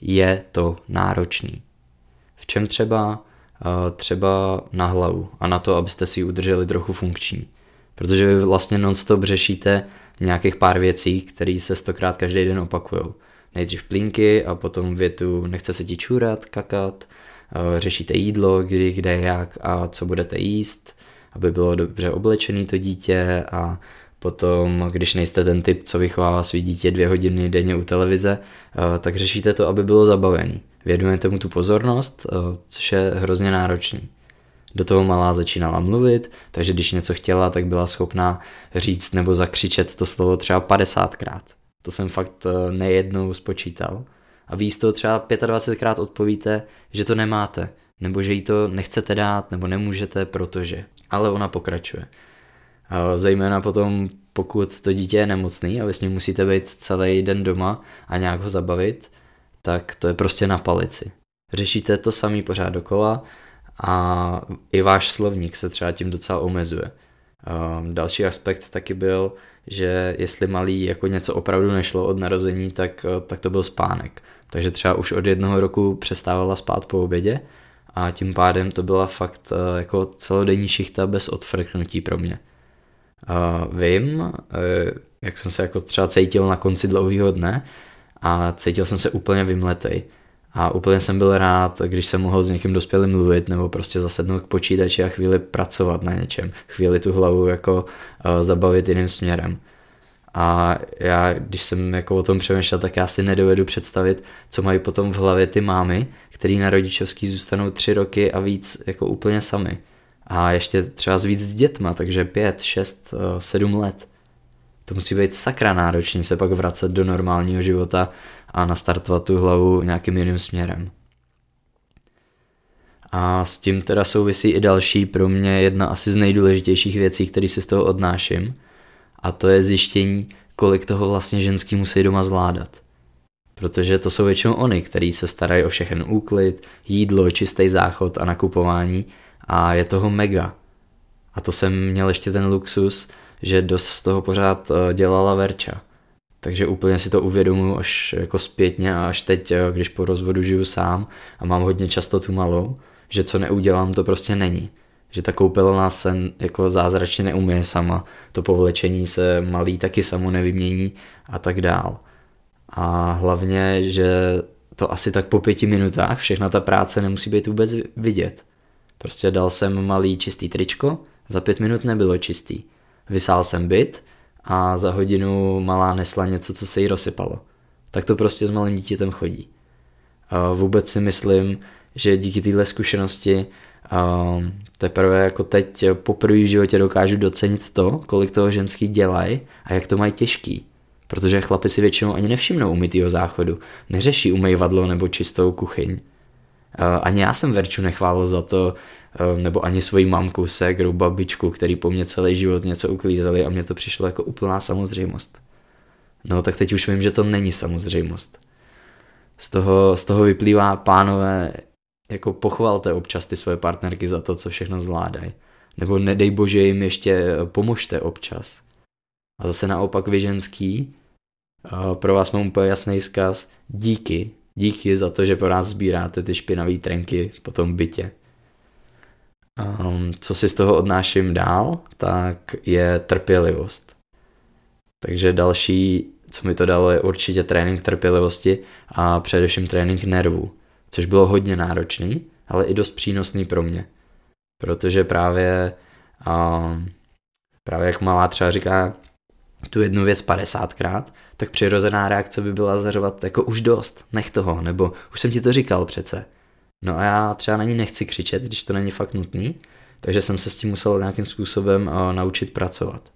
je 0.00 0.44
to 0.52 0.76
náročný. 0.88 1.62
V 2.36 2.46
čem 2.46 2.66
třeba? 2.66 3.24
Eh, 3.60 3.90
třeba 3.90 4.60
na 4.72 4.86
hlavu 4.86 5.28
a 5.40 5.46
na 5.46 5.58
to, 5.58 5.76
abyste 5.76 6.06
si 6.06 6.20
ji 6.20 6.24
udrželi 6.24 6.66
trochu 6.66 6.92
funkční. 6.92 7.48
Protože 7.94 8.26
vy 8.26 8.44
vlastně 8.44 8.78
non-stop 8.78 9.24
řešíte 9.24 9.84
nějakých 10.20 10.56
pár 10.56 10.78
věcí, 10.78 11.22
které 11.22 11.60
se 11.60 11.76
stokrát 11.76 12.16
každý 12.16 12.44
den 12.44 12.58
opakují. 12.58 13.02
Nejdřív 13.54 13.82
plínky 13.82 14.44
a 14.44 14.54
potom 14.54 14.94
větu 14.94 15.46
nechce 15.46 15.72
se 15.72 15.84
ti 15.84 15.96
čůrat, 15.96 16.44
kakat, 16.44 17.08
eh, 17.54 17.80
řešíte 17.80 18.14
jídlo, 18.14 18.62
kdy, 18.62 18.92
kde, 18.92 19.20
jak 19.20 19.58
a 19.60 19.88
co 19.88 20.06
budete 20.06 20.38
jíst, 20.38 20.96
aby 21.32 21.50
bylo 21.50 21.74
dobře 21.74 22.10
oblečený 22.10 22.66
to 22.66 22.78
dítě 22.78 23.44
a 23.52 23.80
Potom, 24.22 24.88
když 24.92 25.14
nejste 25.14 25.44
ten 25.44 25.62
typ, 25.62 25.82
co 25.84 25.98
vychovává 25.98 26.42
svý 26.42 26.62
dítě 26.62 26.90
dvě 26.90 27.08
hodiny 27.08 27.48
denně 27.48 27.76
u 27.76 27.84
televize, 27.84 28.38
eh, 28.38 28.98
tak 28.98 29.16
řešíte 29.16 29.52
to, 29.52 29.68
aby 29.68 29.84
bylo 29.84 30.04
zabavený. 30.04 30.60
Věnujete 30.84 31.28
mu 31.28 31.38
tu 31.38 31.48
pozornost, 31.48 32.26
eh, 32.32 32.36
což 32.68 32.92
je 32.92 33.12
hrozně 33.14 33.50
náročný. 33.50 34.08
Do 34.74 34.84
toho 34.84 35.04
malá 35.04 35.34
začínala 35.34 35.80
mluvit, 35.80 36.30
takže 36.50 36.72
když 36.72 36.92
něco 36.92 37.14
chtěla, 37.14 37.50
tak 37.50 37.66
byla 37.66 37.86
schopná 37.86 38.40
říct 38.74 39.12
nebo 39.12 39.34
zakřičet 39.34 39.94
to 39.94 40.06
slovo 40.06 40.36
třeba 40.36 40.60
50krát. 40.60 41.42
To 41.82 41.90
jsem 41.90 42.08
fakt 42.08 42.46
eh, 42.46 42.72
nejednou 42.72 43.34
spočítal. 43.34 44.04
A 44.48 44.56
vy 44.56 44.70
toho 44.70 44.92
třeba 44.92 45.26
25krát 45.28 46.02
odpovíte, 46.02 46.62
že 46.90 47.04
to 47.04 47.14
nemáte, 47.14 47.68
nebo 48.00 48.22
že 48.22 48.32
jí 48.32 48.42
to 48.42 48.68
nechcete 48.68 49.14
dát, 49.14 49.50
nebo 49.50 49.66
nemůžete, 49.66 50.24
protože. 50.24 50.84
Ale 51.10 51.30
ona 51.30 51.48
pokračuje. 51.48 52.06
Zejména 53.16 53.60
potom, 53.60 54.08
pokud 54.32 54.80
to 54.80 54.92
dítě 54.92 55.16
je 55.16 55.26
nemocný 55.26 55.80
a 55.80 55.84
vy 55.84 55.94
s 55.94 56.00
ním 56.00 56.12
musíte 56.12 56.46
být 56.46 56.68
celý 56.68 57.22
den 57.22 57.44
doma 57.44 57.82
a 58.08 58.18
nějak 58.18 58.40
ho 58.40 58.50
zabavit, 58.50 59.12
tak 59.62 59.94
to 59.94 60.08
je 60.08 60.14
prostě 60.14 60.46
na 60.46 60.58
palici. 60.58 61.12
Řešíte 61.52 61.96
to 61.96 62.12
samý 62.12 62.42
pořád 62.42 62.68
dokola 62.68 63.22
a 63.84 64.42
i 64.72 64.82
váš 64.82 65.10
slovník 65.10 65.56
se 65.56 65.68
třeba 65.68 65.92
tím 65.92 66.10
docela 66.10 66.38
omezuje. 66.38 66.90
Další 67.92 68.24
aspekt 68.24 68.70
taky 68.70 68.94
byl, 68.94 69.32
že 69.66 70.16
jestli 70.18 70.46
malý 70.46 70.84
jako 70.84 71.06
něco 71.06 71.34
opravdu 71.34 71.70
nešlo 71.70 72.06
od 72.06 72.18
narození, 72.18 72.70
tak, 72.70 73.06
tak 73.26 73.40
to 73.40 73.50
byl 73.50 73.62
spánek. 73.62 74.22
Takže 74.50 74.70
třeba 74.70 74.94
už 74.94 75.12
od 75.12 75.26
jednoho 75.26 75.60
roku 75.60 75.94
přestávala 75.94 76.56
spát 76.56 76.86
po 76.86 77.02
obědě 77.02 77.40
a 77.94 78.10
tím 78.10 78.34
pádem 78.34 78.70
to 78.70 78.82
byla 78.82 79.06
fakt 79.06 79.52
jako 79.78 80.06
celodenní 80.06 80.68
šichta 80.68 81.06
bez 81.06 81.28
odfrknutí 81.28 82.00
pro 82.00 82.18
mě. 82.18 82.38
Uh, 83.30 83.78
vím, 83.80 84.32
jak 85.22 85.38
jsem 85.38 85.50
se 85.50 85.62
jako 85.62 85.80
třeba 85.80 86.08
cítil 86.08 86.48
na 86.48 86.56
konci 86.56 86.88
dlouhého 86.88 87.32
dne 87.32 87.64
a 88.22 88.52
cítil 88.52 88.84
jsem 88.84 88.98
se 88.98 89.10
úplně 89.10 89.44
vymletej. 89.44 90.02
A 90.54 90.74
úplně 90.74 91.00
jsem 91.00 91.18
byl 91.18 91.38
rád, 91.38 91.80
když 91.86 92.06
jsem 92.06 92.20
mohl 92.20 92.42
s 92.42 92.50
někým 92.50 92.72
dospělým 92.72 93.10
mluvit 93.10 93.48
nebo 93.48 93.68
prostě 93.68 94.00
zasednout 94.00 94.42
k 94.42 94.46
počítači 94.46 95.04
a 95.04 95.08
chvíli 95.08 95.38
pracovat 95.38 96.02
na 96.02 96.14
něčem. 96.14 96.52
Chvíli 96.68 97.00
tu 97.00 97.12
hlavu 97.12 97.46
jako 97.46 97.74
uh, 97.74 98.42
zabavit 98.42 98.88
jiným 98.88 99.08
směrem. 99.08 99.58
A 100.34 100.78
já, 101.00 101.32
když 101.32 101.62
jsem 101.62 101.94
jako 101.94 102.16
o 102.16 102.22
tom 102.22 102.38
přemýšlel, 102.38 102.80
tak 102.80 102.96
já 102.96 103.06
si 103.06 103.22
nedovedu 103.22 103.64
představit, 103.64 104.24
co 104.50 104.62
mají 104.62 104.78
potom 104.78 105.12
v 105.12 105.16
hlavě 105.16 105.46
ty 105.46 105.60
mámy, 105.60 106.06
který 106.30 106.58
na 106.58 106.70
rodičovský 106.70 107.28
zůstanou 107.28 107.70
tři 107.70 107.94
roky 107.94 108.32
a 108.32 108.40
víc 108.40 108.82
jako 108.86 109.06
úplně 109.06 109.40
sami 109.40 109.78
a 110.26 110.52
ještě 110.52 110.82
třeba 110.82 111.18
s 111.18 111.24
víc 111.24 111.40
s 111.40 111.54
dětma, 111.54 111.94
takže 111.94 112.24
pět, 112.24 112.60
šest, 112.60 113.14
eh, 113.14 113.40
sedm 113.40 113.74
let. 113.74 114.08
To 114.84 114.94
musí 114.94 115.14
být 115.14 115.34
sakra 115.34 115.72
náročný 115.72 116.24
se 116.24 116.36
pak 116.36 116.52
vracet 116.52 116.90
do 116.90 117.04
normálního 117.04 117.62
života 117.62 118.08
a 118.52 118.64
nastartovat 118.64 119.24
tu 119.24 119.38
hlavu 119.38 119.82
nějakým 119.82 120.16
jiným 120.16 120.38
směrem. 120.38 120.90
A 123.12 123.44
s 123.44 123.58
tím 123.58 123.82
teda 123.82 124.04
souvisí 124.04 124.50
i 124.50 124.60
další 124.60 125.06
pro 125.06 125.28
mě 125.28 125.60
jedna 125.60 125.86
asi 125.86 126.10
z 126.10 126.16
nejdůležitějších 126.16 126.98
věcí, 126.98 127.26
které 127.26 127.48
si 127.48 127.62
z 127.62 127.66
toho 127.66 127.84
odnáším. 127.84 128.54
A 129.18 129.32
to 129.32 129.48
je 129.48 129.62
zjištění, 129.62 130.28
kolik 130.56 130.86
toho 130.86 131.08
vlastně 131.08 131.42
ženský 131.42 131.76
musí 131.76 132.02
doma 132.02 132.24
zvládat. 132.24 132.82
Protože 133.54 133.98
to 133.98 134.10
jsou 134.10 134.24
většinou 134.24 134.54
oni, 134.54 134.82
kteří 134.82 135.12
se 135.12 135.26
starají 135.26 135.64
o 135.64 135.68
všechen 135.68 136.04
úklid, 136.08 136.66
jídlo, 136.88 137.30
čistý 137.30 137.68
záchod 137.68 138.18
a 138.18 138.24
nakupování 138.24 139.06
a 139.40 139.74
je 139.74 139.84
toho 139.84 140.10
mega. 140.10 140.54
A 141.34 141.40
to 141.40 141.52
jsem 141.52 141.90
měl 141.90 142.08
ještě 142.08 142.32
ten 142.32 142.46
luxus, 142.46 143.08
že 143.42 143.62
dost 143.62 143.86
z 143.86 144.02
toho 144.02 144.22
pořád 144.22 144.70
eh, 144.70 144.94
dělala 144.94 145.34
Verča. 145.34 145.80
Takže 146.44 146.66
úplně 146.66 146.98
si 146.98 147.10
to 147.10 147.20
uvědomuji 147.22 147.78
až 147.78 148.14
jako 148.18 148.38
zpětně 148.38 148.94
a 148.94 149.06
až 149.06 149.22
teď, 149.22 149.50
eh, 149.50 149.58
když 149.72 149.88
po 149.88 150.04
rozvodu 150.04 150.42
žiju 150.42 150.64
sám 150.64 151.06
a 151.38 151.44
mám 151.44 151.62
hodně 151.62 151.88
často 151.88 152.20
tu 152.20 152.32
malou, 152.32 152.76
že 153.08 153.24
co 153.24 153.38
neudělám, 153.38 153.94
to 153.94 154.04
prostě 154.04 154.36
není. 154.36 154.70
Že 155.10 155.22
ta 155.22 155.32
koupelná 155.32 155.90
se 155.90 156.16
jako 156.38 156.70
zázračně 156.70 157.24
neumí 157.24 157.62
sama, 157.62 158.04
to 158.32 158.42
povlečení 158.42 159.06
se 159.06 159.40
malý 159.40 159.78
taky 159.78 160.02
samo 160.02 160.30
nevymění 160.30 160.92
a 161.26 161.38
tak 161.38 161.60
dál. 161.60 162.00
A 162.68 163.12
hlavně, 163.12 163.82
že 163.82 164.42
to 164.76 164.92
asi 164.92 165.12
tak 165.12 165.26
po 165.26 165.40
pěti 165.40 165.66
minutách 165.66 166.18
všechna 166.18 166.48
ta 166.48 166.60
práce 166.60 167.02
nemusí 167.02 167.30
být 167.30 167.46
vůbec 167.46 167.74
vidět. 167.96 168.44
Prostě 168.98 169.30
dal 169.30 169.50
jsem 169.50 169.86
malý 169.86 170.16
čistý 170.16 170.48
tričko, 170.48 170.98
za 171.28 171.40
pět 171.40 171.60
minut 171.60 171.84
nebylo 171.84 172.18
čistý. 172.18 172.62
Vysál 173.10 173.44
jsem 173.44 173.68
byt 173.68 174.02
a 174.44 174.76
za 174.76 174.90
hodinu 174.90 175.60
malá 175.60 175.94
nesla 175.94 176.26
něco, 176.26 176.54
co 176.54 176.66
se 176.66 176.80
jí 176.80 176.88
rozsypalo. 176.88 177.40
tak 177.92 178.04
to 178.04 178.16
prostě 178.16 178.46
s 178.46 178.50
malým 178.50 178.76
dítětem 178.76 179.10
chodí. 179.10 179.48
Vůbec 180.54 180.88
si 180.88 181.00
myslím, 181.00 181.58
že 181.94 182.16
díky 182.16 182.40
téhle 182.40 182.66
zkušenosti 182.66 183.46
teprve 184.78 185.24
jako 185.24 185.44
teď 185.44 185.84
poprvé 185.92 186.38
v 186.38 186.48
životě 186.48 186.78
dokážu 186.78 187.16
docenit 187.16 187.70
to, 187.70 188.00
kolik 188.06 188.30
toho 188.30 188.50
ženský 188.50 188.88
dělají 188.88 189.40
a 189.64 189.74
jak 189.74 189.86
to 189.86 189.96
mají 189.96 190.12
těžký. 190.12 190.66
Protože 191.06 191.40
chlapi 191.40 191.68
si 191.68 191.80
většinou 191.80 192.14
ani 192.14 192.28
nevšimnou 192.28 192.72
umytýho 192.72 193.10
záchodu, 193.10 193.58
neřeší 193.90 194.32
umývadlo 194.32 194.86
nebo 194.86 195.08
čistou 195.08 195.52
kuchyň. 195.52 195.98
Ani 197.02 197.20
já 197.20 197.32
jsem 197.32 197.52
Verču 197.52 197.82
nechválil 197.82 198.26
za 198.26 198.42
to, 198.42 198.74
nebo 199.36 199.64
ani 199.64 199.82
svoji 199.82 200.06
mamku, 200.06 200.46
ségru, 200.46 200.92
babičku, 200.92 201.50
který 201.50 201.76
po 201.76 201.90
mně 201.90 202.04
celý 202.04 202.36
život 202.36 202.64
něco 202.64 202.88
uklízeli 202.88 203.44
a 203.44 203.48
mně 203.48 203.64
to 203.64 203.74
přišlo 203.74 204.06
jako 204.06 204.22
úplná 204.22 204.60
samozřejmost. 204.60 205.42
No 206.24 206.42
tak 206.42 206.56
teď 206.56 206.72
už 206.72 206.88
vím, 206.88 207.02
že 207.02 207.10
to 207.10 207.24
není 207.24 207.52
samozřejmost. 207.52 208.38
Z 209.38 209.50
toho, 209.50 209.96
z 209.96 210.04
toho 210.04 210.22
vyplývá, 210.22 210.76
pánové, 210.76 211.52
jako 212.10 212.32
pochvalte 212.32 212.92
občas 212.92 213.26
ty 213.26 213.36
svoje 213.36 213.56
partnerky 213.56 214.08
za 214.08 214.20
to, 214.20 214.34
co 214.34 214.50
všechno 214.50 214.80
zvládají. 214.80 215.32
Nebo 215.76 215.98
nedej 215.98 216.30
bože 216.30 216.58
jim 216.58 216.82
ještě 216.82 217.26
pomožte 217.44 218.00
občas. 218.00 218.62
A 219.40 219.46
zase 219.46 219.66
naopak 219.66 220.08
vy 220.08 220.20
ženský, 220.20 220.94
pro 221.94 222.14
vás 222.14 222.32
mám 222.32 222.46
úplně 222.46 222.68
jasný 222.68 223.00
vzkaz, 223.00 223.50
díky, 223.68 224.30
díky 224.54 224.96
za 224.96 225.10
to, 225.10 225.24
že 225.24 225.36
pro 225.36 225.48
nás 225.48 225.66
sbíráte 225.66 226.22
ty 226.22 226.34
špinavé 226.34 226.78
trenky 226.78 227.32
po 227.42 227.50
tom 227.50 227.76
bytě. 227.76 228.10
Um, 229.80 230.10
co 230.20 230.34
si 230.34 230.48
z 230.48 230.54
toho 230.54 230.76
odnáším 230.76 231.34
dál, 231.34 231.78
tak 231.96 232.56
je 232.66 232.98
trpělivost. 232.98 233.96
Takže 235.04 235.32
další, 235.32 236.06
co 236.30 236.48
mi 236.48 236.54
to 236.54 236.66
dalo, 236.66 236.90
je 236.90 237.00
určitě 237.00 237.42
trénink 237.42 237.82
trpělivosti 237.82 238.58
a 238.88 239.20
především 239.20 239.66
trénink 239.66 240.04
nervů, 240.04 240.52
což 240.90 241.06
bylo 241.06 241.26
hodně 241.26 241.56
náročný, 241.56 242.24
ale 242.48 242.64
i 242.64 242.74
dost 242.74 242.90
přínosný 242.90 243.44
pro 243.44 243.62
mě. 243.62 243.86
Protože 244.62 245.04
právě, 245.04 245.72
um, 246.26 246.88
právě 247.64 247.86
jak 247.86 248.00
malá 248.00 248.28
třeba 248.28 248.50
říká 248.50 248.96
tu 249.70 249.82
jednu 249.82 250.04
věc 250.04 250.24
50krát, 250.24 251.04
tak 251.36 251.50
přirozená 251.50 252.08
reakce 252.08 252.40
by 252.40 252.52
byla 252.52 252.76
zařovat 252.76 253.24
jako 253.24 253.42
už 253.42 253.60
dost, 253.60 254.04
nech 254.12 254.30
toho, 254.30 254.62
nebo 254.62 254.92
už 255.12 255.20
jsem 255.20 255.30
ti 255.30 255.40
to 255.40 255.52
říkal 255.52 255.84
přece. 255.84 256.24
No 256.82 256.98
a 256.98 257.02
já 257.02 257.34
třeba 257.34 257.56
na 257.56 257.64
ní 257.64 257.74
nechci 257.74 258.06
křičet, 258.06 258.42
když 258.42 258.64
to 258.64 258.72
není 258.72 258.90
fakt 258.90 259.14
nutný, 259.14 259.54
takže 260.00 260.22
jsem 260.22 260.38
se 260.38 260.50
s 260.50 260.56
tím 260.56 260.70
musel 260.70 260.98
nějakým 260.98 261.24
způsobem 261.24 261.86
uh, 261.86 262.12
naučit 262.12 262.52
pracovat. 262.52 263.12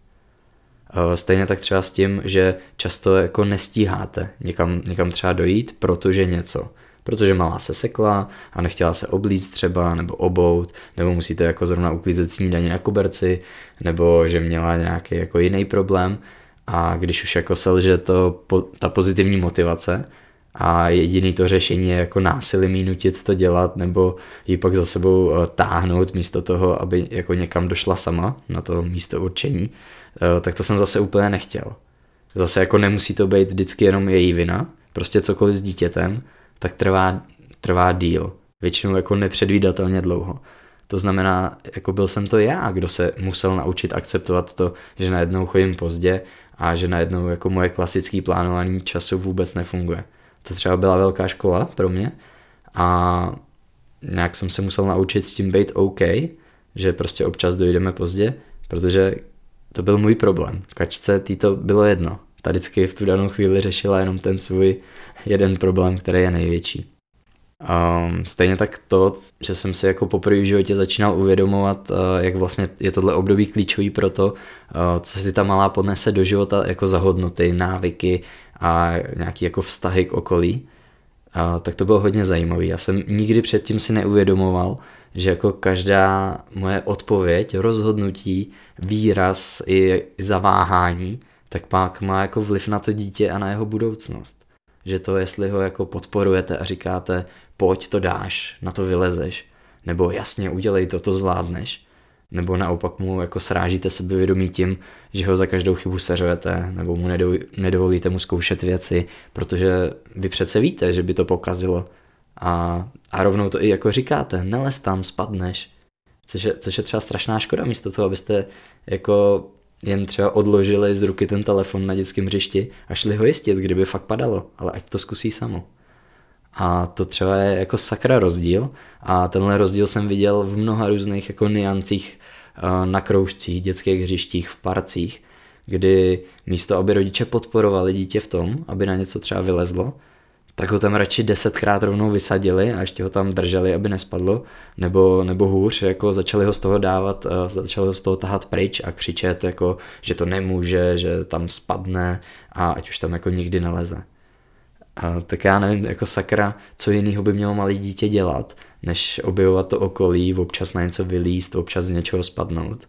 Uh, 0.97 1.13
stejně 1.13 1.47
tak 1.47 1.61
třeba 1.61 1.83
s 1.83 1.91
tím, 1.91 2.23
že 2.25 2.55
často 2.77 3.17
jako 3.17 3.45
nestíháte 3.45 4.31
někam, 4.41 4.83
někam 4.87 5.11
třeba 5.11 5.33
dojít, 5.33 5.77
protože 5.79 6.27
něco. 6.27 6.71
Protože 7.07 7.35
malá 7.35 7.59
se 7.59 7.75
sekla 7.75 8.29
a 8.53 8.62
nechtěla 8.62 8.95
se 8.95 9.07
oblíct 9.07 9.51
třeba, 9.51 9.95
nebo 9.95 10.14
obout, 10.14 10.73
nebo 10.97 11.14
musíte 11.14 11.45
jako 11.45 11.66
zrovna 11.66 11.92
uklízet 11.92 12.31
snídaní 12.31 12.69
na 12.69 12.79
koberci, 12.79 13.40
nebo 13.81 14.29
že 14.29 14.40
měla 14.40 14.77
nějaký 14.77 15.14
jako 15.14 15.38
jiný 15.38 15.64
problém 15.64 16.19
a 16.66 16.97
když 16.97 17.25
už 17.25 17.37
jako 17.37 17.55
selže 17.55 17.99
to, 17.99 18.40
ta 18.79 18.88
pozitivní 18.88 19.37
motivace 19.37 20.09
a 20.55 20.88
jediný 20.88 21.33
to 21.33 21.49
řešení 21.49 21.88
je 21.88 21.97
jako 21.97 22.21
násilím 22.21 22.75
jí 22.77 22.85
nutit 22.85 23.25
to 23.25 23.35
dělat 23.35 23.77
nebo 23.77 24.16
ji 24.47 24.57
pak 24.57 24.75
za 24.75 24.87
sebou 24.87 25.33
eh, 25.35 25.47
táhnout 25.47 26.14
místo 26.14 26.42
toho, 26.42 26.83
aby 26.83 27.09
jako 27.11 27.35
někam 27.35 27.69
došla 27.69 27.97
sama 27.97 28.37
na 28.49 28.61
to 28.61 28.83
místo 28.83 29.21
určení, 29.21 29.71
eh, 29.71 30.40
tak 30.40 30.55
to 30.55 30.62
jsem 30.64 30.79
zase 30.79 31.01
úplně 31.01 31.31
nechtěl. 31.31 31.73
Zase 32.35 32.61
jako 32.61 32.79
nemusí 32.79 33.14
to 33.14 33.27
být 33.27 33.49
vždycky 33.49 33.85
jenom 33.85 34.09
její 34.09 34.33
vina, 34.33 34.66
prostě 34.92 35.21
cokoliv 35.21 35.57
s 35.57 35.62
dítětem, 35.62 36.23
tak 36.59 36.73
trvá, 36.73 37.23
trvá 37.61 37.92
díl. 37.92 38.33
Většinou 38.61 38.97
jako 38.97 39.14
nepředvídatelně 39.14 40.03
dlouho. 40.03 40.40
To 40.87 40.99
znamená, 40.99 41.59
jako 41.75 41.92
byl 41.92 42.09
jsem 42.09 42.27
to 42.27 42.38
já, 42.38 42.71
kdo 42.71 42.88
se 42.88 43.12
musel 43.19 43.57
naučit 43.57 43.92
akceptovat 43.92 44.55
to, 44.55 44.73
že 44.99 45.11
najednou 45.11 45.47
chodím 45.47 45.75
pozdě 45.75 46.21
a 46.59 46.75
že 46.75 46.88
najednou 46.88 47.29
jako 47.29 47.51
moje 47.51 47.69
klasické 47.69 48.23
plánování 48.23 48.81
času 48.81 49.19
vůbec 49.19 49.55
nefunguje. 49.55 50.05
To 50.42 50.55
třeba 50.55 50.77
byla 50.77 50.97
velká 50.97 51.29
škola 51.29 51.64
pro 51.64 51.88
mě 51.88 52.12
a 52.75 53.37
nějak 54.03 54.37
jsem 54.37 54.51
se 54.51 54.62
musel 54.62 54.85
naučit 54.87 55.23
s 55.23 55.35
tím 55.35 55.51
být 55.51 55.73
OK, 55.75 56.01
že 56.75 56.92
prostě 56.92 57.27
občas 57.27 57.57
dojdeme 57.57 57.92
pozdě, 57.92 58.35
protože 58.69 59.14
to 59.73 59.83
byl 59.83 59.99
můj 59.99 60.14
problém. 60.14 60.62
Kačce 60.75 61.21
tý 61.21 61.37
to 61.37 61.57
bylo 61.57 61.85
jedno. 61.85 62.21
Ta 62.47 62.51
vždycky 62.51 62.87
v 62.87 62.95
tu 62.95 63.05
danou 63.05 63.29
chvíli 63.29 63.61
řešila 63.61 64.01
jenom 64.01 64.19
ten 64.19 64.39
svůj 64.39 64.77
jeden 65.27 65.57
problém, 65.57 65.99
který 65.99 66.21
je 66.21 66.31
největší. 66.31 66.91
Um, 68.09 68.25
stejně 68.25 68.57
tak 68.57 68.81
to, 68.89 69.13
že 69.41 69.55
jsem 69.55 69.75
si 69.75 69.87
jako 69.87 70.07
poprvé 70.07 70.41
v 70.41 70.45
životě 70.45 70.77
začínal 70.77 71.19
uvědomovat, 71.19 71.91
uh, 71.91 71.97
jak 72.19 72.37
vlastně 72.37 72.69
je 72.81 72.93
tohle 72.93 73.15
období 73.15 73.47
klíčový 73.47 73.91
pro 73.91 74.11
to, 74.11 74.27
uh, 74.27 74.35
co 75.01 75.19
si 75.19 75.33
ta 75.33 75.43
malá 75.43 75.69
podnese 75.69 76.13
do 76.13 76.25
života 76.25 76.65
jako 76.67 76.87
za 76.87 76.99
hodnoty, 76.99 77.53
návyky 77.53 78.21
a 78.61 78.93
nějaký 79.17 79.45
jako 79.45 79.63
vztahy 79.63 80.05
k 80.05 80.13
okolí, 80.13 80.69
uh, 81.37 81.61
tak 81.61 81.75
to 81.75 81.85
bylo 81.85 82.01
hodně 82.01 82.25
zajímavé. 82.25 82.67
Já 82.67 82.79
jsem 82.79 83.03
nikdy 83.09 83.43
předtím 83.43 83.79
si 83.79 83.93
neuvědomoval, 83.93 84.77
že 85.15 85.31
jako 85.31 85.53
každá 85.53 86.39
moje 86.55 86.83
odpověď, 86.85 87.59
rozhodnutí, 87.59 88.51
výraz 88.79 89.63
i 89.67 90.05
zaváhání, 90.19 91.21
tak 91.57 91.66
pak 91.66 92.01
má 92.01 92.23
jako 92.23 92.40
vliv 92.40 92.69
na 92.69 92.79
to 92.79 92.92
dítě 92.92 93.31
a 93.31 93.38
na 93.38 93.51
jeho 93.51 93.64
budoucnost. 93.64 94.45
Že 94.85 94.99
to, 94.99 95.16
jestli 95.16 95.51
ho 95.51 95.61
jako 95.61 95.87
podporujete 95.87 96.59
a 96.59 96.64
říkáte, 96.64 97.27
pojď 97.57 97.88
to 97.88 98.01
dáš, 98.01 98.57
na 98.62 98.73
to 98.73 98.85
vylezeš, 98.87 99.45
nebo 99.87 100.11
jasně 100.11 100.51
udělej 100.51 100.87
to, 100.87 101.01
to 101.01 101.12
zvládneš, 101.12 101.87
nebo 102.31 102.57
naopak 102.57 102.99
mu 102.99 103.21
jako 103.21 103.40
srážíte 103.40 103.90
sebevědomí 103.90 104.49
tím, 104.49 104.79
že 105.12 105.27
ho 105.27 105.37
za 105.37 105.47
každou 105.47 105.75
chybu 105.75 105.99
seřujete, 105.99 106.73
nebo 106.73 106.97
mu 106.97 107.09
nedovolíte 107.57 108.11
mu 108.11 108.19
zkoušet 108.19 108.62
věci, 108.62 109.07
protože 109.33 109.90
vy 110.16 110.29
přece 110.29 110.61
víte, 110.61 110.92
že 110.92 111.03
by 111.03 111.14
to 111.14 111.25
pokazilo. 111.25 111.88
A, 112.40 112.88
a 113.11 113.23
rovnou 113.23 113.49
to 113.49 113.62
i 113.62 113.69
jako 113.69 113.92
říkáte, 113.92 114.45
nelez 114.45 114.79
tam, 114.79 115.05
spadneš. 115.05 115.71
Což 116.27 116.42
je, 116.42 116.55
což 116.59 116.79
je 116.79 116.85
třeba 116.85 117.01
strašná 117.01 117.38
škoda 117.38 117.64
místo 117.64 117.92
toho, 117.92 118.07
abyste 118.07 118.47
jako 118.87 119.47
jen 119.83 120.07
třeba 120.07 120.37
odložili 120.37 120.95
z 120.95 121.03
ruky 121.03 121.27
ten 121.27 121.43
telefon 121.43 121.87
na 121.87 121.95
dětském 121.95 122.27
hřišti 122.27 122.71
a 122.89 122.95
šli 122.95 123.17
ho 123.17 123.25
jistit, 123.25 123.59
kdyby 123.59 123.85
fakt 123.85 124.03
padalo, 124.03 124.47
ale 124.59 124.73
ať 124.73 124.91
to 124.91 124.99
zkusí 124.99 125.31
samo. 125.31 125.67
A 126.55 126.87
to 126.87 127.05
třeba 127.05 127.37
je 127.37 127.59
jako 127.59 127.79
sakra 127.79 128.19
rozdíl 128.19 128.71
a 129.01 129.29
tenhle 129.29 129.59
rozdíl 129.59 129.87
jsem 129.87 130.09
viděl 130.09 130.43
v 130.43 130.57
mnoha 130.57 130.89
různých 130.89 131.29
jako 131.29 131.49
niancích 131.49 132.19
eh, 132.57 132.87
na 132.87 133.01
kroužcích, 133.01 133.61
dětských 133.61 134.03
hřištích, 134.03 134.49
v 134.49 134.57
parcích, 134.57 135.23
kdy 135.67 136.23
místo, 136.47 136.77
aby 136.77 136.95
rodiče 136.95 137.25
podporovali 137.25 137.93
dítě 137.93 138.21
v 138.21 138.27
tom, 138.27 138.65
aby 138.69 138.87
na 138.87 138.97
něco 138.97 139.19
třeba 139.19 139.41
vylezlo, 139.41 139.93
tak 140.59 140.71
ho 140.71 140.79
tam 140.79 140.95
radši 140.95 141.23
desetkrát 141.23 141.83
rovnou 141.83 142.11
vysadili 142.11 142.73
a 142.73 142.81
ještě 142.81 143.03
ho 143.03 143.11
tam 143.11 143.33
drželi, 143.33 143.75
aby 143.75 143.88
nespadlo, 143.88 144.42
nebo, 144.77 145.25
nebo 145.25 145.49
hůř, 145.49 145.83
jako 145.83 146.12
začali 146.12 146.45
ho 146.45 146.53
z 146.53 146.61
toho 146.61 146.79
dávat, 146.79 147.27
eh, 147.27 147.49
začali 147.49 147.87
ho 147.87 147.95
z 147.95 148.03
toho 148.03 148.16
tahat 148.16 148.47
pryč 148.47 148.81
a 148.85 148.92
křičet, 148.92 149.45
jako, 149.45 149.77
že 150.03 150.14
to 150.14 150.27
nemůže, 150.27 150.99
že 150.99 151.25
tam 151.25 151.49
spadne 151.49 152.21
a 152.53 152.71
ať 152.71 152.88
už 152.88 152.99
tam 152.99 153.12
jako 153.12 153.31
nikdy 153.31 153.61
neleze. 153.61 154.03
A 154.97 155.21
tak 155.21 155.45
já 155.45 155.59
nevím, 155.59 155.85
jako 155.85 156.07
sakra, 156.07 156.55
co 156.79 156.90
jiného 156.90 157.23
by 157.23 157.33
mělo 157.33 157.55
malé 157.55 157.75
dítě 157.75 158.09
dělat, 158.09 158.57
než 158.83 159.21
objevovat 159.25 159.69
to 159.69 159.81
okolí, 159.81 160.35
občas 160.35 160.75
na 160.75 160.83
něco 160.83 161.05
vylíst, 161.05 161.55
občas 161.55 161.85
z 161.85 161.90
něčeho 161.90 162.23
spadnout. 162.23 162.88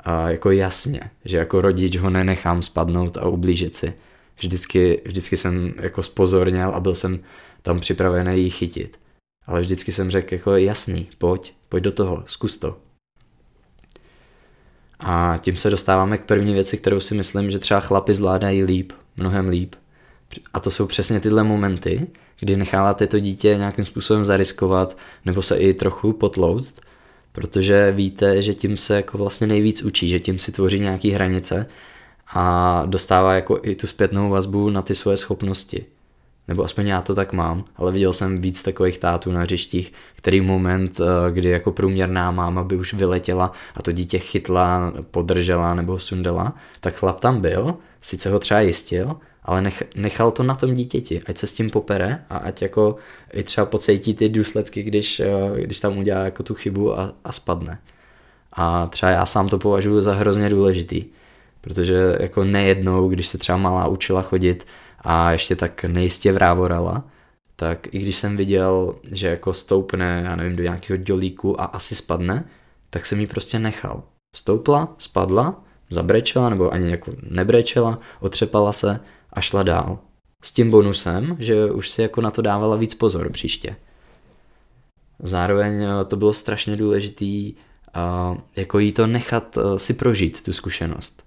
A 0.00 0.30
jako 0.30 0.50
jasně, 0.50 1.00
že 1.24 1.36
jako 1.36 1.60
rodič 1.60 1.96
ho 1.96 2.10
nenechám 2.10 2.62
spadnout 2.62 3.16
a 3.16 3.28
ublížit 3.28 3.76
si. 3.76 3.94
Vždycky, 4.38 5.02
vždycky 5.04 5.36
jsem 5.36 5.74
jako 5.76 6.02
spozorněl 6.02 6.70
a 6.70 6.80
byl 6.80 6.94
jsem 6.94 7.20
tam 7.62 7.80
připravený 7.80 8.42
jí 8.42 8.50
chytit. 8.50 8.98
Ale 9.46 9.60
vždycky 9.60 9.92
jsem 9.92 10.10
řekl 10.10 10.34
jako 10.34 10.56
jasný, 10.56 11.08
pojď, 11.18 11.54
pojď 11.68 11.84
do 11.84 11.92
toho, 11.92 12.24
zkus 12.26 12.58
to. 12.58 12.78
A 15.00 15.38
tím 15.42 15.56
se 15.56 15.70
dostáváme 15.70 16.18
k 16.18 16.24
první 16.24 16.52
věci, 16.54 16.78
kterou 16.78 17.00
si 17.00 17.14
myslím, 17.14 17.50
že 17.50 17.58
třeba 17.58 17.80
chlapi 17.80 18.14
zvládají 18.14 18.64
líp, 18.64 18.92
mnohem 19.16 19.48
líp. 19.48 19.74
A 20.54 20.60
to 20.60 20.70
jsou 20.70 20.86
přesně 20.86 21.20
tyhle 21.20 21.44
momenty, 21.44 22.06
kdy 22.40 22.56
necháváte 22.56 23.06
to 23.06 23.18
dítě 23.18 23.56
nějakým 23.56 23.84
způsobem 23.84 24.24
zariskovat 24.24 24.98
nebo 25.24 25.42
se 25.42 25.56
i 25.56 25.74
trochu 25.74 26.12
potlouct, 26.12 26.80
protože 27.32 27.92
víte, 27.92 28.42
že 28.42 28.54
tím 28.54 28.76
se 28.76 28.96
jako 28.96 29.18
vlastně 29.18 29.46
nejvíc 29.46 29.82
učí, 29.82 30.08
že 30.08 30.20
tím 30.20 30.38
si 30.38 30.52
tvoří 30.52 30.80
nějaký 30.80 31.10
hranice 31.10 31.66
a 32.32 32.82
dostává 32.86 33.34
jako 33.34 33.58
i 33.62 33.74
tu 33.74 33.86
zpětnou 33.86 34.30
vazbu 34.30 34.70
na 34.70 34.82
ty 34.82 34.94
svoje 34.94 35.16
schopnosti. 35.16 35.86
Nebo 36.48 36.64
aspoň 36.64 36.86
já 36.86 37.02
to 37.02 37.14
tak 37.14 37.32
mám, 37.32 37.64
ale 37.76 37.92
viděl 37.92 38.12
jsem 38.12 38.40
víc 38.40 38.62
takových 38.62 38.98
tátů 38.98 39.32
na 39.32 39.40
hřištích, 39.40 39.92
který 40.14 40.40
moment, 40.40 41.00
eh, 41.00 41.32
kdy 41.32 41.48
jako 41.48 41.72
průměrná 41.72 42.30
máma 42.30 42.64
by 42.64 42.76
už 42.76 42.94
vyletěla 42.94 43.52
a 43.74 43.82
to 43.82 43.92
dítě 43.92 44.18
chytla, 44.18 44.92
podržela 45.10 45.74
nebo 45.74 45.98
sundala, 45.98 46.56
tak 46.80 46.94
chlap 46.94 47.20
tam 47.20 47.40
byl, 47.40 47.74
sice 48.00 48.30
ho 48.30 48.38
třeba 48.38 48.60
jistil, 48.60 49.16
ale 49.44 49.62
nech, 49.62 49.82
nechal 49.96 50.30
to 50.30 50.42
na 50.42 50.54
tom 50.54 50.74
dítěti, 50.74 51.22
ať 51.26 51.38
se 51.38 51.46
s 51.46 51.52
tím 51.52 51.70
popere 51.70 52.24
a 52.30 52.36
ať 52.36 52.62
jako 52.62 52.96
i 53.32 53.42
třeba 53.42 53.66
pocítí 53.66 54.14
ty 54.14 54.28
důsledky, 54.28 54.82
když, 54.82 55.20
eh, 55.20 55.60
když 55.60 55.80
tam 55.80 55.98
udělá 55.98 56.20
jako 56.20 56.42
tu 56.42 56.54
chybu 56.54 56.98
a, 56.98 57.14
a 57.24 57.32
spadne. 57.32 57.78
A 58.52 58.86
třeba 58.86 59.12
já 59.12 59.26
sám 59.26 59.48
to 59.48 59.58
považuji 59.58 60.00
za 60.00 60.14
hrozně 60.14 60.48
důležitý, 60.48 61.04
protože 61.62 62.16
jako 62.20 62.44
nejednou, 62.44 63.08
když 63.08 63.28
se 63.28 63.38
třeba 63.38 63.58
malá 63.58 63.86
učila 63.86 64.22
chodit 64.22 64.66
a 65.00 65.32
ještě 65.32 65.56
tak 65.56 65.84
nejistě 65.84 66.32
vrávorala, 66.32 67.04
tak 67.56 67.94
i 67.94 67.98
když 67.98 68.16
jsem 68.16 68.36
viděl, 68.36 68.94
že 69.12 69.28
jako 69.28 69.54
stoupne, 69.54 70.22
já 70.24 70.36
nevím, 70.36 70.56
do 70.56 70.62
nějakého 70.62 70.96
dělíku 70.96 71.60
a 71.60 71.64
asi 71.64 71.94
spadne, 71.94 72.44
tak 72.90 73.06
jsem 73.06 73.20
ji 73.20 73.26
prostě 73.26 73.58
nechal. 73.58 74.02
Stoupla, 74.36 74.94
spadla, 74.98 75.64
zabrečela 75.90 76.48
nebo 76.48 76.70
ani 76.70 76.90
jako 76.90 77.12
nebrečela, 77.22 77.98
otřepala 78.20 78.72
se 78.72 79.00
a 79.32 79.40
šla 79.40 79.62
dál. 79.62 79.98
S 80.44 80.52
tím 80.52 80.70
bonusem, 80.70 81.36
že 81.38 81.70
už 81.70 81.90
si 81.90 82.02
jako 82.02 82.20
na 82.20 82.30
to 82.30 82.42
dávala 82.42 82.76
víc 82.76 82.94
pozor 82.94 83.32
příště. 83.32 83.76
Zároveň 85.18 85.82
eh, 85.82 86.04
to 86.04 86.16
bylo 86.16 86.32
strašně 86.32 86.76
důležitý 86.76 87.54
uh, 87.96 88.38
jako 88.56 88.78
jí 88.78 88.92
to 88.92 89.06
nechat 89.06 89.56
uh, 89.56 89.76
si 89.76 89.94
prožít 89.94 90.42
tu 90.42 90.52
zkušenost. 90.52 91.22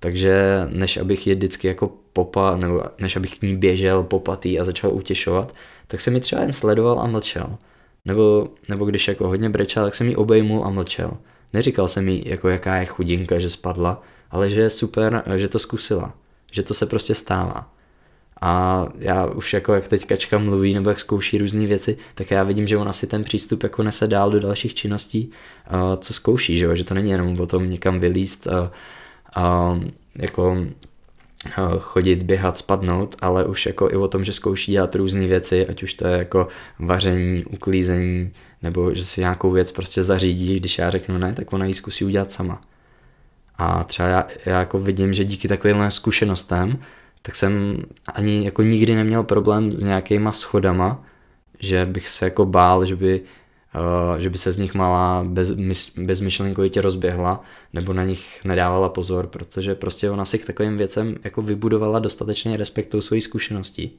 Takže 0.00 0.66
než 0.70 0.96
abych 0.96 1.26
je 1.26 1.34
vždycky 1.34 1.68
jako 1.68 1.92
popa, 2.12 2.56
nebo 2.56 2.82
než 2.98 3.16
abych 3.16 3.38
k 3.38 3.42
ní 3.42 3.56
běžel 3.56 4.02
popatý 4.02 4.60
a 4.60 4.64
začal 4.64 4.94
utěšovat, 4.94 5.54
tak 5.86 6.00
jsem 6.00 6.14
ji 6.14 6.20
třeba 6.20 6.42
jen 6.42 6.52
sledoval 6.52 7.00
a 7.00 7.06
mlčel. 7.06 7.56
Nebo, 8.04 8.48
nebo 8.68 8.84
když 8.84 9.08
jako 9.08 9.28
hodně 9.28 9.50
brečel, 9.50 9.84
tak 9.84 9.94
jsem 9.94 10.08
ji 10.08 10.16
obejmul 10.16 10.64
a 10.64 10.70
mlčel. 10.70 11.10
Neříkal 11.52 11.88
jsem 11.88 12.08
jí, 12.08 12.22
jako 12.26 12.48
jaká 12.48 12.76
je 12.76 12.86
chudinka, 12.86 13.38
že 13.38 13.50
spadla, 13.50 14.02
ale 14.30 14.50
že 14.50 14.60
je 14.60 14.70
super, 14.70 15.22
že 15.36 15.48
to 15.48 15.58
zkusila. 15.58 16.14
Že 16.52 16.62
to 16.62 16.74
se 16.74 16.86
prostě 16.86 17.14
stává. 17.14 17.72
A 18.40 18.86
já 18.98 19.26
už 19.26 19.52
jako 19.52 19.74
jak 19.74 19.88
teď 19.88 20.06
kačka 20.06 20.38
mluví 20.38 20.74
nebo 20.74 20.88
jak 20.88 20.98
zkouší 20.98 21.38
různé 21.38 21.66
věci, 21.66 21.98
tak 22.14 22.30
já 22.30 22.42
vidím, 22.42 22.66
že 22.66 22.76
ona 22.76 22.92
si 22.92 23.06
ten 23.06 23.24
přístup 23.24 23.62
jako 23.62 23.82
nese 23.82 24.06
dál 24.06 24.30
do 24.30 24.40
dalších 24.40 24.74
činností, 24.74 25.30
co 25.98 26.14
zkouší, 26.14 26.58
že, 26.58 26.76
že 26.76 26.84
to 26.84 26.94
není 26.94 27.10
jenom 27.10 27.40
o 27.40 27.46
tom 27.46 27.70
někam 27.70 28.00
vylíst 28.00 28.46
a, 28.46 28.70
a 29.36 29.78
jako 30.18 30.66
chodit, 31.78 32.22
běhat, 32.22 32.58
spadnout, 32.58 33.16
ale 33.20 33.44
už 33.44 33.66
jako 33.66 33.90
i 33.90 33.96
o 33.96 34.08
tom, 34.08 34.24
že 34.24 34.32
zkouší 34.32 34.72
dělat 34.72 34.94
různé 34.94 35.26
věci, 35.26 35.66
ať 35.66 35.82
už 35.82 35.94
to 35.94 36.06
je 36.06 36.18
jako 36.18 36.48
vaření, 36.78 37.44
uklízení, 37.44 38.32
nebo 38.62 38.94
že 38.94 39.04
si 39.04 39.20
nějakou 39.20 39.50
věc 39.50 39.72
prostě 39.72 40.02
zařídí, 40.02 40.60
když 40.60 40.78
já 40.78 40.90
řeknu 40.90 41.18
ne, 41.18 41.32
tak 41.32 41.52
ona 41.52 41.66
ji 41.66 41.74
zkusí 41.74 42.04
udělat 42.04 42.32
sama. 42.32 42.60
A 43.58 43.84
třeba 43.84 44.08
já, 44.08 44.26
já 44.46 44.58
jako 44.58 44.78
vidím, 44.78 45.12
že 45.12 45.24
díky 45.24 45.48
takovým 45.48 45.90
zkušenostem, 45.90 46.78
tak 47.22 47.34
jsem 47.34 47.82
ani 48.14 48.44
jako 48.44 48.62
nikdy 48.62 48.94
neměl 48.94 49.22
problém 49.22 49.72
s 49.72 49.82
nějakýma 49.82 50.32
schodama, 50.32 51.02
že 51.58 51.86
bych 51.86 52.08
se 52.08 52.24
jako 52.24 52.44
bál, 52.46 52.86
že 52.86 52.96
by, 52.96 53.20
že 54.18 54.30
by 54.30 54.38
se 54.38 54.52
z 54.52 54.58
nich 54.58 54.74
malá 54.74 55.24
bez, 55.24 55.52
bezmyšlenkovitě 55.96 56.80
rozběhla, 56.80 57.42
nebo 57.72 57.92
na 57.92 58.04
nich 58.04 58.44
nedávala 58.44 58.88
pozor, 58.88 59.26
protože 59.26 59.74
prostě 59.74 60.10
ona 60.10 60.24
si 60.24 60.38
k 60.38 60.46
takovým 60.46 60.78
věcem 60.78 61.16
jako 61.24 61.42
vybudovala 61.42 61.98
dostatečně 61.98 62.56
respektou 62.56 63.00
svojí 63.00 63.20
zkušeností. 63.20 63.98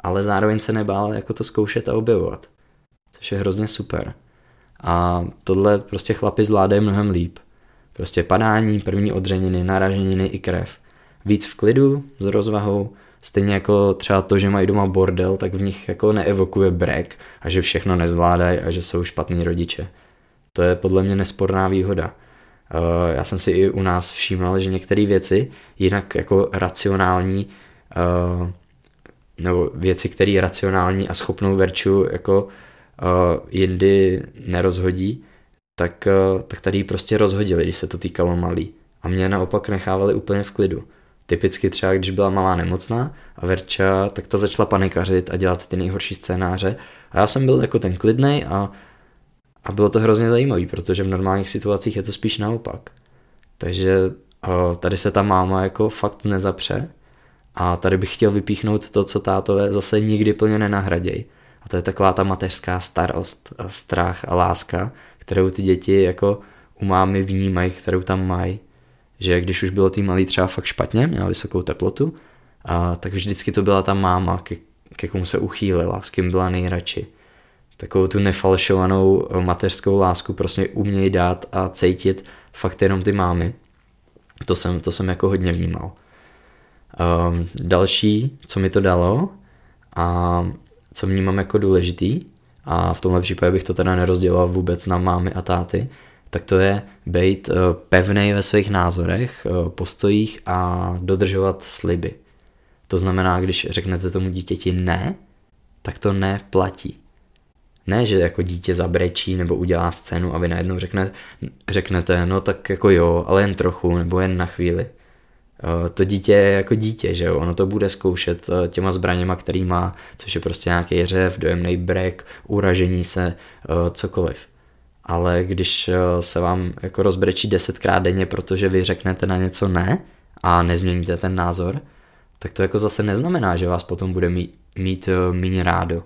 Ale 0.00 0.22
zároveň 0.22 0.58
se 0.58 0.72
nebála 0.72 1.14
jako 1.14 1.32
to 1.32 1.44
zkoušet 1.44 1.88
a 1.88 1.94
objevovat 1.94 2.48
což 3.12 3.32
je 3.32 3.38
hrozně 3.38 3.68
super. 3.68 4.14
A 4.82 5.24
tohle 5.44 5.78
prostě 5.78 6.14
chlapi 6.14 6.44
zvládají 6.44 6.82
mnohem 6.82 7.10
líp. 7.10 7.38
Prostě 7.92 8.22
padání, 8.22 8.80
první 8.80 9.12
odřeniny, 9.12 9.64
naraženiny 9.64 10.26
i 10.26 10.38
krev. 10.38 10.78
Víc 11.24 11.46
v 11.46 11.54
klidu, 11.54 12.04
s 12.18 12.24
rozvahou, 12.24 12.90
stejně 13.22 13.54
jako 13.54 13.94
třeba 13.94 14.22
to, 14.22 14.38
že 14.38 14.50
mají 14.50 14.66
doma 14.66 14.86
bordel, 14.86 15.36
tak 15.36 15.54
v 15.54 15.62
nich 15.62 15.88
jako 15.88 16.12
neevokuje 16.12 16.70
brek 16.70 17.18
a 17.40 17.48
že 17.48 17.62
všechno 17.62 17.96
nezvládají 17.96 18.58
a 18.58 18.70
že 18.70 18.82
jsou 18.82 19.04
špatní 19.04 19.44
rodiče. 19.44 19.88
To 20.52 20.62
je 20.62 20.76
podle 20.76 21.02
mě 21.02 21.16
nesporná 21.16 21.68
výhoda. 21.68 22.14
Eh, 22.70 23.14
já 23.16 23.24
jsem 23.24 23.38
si 23.38 23.50
i 23.50 23.70
u 23.70 23.82
nás 23.82 24.10
všímal, 24.10 24.60
že 24.60 24.70
některé 24.70 25.06
věci, 25.06 25.50
jinak 25.78 26.14
jako 26.14 26.48
racionální, 26.52 27.46
eh, 27.96 28.52
nebo 29.44 29.70
věci, 29.74 30.08
které 30.08 30.40
racionální 30.40 31.08
a 31.08 31.14
schopnou 31.14 31.56
verču 31.56 32.06
jako 32.12 32.48
uh, 33.02 33.40
jindy 33.50 34.22
nerozhodí, 34.46 35.24
tak, 35.74 36.08
tak 36.46 36.60
tady 36.60 36.84
prostě 36.84 37.18
rozhodili, 37.18 37.62
když 37.62 37.76
se 37.76 37.86
to 37.86 37.98
týkalo 37.98 38.36
malý. 38.36 38.70
A 39.02 39.08
mě 39.08 39.28
naopak 39.28 39.68
nechávali 39.68 40.14
úplně 40.14 40.42
v 40.42 40.50
klidu. 40.50 40.84
Typicky 41.32 41.70
třeba, 41.70 41.94
když 41.94 42.10
byla 42.10 42.30
malá 42.30 42.56
nemocná 42.56 43.14
a 43.36 43.46
Verča, 43.46 44.08
tak 44.08 44.26
ta 44.26 44.38
začala 44.38 44.66
panikařit 44.66 45.30
a 45.30 45.36
dělat 45.36 45.66
ty 45.66 45.76
nejhorší 45.76 46.14
scénáře. 46.14 46.76
A 47.12 47.18
já 47.20 47.26
jsem 47.26 47.46
byl 47.46 47.60
jako 47.60 47.78
ten 47.78 47.96
klidnej 47.96 48.44
a, 48.48 48.72
a 49.64 49.72
bylo 49.72 49.88
to 49.88 50.00
hrozně 50.00 50.30
zajímavé, 50.30 50.66
protože 50.66 51.02
v 51.02 51.08
normálních 51.08 51.48
situacích 51.48 51.96
je 51.96 52.02
to 52.02 52.12
spíš 52.12 52.38
naopak. 52.38 52.90
Takže 53.58 53.96
uh, 54.06 54.76
tady 54.76 54.96
se 54.96 55.10
ta 55.10 55.22
máma 55.22 55.62
jako 55.62 55.88
fakt 55.88 56.24
nezapře 56.24 56.88
a 57.54 57.76
tady 57.76 57.98
bych 57.98 58.14
chtěl 58.14 58.30
vypíchnout 58.30 58.90
to, 58.90 59.04
co 59.04 59.20
tátové 59.20 59.72
zase 59.72 60.00
nikdy 60.00 60.32
plně 60.32 60.58
nenahradějí. 60.58 61.24
A 61.62 61.68
to 61.68 61.76
je 61.76 61.82
taková 61.82 62.12
ta 62.12 62.22
mateřská 62.22 62.80
starost, 62.80 63.52
strach 63.66 64.24
a 64.28 64.34
láska, 64.34 64.92
kterou 65.18 65.50
ty 65.50 65.62
děti 65.62 66.02
jako 66.02 66.40
u 66.82 66.84
mámy 66.84 67.22
vnímají, 67.22 67.70
kterou 67.70 68.02
tam 68.02 68.26
mají. 68.26 68.60
Že 69.22 69.40
když 69.40 69.62
už 69.62 69.70
bylo 69.70 69.90
tý 69.90 70.02
malý 70.02 70.26
třeba 70.26 70.46
fakt 70.46 70.64
špatně, 70.64 71.06
měla 71.06 71.28
vysokou 71.28 71.62
teplotu, 71.62 72.14
a 72.64 72.96
tak 72.96 73.12
vždycky 73.12 73.52
to 73.52 73.62
byla 73.62 73.82
ta 73.82 73.94
máma, 73.94 74.38
ke, 74.38 74.56
ke 74.96 75.08
komu 75.08 75.24
se 75.24 75.38
uchýlila, 75.38 76.02
s 76.02 76.10
kým 76.10 76.30
byla 76.30 76.50
nejradši. 76.50 77.06
Takovou 77.76 78.06
tu 78.06 78.18
nefalšovanou 78.18 79.28
mateřskou 79.40 79.98
lásku 79.98 80.32
prostě 80.32 80.68
umějí 80.68 81.10
dát 81.10 81.44
a 81.52 81.68
cítit 81.68 82.24
fakt 82.52 82.82
jenom 82.82 83.02
ty 83.02 83.12
mámy. 83.12 83.54
To 84.46 84.56
jsem, 84.56 84.80
to 84.80 84.92
jsem 84.92 85.08
jako 85.08 85.28
hodně 85.28 85.52
vnímal. 85.52 85.92
Um, 87.30 87.48
další, 87.54 88.38
co 88.46 88.60
mi 88.60 88.70
to 88.70 88.80
dalo, 88.80 89.28
a 89.96 90.46
co 90.94 91.06
vnímám 91.06 91.38
jako 91.38 91.58
důležitý, 91.58 92.20
a 92.64 92.94
v 92.94 93.00
tomhle 93.00 93.20
případě 93.20 93.52
bych 93.52 93.64
to 93.64 93.74
teda 93.74 93.96
nerozdělal 93.96 94.48
vůbec 94.48 94.86
na 94.86 94.98
mámy 94.98 95.32
a 95.32 95.42
táty, 95.42 95.88
tak 96.32 96.44
to 96.44 96.58
je 96.58 96.82
být 97.06 97.48
eh, 97.48 97.54
pevný 97.88 98.32
ve 98.32 98.42
svých 98.42 98.70
názorech, 98.70 99.46
eh, 99.46 99.68
postojích 99.68 100.40
a 100.46 100.96
dodržovat 101.00 101.62
sliby. 101.62 102.12
To 102.88 102.98
znamená, 102.98 103.40
když 103.40 103.66
řeknete 103.70 104.10
tomu 104.10 104.30
dítěti 104.30 104.72
ne, 104.72 105.14
tak 105.82 105.98
to 105.98 106.12
ne 106.12 106.40
platí. 106.50 106.98
Ne, 107.86 108.06
že 108.06 108.18
jako 108.18 108.42
dítě 108.42 108.74
zabrečí 108.74 109.36
nebo 109.36 109.54
udělá 109.54 109.92
scénu 109.92 110.34
a 110.34 110.38
vy 110.38 110.48
najednou 110.48 110.78
řekne, 110.78 111.12
řeknete, 111.68 112.26
no 112.26 112.40
tak 112.40 112.70
jako 112.70 112.90
jo, 112.90 113.24
ale 113.26 113.42
jen 113.42 113.54
trochu 113.54 113.96
nebo 113.98 114.20
jen 114.20 114.36
na 114.36 114.46
chvíli. 114.46 114.86
Eh, 114.86 115.88
to 115.88 116.04
dítě 116.04 116.32
je 116.32 116.52
jako 116.52 116.74
dítě, 116.74 117.14
že 117.14 117.24
jo, 117.24 117.38
ono 117.38 117.54
to 117.54 117.66
bude 117.66 117.88
zkoušet 117.88 118.50
těma 118.68 118.92
zbraněma, 118.92 119.36
který 119.36 119.64
má, 119.64 119.92
což 120.16 120.34
je 120.34 120.40
prostě 120.40 120.70
nějaký 120.70 121.06
řev, 121.06 121.38
dojemný 121.38 121.76
brek, 121.76 122.26
uražení 122.48 123.04
se, 123.04 123.36
cokoliv. 123.92 124.51
Ale 125.04 125.44
když 125.44 125.90
se 126.20 126.40
vám 126.40 126.72
jako 126.82 127.02
rozbrečí 127.02 127.48
desetkrát 127.48 128.02
denně, 128.02 128.26
protože 128.26 128.68
vy 128.68 128.84
řeknete 128.84 129.26
na 129.26 129.36
něco 129.36 129.68
ne 129.68 129.98
a 130.42 130.62
nezměníte 130.62 131.16
ten 131.16 131.34
názor, 131.34 131.80
tak 132.38 132.52
to 132.52 132.62
jako 132.62 132.78
zase 132.78 133.02
neznamená, 133.02 133.56
že 133.56 133.68
vás 133.68 133.84
potom 133.84 134.12
bude 134.12 134.28
mít, 134.28 134.54
mít 134.78 135.08
méně 135.32 135.62
rádo. 135.62 136.02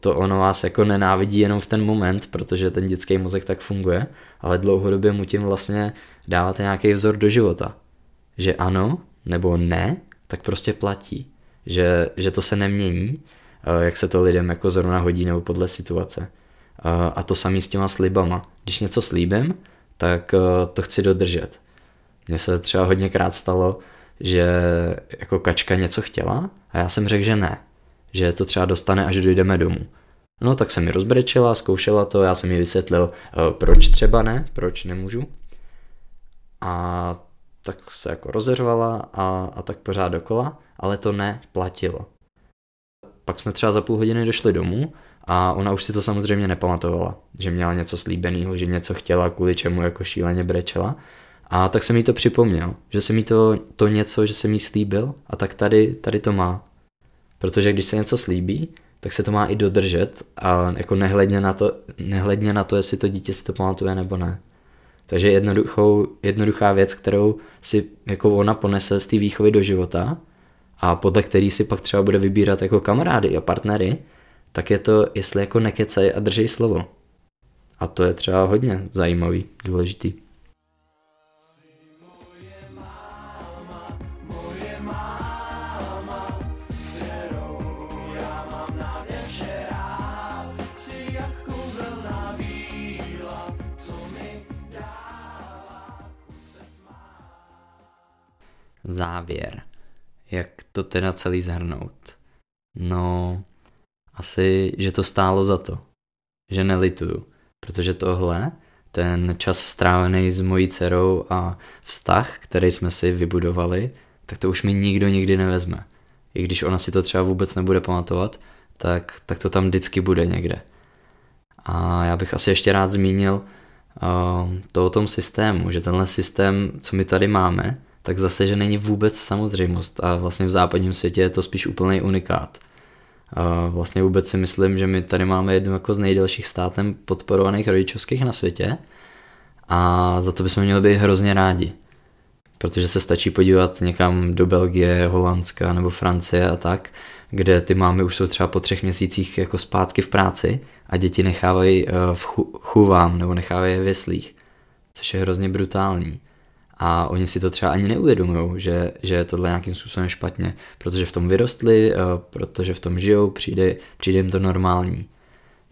To 0.00 0.16
ono 0.16 0.38
vás 0.38 0.64
jako 0.64 0.84
nenávidí 0.84 1.38
jenom 1.38 1.60
v 1.60 1.66
ten 1.66 1.84
moment, 1.84 2.26
protože 2.30 2.70
ten 2.70 2.86
dětský 2.86 3.18
mozek 3.18 3.44
tak 3.44 3.60
funguje, 3.60 4.06
ale 4.40 4.58
dlouhodobě 4.58 5.12
mu 5.12 5.24
tím 5.24 5.42
vlastně 5.42 5.92
dáváte 6.28 6.62
nějaký 6.62 6.92
vzor 6.92 7.16
do 7.16 7.28
života 7.28 7.74
že 8.38 8.54
ano 8.54 8.98
nebo 9.26 9.56
ne, 9.56 9.96
tak 10.26 10.42
prostě 10.42 10.72
platí. 10.72 11.30
Že, 11.66 12.10
že 12.16 12.30
to 12.30 12.42
se 12.42 12.56
nemění, 12.56 13.22
eh, 13.64 13.84
jak 13.84 13.96
se 13.96 14.08
to 14.08 14.22
lidem 14.22 14.48
jako 14.48 14.70
zrovna 14.70 14.98
hodí 14.98 15.24
nebo 15.24 15.40
podle 15.40 15.68
situace. 15.68 16.28
Eh, 16.78 17.12
a 17.14 17.22
to 17.22 17.34
samý 17.34 17.62
s 17.62 17.68
těma 17.68 17.88
slibama. 17.88 18.48
Když 18.64 18.80
něco 18.80 19.02
slíbím, 19.02 19.54
tak 19.96 20.34
eh, 20.34 20.38
to 20.72 20.82
chci 20.82 21.02
dodržet. 21.02 21.60
Mně 22.28 22.38
se 22.38 22.58
třeba 22.58 22.84
hodněkrát 22.84 23.34
stalo, 23.34 23.78
že 24.20 24.46
jako 25.18 25.38
kačka 25.38 25.74
něco 25.74 26.02
chtěla 26.02 26.50
a 26.70 26.78
já 26.78 26.88
jsem 26.88 27.08
řekl, 27.08 27.24
že 27.24 27.36
ne. 27.36 27.58
Že 28.12 28.32
to 28.32 28.44
třeba 28.44 28.66
dostane, 28.66 29.06
až 29.06 29.16
dojdeme 29.16 29.58
domů. 29.58 29.86
No 30.40 30.54
tak 30.54 30.70
jsem 30.70 30.84
mi 30.84 30.90
rozbrečela, 30.90 31.54
zkoušela 31.54 32.04
to, 32.04 32.22
já 32.22 32.34
jsem 32.34 32.50
mi 32.50 32.58
vysvětlil, 32.58 33.10
proč 33.50 33.88
třeba 33.88 34.22
ne, 34.22 34.44
proč 34.52 34.84
nemůžu. 34.84 35.28
A 36.60 37.16
tak 37.62 37.90
se 37.90 38.10
jako 38.10 38.30
rozeřvala 38.30 39.08
a, 39.12 39.50
a 39.54 39.62
tak 39.62 39.78
pořád 39.78 40.08
dokola, 40.08 40.58
ale 40.76 40.96
to 40.98 41.12
neplatilo. 41.12 42.06
Pak 43.24 43.38
jsme 43.38 43.52
třeba 43.52 43.72
za 43.72 43.80
půl 43.80 43.96
hodiny 43.96 44.26
došli 44.26 44.52
domů 44.52 44.92
a 45.26 45.52
ona 45.52 45.72
už 45.72 45.84
si 45.84 45.92
to 45.92 46.02
samozřejmě 46.02 46.48
nepamatovala, 46.48 47.18
že 47.38 47.50
měla 47.50 47.74
něco 47.74 47.96
slíbeného, 47.96 48.56
že 48.56 48.66
něco 48.66 48.94
chtěla, 48.94 49.30
kvůli 49.30 49.54
čemu 49.54 49.82
jako 49.82 50.04
šíleně 50.04 50.44
brečela. 50.44 50.96
A 51.46 51.68
tak 51.68 51.84
jsem 51.84 51.96
jí 51.96 52.02
to 52.02 52.12
připomněl, 52.12 52.74
že 52.90 53.00
jsem 53.00 53.18
jí 53.18 53.24
to, 53.24 53.58
to 53.76 53.88
něco, 53.88 54.26
že 54.26 54.34
jsem 54.34 54.52
jí 54.52 54.60
slíbil 54.60 55.14
a 55.26 55.36
tak 55.36 55.54
tady, 55.54 55.94
tady 55.94 56.20
to 56.20 56.32
má. 56.32 56.68
Protože 57.38 57.72
když 57.72 57.86
se 57.86 57.96
něco 57.96 58.18
slíbí, 58.18 58.68
tak 59.00 59.12
se 59.12 59.22
to 59.22 59.32
má 59.32 59.46
i 59.46 59.56
dodržet 59.56 60.22
a 60.36 60.74
jako 60.76 60.94
nehledně 60.94 61.40
na 61.40 61.52
to, 61.52 61.72
nehledně 61.98 62.52
na 62.52 62.64
to 62.64 62.76
jestli 62.76 62.96
to 62.96 63.08
dítě 63.08 63.34
si 63.34 63.44
to 63.44 63.52
pamatuje 63.52 63.94
nebo 63.94 64.16
ne. 64.16 64.40
Takže 65.06 65.30
jednoduchou, 65.30 66.06
jednoduchá 66.22 66.72
věc, 66.72 66.94
kterou 66.94 67.36
si 67.60 67.84
jako 68.06 68.36
ona 68.36 68.54
ponese 68.54 69.00
z 69.00 69.06
té 69.06 69.18
výchovy 69.18 69.50
do 69.50 69.62
života 69.62 70.18
a 70.78 70.96
podle 70.96 71.22
který 71.22 71.50
si 71.50 71.64
pak 71.64 71.80
třeba 71.80 72.02
bude 72.02 72.18
vybírat 72.18 72.62
jako 72.62 72.80
kamarády 72.80 73.36
a 73.36 73.40
partnery, 73.40 73.98
tak 74.54 74.70
je 74.70 74.78
to, 74.78 75.06
jestli 75.14 75.40
jako 75.40 75.60
nekecej 75.60 76.12
a 76.16 76.20
držej 76.20 76.48
slovo. 76.48 76.84
A 77.78 77.86
to 77.86 78.04
je 78.04 78.14
třeba 78.14 78.44
hodně 78.44 78.88
zajímavý, 78.92 79.46
důležitý. 79.64 80.12
závěr. 98.84 99.62
Jak 100.30 100.48
to 100.72 100.84
teda 100.84 101.12
celý 101.12 101.42
zhrnout? 101.42 102.18
No, 102.74 103.44
asi, 104.14 104.72
že 104.78 104.92
to 104.92 105.04
stálo 105.04 105.44
za 105.44 105.58
to. 105.58 105.78
Že 106.50 106.64
nelituju. 106.64 107.26
Protože 107.60 107.94
tohle, 107.94 108.52
ten 108.90 109.34
čas 109.38 109.58
strávený 109.58 110.30
s 110.30 110.40
mojí 110.40 110.68
dcerou 110.68 111.24
a 111.30 111.58
vztah, 111.82 112.38
který 112.38 112.70
jsme 112.70 112.90
si 112.90 113.12
vybudovali, 113.12 113.90
tak 114.26 114.38
to 114.38 114.50
už 114.50 114.62
mi 114.62 114.74
nikdo 114.74 115.08
nikdy 115.08 115.36
nevezme. 115.36 115.84
I 116.34 116.42
když 116.42 116.62
ona 116.62 116.78
si 116.78 116.92
to 116.92 117.02
třeba 117.02 117.22
vůbec 117.22 117.54
nebude 117.54 117.80
pamatovat, 117.80 118.40
tak, 118.76 119.20
tak 119.26 119.38
to 119.38 119.50
tam 119.50 119.66
vždycky 119.68 120.00
bude 120.00 120.26
někde. 120.26 120.62
A 121.64 122.04
já 122.04 122.16
bych 122.16 122.34
asi 122.34 122.50
ještě 122.50 122.72
rád 122.72 122.90
zmínil 122.90 123.34
uh, 123.34 124.54
to 124.72 124.84
o 124.84 124.90
tom 124.90 125.08
systému, 125.08 125.70
že 125.70 125.80
tenhle 125.80 126.06
systém, 126.06 126.72
co 126.80 126.96
my 126.96 127.04
tady 127.04 127.28
máme, 127.28 127.78
tak 128.02 128.18
zase, 128.18 128.46
že 128.46 128.56
není 128.56 128.78
vůbec 128.78 129.18
samozřejmost 129.18 130.04
a 130.04 130.16
vlastně 130.16 130.46
v 130.46 130.50
západním 130.50 130.92
světě 130.92 131.20
je 131.20 131.30
to 131.30 131.42
spíš 131.42 131.66
úplný 131.66 132.02
unikát. 132.02 132.58
Vlastně 133.68 134.02
vůbec 134.02 134.28
si 134.28 134.36
myslím, 134.36 134.78
že 134.78 134.86
my 134.86 135.02
tady 135.02 135.24
máme 135.24 135.54
jednu 135.54 135.72
jako 135.72 135.94
z 135.94 135.98
nejdelších 135.98 136.46
státem 136.46 136.94
podporovaných 137.04 137.68
rodičovských 137.68 138.24
na 138.24 138.32
světě 138.32 138.78
a 139.68 140.20
za 140.20 140.32
to 140.32 140.42
bychom 140.42 140.62
měli 140.62 140.80
být 140.80 140.94
hrozně 140.94 141.34
rádi. 141.34 141.72
Protože 142.58 142.88
se 142.88 143.00
stačí 143.00 143.30
podívat 143.30 143.80
někam 143.80 144.34
do 144.34 144.46
Belgie, 144.46 145.08
Holandska 145.08 145.72
nebo 145.72 145.90
Francie 145.90 146.50
a 146.50 146.56
tak, 146.56 146.90
kde 147.30 147.60
ty 147.60 147.74
mámy 147.74 148.02
už 148.02 148.16
jsou 148.16 148.26
třeba 148.26 148.46
po 148.46 148.60
třech 148.60 148.82
měsících 148.82 149.38
jako 149.38 149.58
zpátky 149.58 150.02
v 150.02 150.08
práci 150.08 150.60
a 150.86 150.96
děti 150.96 151.22
nechávají 151.22 151.88
eh, 151.88 151.92
v 152.12 152.24
chůvám 152.60 153.18
nebo 153.18 153.34
nechávají 153.34 153.72
je 153.72 153.82
v 153.82 153.86
jeslích, 153.86 154.36
což 154.94 155.14
je 155.14 155.20
hrozně 155.20 155.48
brutální 155.48 156.20
a 156.76 157.08
oni 157.08 157.26
si 157.26 157.40
to 157.40 157.50
třeba 157.50 157.72
ani 157.72 157.88
neuvědomují, 157.88 158.60
že, 158.60 158.92
že 159.02 159.14
je 159.14 159.24
tohle 159.24 159.48
nějakým 159.48 159.74
způsobem 159.74 160.08
špatně, 160.08 160.54
protože 160.78 161.06
v 161.06 161.12
tom 161.12 161.28
vyrostli, 161.28 161.94
eh, 161.94 161.96
protože 162.30 162.74
v 162.74 162.80
tom 162.80 162.98
žijou, 162.98 163.30
přijde, 163.30 163.76
přijde 163.96 164.18
jim 164.18 164.30
to 164.30 164.38
normální. 164.38 165.08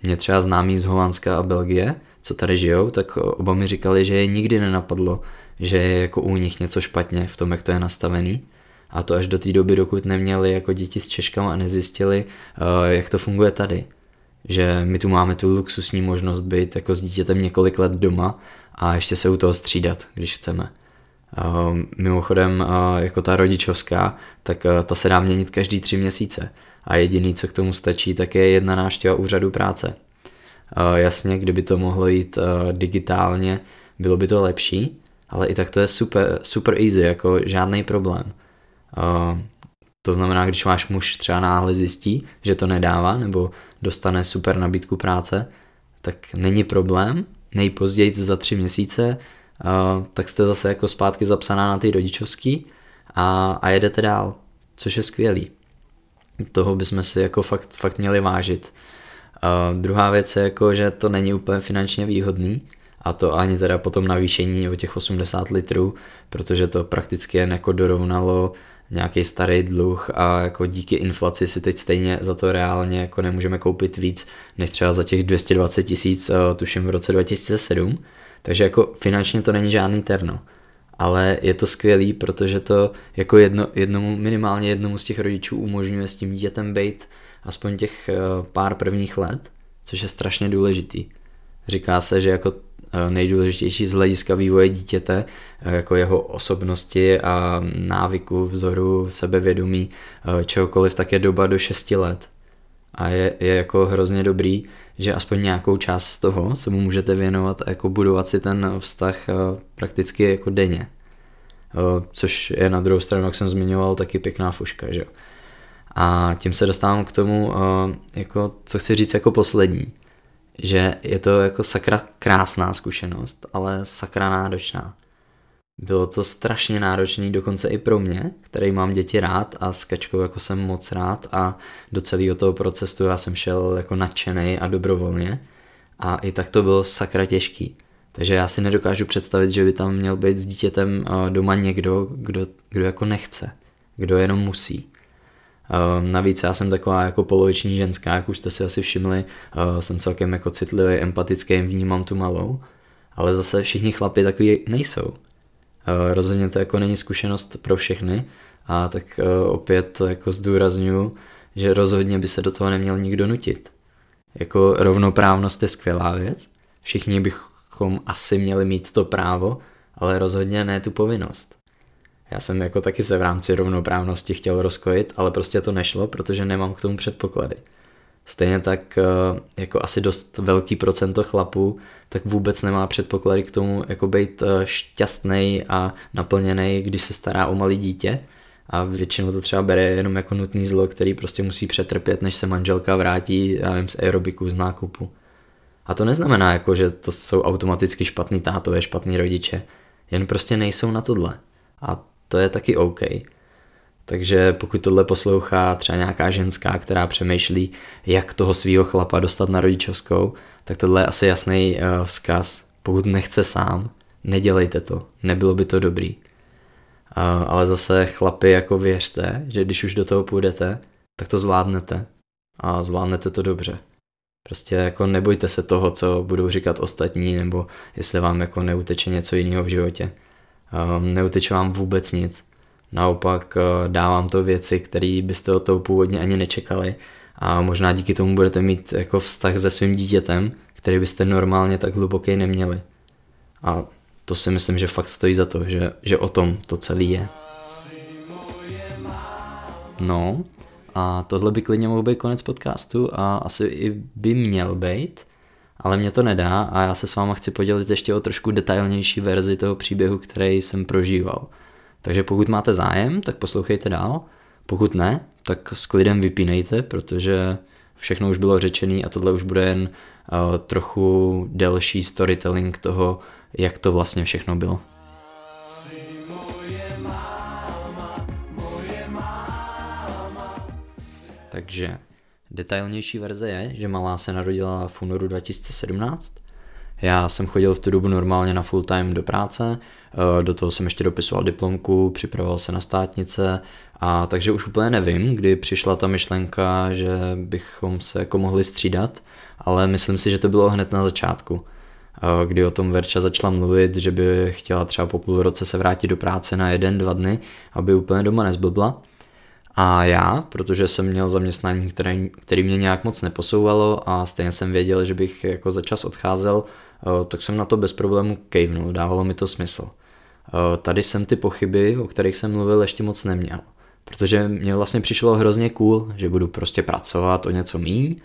Mě 0.02 0.16
třeba 0.16 0.40
známí 0.40 0.78
z 0.78 0.84
Holandska 0.84 1.38
a 1.38 1.42
Belgie, 1.42 1.94
co 2.22 2.34
tady 2.34 2.56
žijou, 2.56 2.90
tak 2.90 3.16
oba 3.16 3.54
mi 3.54 3.66
říkali, 3.66 4.04
že 4.04 4.14
je 4.14 4.26
nikdy 4.26 4.60
nenapadlo, 4.60 5.20
že 5.60 5.76
je 5.76 5.98
jako 6.00 6.22
u 6.22 6.36
nich 6.36 6.60
něco 6.60 6.80
špatně 6.80 7.26
v 7.26 7.36
tom, 7.36 7.50
jak 7.50 7.62
to 7.62 7.72
je 7.72 7.80
nastavený. 7.80 8.42
A 8.90 9.02
to 9.02 9.14
až 9.14 9.26
do 9.26 9.38
té 9.38 9.52
doby, 9.52 9.76
dokud 9.76 10.04
neměli 10.04 10.52
jako 10.52 10.72
děti 10.72 11.00
s 11.00 11.08
Češkama 11.08 11.52
a 11.52 11.56
nezjistili, 11.56 12.24
eh, 12.24 12.94
jak 12.94 13.10
to 13.10 13.18
funguje 13.18 13.50
tady. 13.50 13.84
Že 14.48 14.80
my 14.84 14.98
tu 14.98 15.08
máme 15.08 15.34
tu 15.34 15.56
luxusní 15.56 16.02
možnost 16.02 16.40
být 16.40 16.76
jako 16.76 16.94
s 16.94 17.00
dítětem 17.00 17.42
několik 17.42 17.78
let 17.78 17.92
doma 17.92 18.38
a 18.74 18.94
ještě 18.94 19.16
se 19.16 19.28
u 19.28 19.36
toho 19.36 19.54
střídat, 19.54 20.06
když 20.14 20.34
chceme. 20.34 20.70
Ehm, 21.36 21.86
mimochodem, 21.98 22.66
jako 22.98 23.22
ta 23.22 23.36
rodičovská, 23.36 24.16
tak 24.42 24.66
eh, 24.66 24.82
ta 24.82 24.94
se 24.94 25.08
dá 25.08 25.20
měnit 25.20 25.50
každý 25.50 25.80
tři 25.80 25.96
měsíce. 25.96 26.52
A 26.84 26.96
jediný, 26.96 27.34
co 27.34 27.48
k 27.48 27.52
tomu 27.52 27.72
stačí, 27.72 28.14
tak 28.14 28.34
je 28.34 28.48
jedna 28.48 28.76
návštěva 28.76 29.14
úřadu 29.14 29.50
práce. 29.50 29.94
Eh, 30.76 31.00
jasně, 31.00 31.38
kdyby 31.38 31.62
to 31.62 31.78
mohlo 31.78 32.06
jít 32.06 32.38
digitálně, 32.72 33.60
bylo 33.98 34.16
by 34.16 34.28
to 34.28 34.42
lepší, 34.42 35.00
ale 35.28 35.46
i 35.46 35.54
tak 35.54 35.70
to 35.70 35.80
je 35.80 35.86
super, 35.88 36.38
super 36.42 36.74
easy, 36.82 37.00
jako 37.00 37.40
žádný 37.44 37.82
problém. 37.84 38.32
To 40.02 40.14
znamená, 40.14 40.46
když 40.46 40.64
váš 40.64 40.88
muž 40.88 41.16
třeba 41.16 41.40
náhle 41.40 41.74
zjistí, 41.74 42.26
že 42.42 42.54
to 42.54 42.66
nedává, 42.66 43.16
nebo 43.16 43.50
dostane 43.82 44.24
super 44.24 44.56
nabídku 44.56 44.96
práce, 44.96 45.48
tak 46.00 46.34
není 46.36 46.64
problém, 46.64 47.24
nejpozději 47.54 48.14
za 48.14 48.36
tři 48.36 48.56
měsíce 48.56 49.18
tak 50.14 50.28
jste 50.28 50.46
zase 50.46 50.68
jako 50.68 50.88
zpátky 50.88 51.24
zapsaná 51.24 51.68
na 51.68 51.78
ty 51.78 51.90
rodičovský 51.90 52.66
a, 53.14 53.52
a 53.62 53.70
jedete 53.70 54.02
dál, 54.02 54.34
což 54.76 54.96
je 54.96 55.02
skvělý. 55.02 55.50
Toho 56.52 56.76
bychom 56.76 57.02
si 57.02 57.20
jako 57.20 57.42
fakt, 57.42 57.76
fakt 57.76 57.98
měli 57.98 58.20
vážit. 58.20 58.72
Uh, 59.44 59.80
druhá 59.80 60.10
věc 60.10 60.36
je 60.36 60.42
jako, 60.42 60.74
že 60.74 60.90
to 60.90 61.08
není 61.08 61.34
úplně 61.34 61.60
finančně 61.60 62.06
výhodný 62.06 62.62
a 63.02 63.12
to 63.12 63.34
ani 63.34 63.58
teda 63.58 63.78
potom 63.78 64.08
navýšení 64.08 64.68
o 64.68 64.74
těch 64.74 64.96
80 64.96 65.50
litrů, 65.50 65.94
protože 66.28 66.66
to 66.66 66.84
prakticky 66.84 67.38
jen 67.38 67.52
jako 67.52 67.72
dorovnalo 67.72 68.52
nějaký 68.90 69.24
starý 69.24 69.62
dluh 69.62 70.10
a 70.14 70.40
jako 70.40 70.66
díky 70.66 70.96
inflaci 70.96 71.46
si 71.46 71.60
teď 71.60 71.78
stejně 71.78 72.18
za 72.20 72.34
to 72.34 72.52
reálně 72.52 73.00
jako 73.00 73.22
nemůžeme 73.22 73.58
koupit 73.58 73.96
víc 73.96 74.26
než 74.58 74.70
třeba 74.70 74.92
za 74.92 75.04
těch 75.04 75.22
220 75.24 75.82
tisíc, 75.82 76.30
tuším 76.56 76.86
v 76.86 76.90
roce 76.90 77.12
2007 77.12 77.98
takže 78.42 78.64
jako 78.64 78.94
finančně 79.00 79.42
to 79.42 79.52
není 79.52 79.70
žádný 79.70 80.02
terno. 80.02 80.40
Ale 80.98 81.38
je 81.42 81.54
to 81.54 81.66
skvělý, 81.66 82.12
protože 82.12 82.60
to 82.60 82.92
jako 83.16 83.38
jedno, 83.38 83.68
jednomu, 83.74 84.16
minimálně 84.16 84.68
jednomu 84.68 84.98
z 84.98 85.04
těch 85.04 85.18
rodičů 85.18 85.56
umožňuje 85.56 86.08
s 86.08 86.16
tím 86.16 86.34
dětem 86.34 86.74
být 86.74 87.08
aspoň 87.42 87.76
těch 87.76 88.08
eh, 88.08 88.14
pár 88.52 88.74
prvních 88.74 89.18
let, 89.18 89.50
což 89.84 90.02
je 90.02 90.08
strašně 90.08 90.48
důležitý. 90.48 91.04
Říká 91.68 92.00
se, 92.00 92.20
že 92.20 92.30
jako 92.30 92.52
eh, 92.92 93.10
nejdůležitější 93.10 93.86
z 93.86 93.92
hlediska 93.92 94.34
vývoje 94.34 94.68
dítěte, 94.68 95.24
eh, 95.62 95.76
jako 95.76 95.96
jeho 95.96 96.20
osobnosti 96.20 97.20
a 97.20 97.62
návyku, 97.74 98.46
vzoru, 98.46 99.10
sebevědomí, 99.10 99.90
čehokoliv, 100.46 100.94
tak 100.94 101.12
je 101.12 101.18
doba 101.18 101.46
do 101.46 101.58
6 101.58 101.90
let. 101.90 102.31
A 102.94 103.08
je, 103.08 103.34
je 103.40 103.54
jako 103.54 103.86
hrozně 103.86 104.22
dobrý, 104.22 104.64
že 104.98 105.14
aspoň 105.14 105.42
nějakou 105.42 105.76
část 105.76 106.06
z 106.06 106.18
toho 106.18 106.56
se 106.56 106.70
mu 106.70 106.80
můžete 106.80 107.14
věnovat 107.14 107.62
a 107.62 107.70
jako 107.70 107.88
budovat 107.88 108.26
si 108.26 108.40
ten 108.40 108.74
vztah 108.78 109.28
eh, 109.28 109.34
prakticky 109.74 110.22
jako 110.22 110.50
denně. 110.50 110.88
Eh, 111.74 112.06
což 112.12 112.50
je 112.56 112.70
na 112.70 112.80
druhou 112.80 113.00
stranu, 113.00 113.24
jak 113.24 113.34
jsem 113.34 113.48
zmiňoval, 113.48 113.94
taky 113.94 114.18
pěkná 114.18 114.52
fuška, 114.52 114.92
že 114.92 115.04
A 115.94 116.34
tím 116.38 116.52
se 116.52 116.66
dostávám 116.66 117.04
k 117.04 117.12
tomu, 117.12 117.52
eh, 117.54 118.20
jako, 118.20 118.54
co 118.64 118.78
chci 118.78 118.94
říct 118.94 119.14
jako 119.14 119.30
poslední. 119.30 119.86
Že 120.58 120.94
je 121.02 121.18
to 121.18 121.40
jako 121.40 121.64
sakra 121.64 122.00
krásná 122.18 122.72
zkušenost, 122.72 123.46
ale 123.52 123.80
sakra 123.84 124.30
náročná. 124.30 124.94
Bylo 125.78 126.06
to 126.06 126.24
strašně 126.24 126.80
náročný, 126.80 127.32
dokonce 127.32 127.68
i 127.68 127.78
pro 127.78 127.98
mě, 127.98 128.30
který 128.40 128.72
mám 128.72 128.92
děti 128.92 129.20
rád 129.20 129.54
a 129.60 129.72
s 129.72 129.84
kačkou 129.84 130.20
jako 130.20 130.40
jsem 130.40 130.58
moc 130.58 130.92
rád 130.92 131.26
a 131.32 131.58
do 131.92 132.00
celého 132.00 132.34
toho 132.34 132.52
procesu 132.52 133.04
já 133.04 133.16
jsem 133.16 133.34
šel 133.34 133.74
jako 133.76 133.96
nadšený 133.96 134.58
a 134.58 134.68
dobrovolně 134.68 135.40
a 135.98 136.16
i 136.16 136.32
tak 136.32 136.50
to 136.50 136.62
bylo 136.62 136.84
sakra 136.84 137.26
těžký. 137.26 137.76
Takže 138.12 138.34
já 138.34 138.48
si 138.48 138.60
nedokážu 138.60 139.06
představit, 139.06 139.50
že 139.50 139.64
by 139.64 139.72
tam 139.72 139.94
měl 139.94 140.16
být 140.16 140.38
s 140.38 140.46
dítětem 140.46 141.04
eh, 141.06 141.30
doma 141.30 141.54
někdo, 141.54 142.06
kdo, 142.10 142.46
kdo 142.70 142.84
jako 142.84 143.04
nechce, 143.04 143.50
kdo 143.96 144.16
jenom 144.16 144.38
musí. 144.38 144.88
Eh, 145.70 146.12
navíc 146.12 146.42
já 146.42 146.54
jsem 146.54 146.70
taková 146.70 147.02
jako 147.02 147.24
poloviční 147.24 147.76
ženská, 147.76 148.14
jak 148.14 148.28
už 148.28 148.38
jste 148.38 148.50
si 148.50 148.64
asi 148.64 148.82
všimli, 148.82 149.24
eh, 149.24 149.82
jsem 149.82 149.98
celkem 149.98 150.32
jako 150.32 150.50
citlivý, 150.50 150.94
empatický, 150.94 151.62
vnímám 151.62 152.04
tu 152.04 152.14
malou, 152.14 152.60
ale 153.16 153.34
zase 153.34 153.62
všichni 153.62 153.92
chlapi 153.92 154.22
takový 154.22 154.64
nejsou. 154.68 155.14
Eh, 155.86 156.14
rozhodně 156.14 156.48
to 156.48 156.58
jako 156.58 156.78
není 156.78 156.96
zkušenost 156.96 157.56
pro 157.62 157.76
všechny 157.76 158.24
a 158.66 158.88
tak 158.88 159.18
eh, 159.18 159.44
opět 159.48 160.02
jako 160.08 160.32
zdůraznuju, 160.32 161.14
že 161.56 161.74
rozhodně 161.74 162.18
by 162.18 162.28
se 162.28 162.42
do 162.42 162.50
toho 162.50 162.70
neměl 162.70 162.98
nikdo 162.98 163.26
nutit. 163.26 163.72
Jako 164.34 164.74
rovnoprávnost 164.74 165.62
je 165.62 165.68
skvělá 165.68 166.12
věc, 166.14 166.50
všichni 166.82 167.20
bychom 167.20 168.00
asi 168.06 168.38
měli 168.38 168.64
mít 168.64 168.92
to 168.92 169.04
právo, 169.04 169.58
ale 169.94 170.18
rozhodně 170.18 170.64
ne 170.64 170.80
tu 170.80 170.90
povinnost. 170.90 171.56
Já 172.30 172.40
jsem 172.40 172.62
jako 172.62 172.80
taky 172.80 173.02
se 173.02 173.18
v 173.18 173.22
rámci 173.22 173.54
rovnoprávnosti 173.54 174.34
chtěl 174.34 174.62
rozkojit, 174.62 175.12
ale 175.16 175.30
prostě 175.30 175.60
to 175.60 175.72
nešlo, 175.72 176.06
protože 176.06 176.44
nemám 176.44 176.74
k 176.74 176.80
tomu 176.80 176.96
předpoklady. 176.96 177.56
Stejně 178.24 178.60
tak 178.60 178.98
jako 179.56 179.80
asi 179.82 180.00
dost 180.00 180.38
velký 180.38 180.76
procento 180.76 181.24
chlapů, 181.24 181.78
tak 182.08 182.24
vůbec 182.24 182.62
nemá 182.62 182.86
předpoklady 182.86 183.42
k 183.42 183.50
tomu 183.50 183.84
jako 183.88 184.06
být 184.06 184.42
šťastný 184.64 185.64
a 185.68 185.92
naplněný, 186.14 186.82
když 186.82 187.02
se 187.02 187.12
stará 187.12 187.46
o 187.46 187.54
malé 187.54 187.76
dítě 187.76 188.20
a 188.66 188.84
většinou 188.84 189.32
to 189.32 189.40
třeba 189.40 189.62
bere 189.62 189.82
jenom 189.82 190.16
jako 190.16 190.34
nutný 190.34 190.66
zlo, 190.66 190.86
který 190.86 191.14
prostě 191.14 191.42
musí 191.42 191.66
přetrpět, 191.66 192.22
než 192.22 192.34
se 192.34 192.46
manželka 192.46 192.96
vrátí, 192.96 193.52
já 193.52 193.70
nevím, 193.70 193.88
z 193.88 193.96
aerobiku, 193.98 194.48
z 194.48 194.54
nákupu. 194.54 195.10
A 195.86 195.94
to 195.94 196.04
neznamená 196.04 196.52
jako, 196.52 196.74
že 196.74 196.90
to 196.90 197.12
jsou 197.12 197.42
automaticky 197.42 198.04
špatný 198.04 198.40
tátové, 198.40 198.82
špatný 198.82 199.16
rodiče, 199.16 199.62
jen 200.10 200.26
prostě 200.26 200.56
nejsou 200.56 200.90
na 200.90 201.00
tohle. 201.00 201.38
A 201.82 202.04
to 202.28 202.38
je 202.38 202.48
taky 202.48 202.76
OK. 202.76 203.00
Takže 204.04 204.52
pokud 204.52 204.82
tohle 204.82 205.04
poslouchá 205.04 205.74
třeba 205.74 205.98
nějaká 205.98 206.30
ženská, 206.30 206.78
která 206.78 207.06
přemýšlí, 207.06 207.70
jak 208.06 208.34
toho 208.34 208.54
svého 208.54 208.84
chlapa 208.84 209.20
dostat 209.20 209.48
na 209.48 209.60
rodičovskou, 209.60 210.32
tak 210.64 210.76
tohle 210.76 211.00
je 211.00 211.06
asi 211.06 211.26
jasný 211.26 211.76
uh, 211.76 212.04
vzkaz. 212.04 212.66
Pokud 212.82 213.06
nechce 213.06 213.44
sám, 213.44 213.90
nedělejte 214.24 214.80
to, 214.80 215.06
nebylo 215.22 215.54
by 215.54 215.64
to 215.64 215.80
dobrý. 215.80 216.16
Uh, 216.16 217.22
ale 217.46 217.66
zase 217.66 218.06
chlapi 218.06 218.50
jako 218.50 218.78
věřte, 218.78 219.44
že 219.48 219.64
když 219.64 219.84
už 219.84 219.94
do 219.94 220.04
toho 220.04 220.24
půjdete, 220.24 220.78
tak 221.16 221.28
to 221.28 221.38
zvládnete. 221.38 222.06
A 222.60 222.82
zvládnete 222.82 223.30
to 223.30 223.42
dobře. 223.42 223.78
Prostě 224.48 224.74
jako 224.74 225.06
nebojte 225.06 225.48
se 225.48 225.62
toho, 225.62 225.90
co 225.90 226.24
budou 226.26 226.48
říkat 226.48 226.80
ostatní, 226.80 227.36
nebo 227.36 227.66
jestli 227.96 228.20
vám 228.20 228.40
jako 228.40 228.62
neuteče 228.62 229.10
něco 229.10 229.36
jiného 229.36 229.64
v 229.64 229.68
životě. 229.68 230.12
Um, 230.96 231.14
neuteče 231.14 231.54
vám 231.54 231.72
vůbec 231.72 232.12
nic. 232.12 232.51
Naopak 232.92 233.56
uh, 233.56 233.92
dávám 233.92 234.28
to 234.28 234.42
věci, 234.42 234.80
které 234.80 235.20
byste 235.22 235.52
od 235.52 235.60
toho 235.60 235.78
původně 235.78 236.20
ani 236.20 236.36
nečekali 236.36 236.94
a 237.36 237.60
možná 237.60 237.92
díky 237.92 238.14
tomu 238.14 238.34
budete 238.34 238.62
mít 238.62 238.92
jako 238.92 239.20
vztah 239.20 239.58
se 239.58 239.70
svým 239.70 239.96
dítětem, 239.96 240.52
který 240.74 240.98
byste 240.98 241.24
normálně 241.24 241.78
tak 241.78 241.94
hluboký 241.94 242.36
neměli. 242.36 242.80
A 243.62 243.84
to 244.24 244.34
si 244.34 244.50
myslím, 244.50 244.78
že 244.78 244.86
fakt 244.86 245.08
stojí 245.08 245.34
za 245.34 245.46
to, 245.46 245.64
že, 245.64 245.92
že 246.02 246.18
o 246.18 246.28
tom 246.28 246.58
to 246.66 246.76
celé 246.76 247.04
je. 247.04 247.28
No, 250.00 250.44
a 250.94 251.22
tohle 251.22 251.50
by 251.50 251.62
klidně 251.62 251.88
mohl 251.88 252.02
být 252.02 252.18
konec 252.18 252.42
podcastu 252.42 253.08
a 253.12 253.36
asi 253.36 253.64
i 253.64 254.02
by 254.16 254.34
měl 254.34 254.74
být, 254.74 255.20
ale 255.80 255.96
mě 255.96 256.10
to 256.10 256.22
nedá 256.22 256.62
a 256.62 256.82
já 256.82 256.94
se 256.94 257.06
s 257.06 257.16
váma 257.16 257.34
chci 257.34 257.50
podělit 257.50 257.90
ještě 257.90 258.14
o 258.14 258.20
trošku 258.20 258.50
detailnější 258.50 259.20
verzi 259.20 259.56
toho 259.56 259.74
příběhu, 259.74 260.18
který 260.18 260.62
jsem 260.62 260.84
prožíval. 260.84 261.46
Takže 262.02 262.22
pokud 262.22 262.48
máte 262.48 262.72
zájem, 262.72 263.20
tak 263.20 263.36
poslouchejte 263.36 263.88
dál. 263.88 264.20
Pokud 264.66 264.94
ne, 264.94 265.20
tak 265.42 265.68
s 265.72 265.86
klidem 265.86 266.20
vypínejte, 266.20 266.82
protože 266.82 267.58
všechno 267.96 268.30
už 268.30 268.38
bylo 268.38 268.58
řečené 268.58 269.02
a 269.02 269.08
tohle 269.08 269.32
už 269.32 269.42
bude 269.42 269.64
jen 269.64 269.80
uh, 269.80 270.58
trochu 270.58 271.46
delší 271.52 272.04
storytelling 272.04 272.78
toho, 272.78 273.18
jak 273.58 273.78
to 273.78 273.92
vlastně 273.92 274.24
všechno 274.24 274.56
bylo. 274.56 274.80
Takže 281.48 281.98
detailnější 282.50 283.18
verze 283.18 283.48
je, 283.48 283.74
že 283.74 283.88
malá 283.88 284.18
se 284.18 284.32
narodila 284.32 284.88
v 284.88 285.02
únoru 285.02 285.28
2017. 285.28 286.34
Já 287.02 287.28
jsem 287.28 287.46
chodil 287.46 287.74
v 287.74 287.78
tu 287.78 287.90
dobu 287.90 288.08
normálně 288.08 288.54
na 288.54 288.62
full 288.62 288.82
time 288.82 289.14
do 289.14 289.22
práce, 289.22 289.78
eh, 290.12 290.42
do 290.42 290.54
toho 290.54 290.70
jsem 290.70 290.86
ještě 290.86 291.04
dopisoval 291.04 291.44
diplomku, 291.44 292.10
připravoval 292.10 292.58
se 292.58 292.72
na 292.72 292.80
státnice 292.80 293.60
a 294.00 294.26
takže 294.26 294.52
už 294.52 294.66
úplně 294.66 294.90
nevím, 294.90 295.36
kdy 295.36 295.56
přišla 295.56 295.96
ta 295.96 296.06
myšlenka, 296.06 296.92
že 296.92 297.10
bychom 297.34 298.00
se 298.00 298.18
jako 298.18 298.38
mohli 298.38 298.64
střídat, 298.64 299.22
ale 299.58 299.86
myslím 299.86 300.18
si, 300.18 300.30
že 300.30 300.38
to 300.38 300.48
bylo 300.48 300.70
hned 300.70 300.92
na 300.92 301.04
začátku, 301.04 301.64
eh, 302.16 302.46
kdy 302.46 302.64
o 302.64 302.70
tom 302.70 302.92
Verča 302.92 303.20
začala 303.20 303.50
mluvit, 303.50 303.96
že 303.96 304.10
by 304.10 304.48
chtěla 304.50 304.84
třeba 304.84 305.06
po 305.06 305.18
půl 305.18 305.42
roce 305.42 305.66
se 305.66 305.78
vrátit 305.78 306.08
do 306.08 306.16
práce 306.16 306.56
na 306.56 306.70
jeden, 306.70 306.98
dva 306.98 307.12
dny, 307.12 307.38
aby 307.72 307.94
úplně 307.94 308.22
doma 308.22 308.44
nezblbla. 308.44 309.02
A 309.74 310.04
já, 310.04 310.44
protože 310.48 310.88
jsem 310.88 311.06
měl 311.06 311.28
zaměstnání, 311.28 311.88
který, 311.88 312.30
který 312.30 312.62
mě 312.62 312.76
nějak 312.76 313.04
moc 313.04 313.22
neposouvalo 313.22 314.08
a 314.08 314.26
stejně 314.26 314.52
jsem 314.52 314.72
věděl, 314.72 315.04
že 315.04 315.14
bych 315.14 315.44
jako 315.44 315.70
za 315.70 315.82
čas 315.82 316.04
odcházel, 316.04 316.64
tak 317.28 317.42
jsem 317.42 317.56
na 317.56 317.64
to 317.64 317.76
bez 317.76 317.92
problému 317.92 318.38
kejvnul, 318.48 318.92
dávalo 318.92 319.24
mi 319.24 319.34
to 319.34 319.48
smysl. 319.48 319.88
Eh, 320.48 320.76
tady 320.76 321.02
jsem 321.02 321.26
ty 321.26 321.36
pochyby, 321.36 321.96
o 321.96 322.06
kterých 322.06 322.36
jsem 322.36 322.52
mluvil, 322.52 322.82
ještě 322.82 323.02
moc 323.02 323.24
neměl. 323.24 323.58
Protože 324.04 324.48
mě 324.48 324.76
vlastně 324.76 325.00
přišlo 325.00 325.34
hrozně 325.34 325.70
cool, 325.70 326.12
že 326.16 326.28
budu 326.28 326.48
prostě 326.48 326.82
pracovat 326.82 327.46
o 327.46 327.50
něco 327.50 327.78
míň 327.78 328.16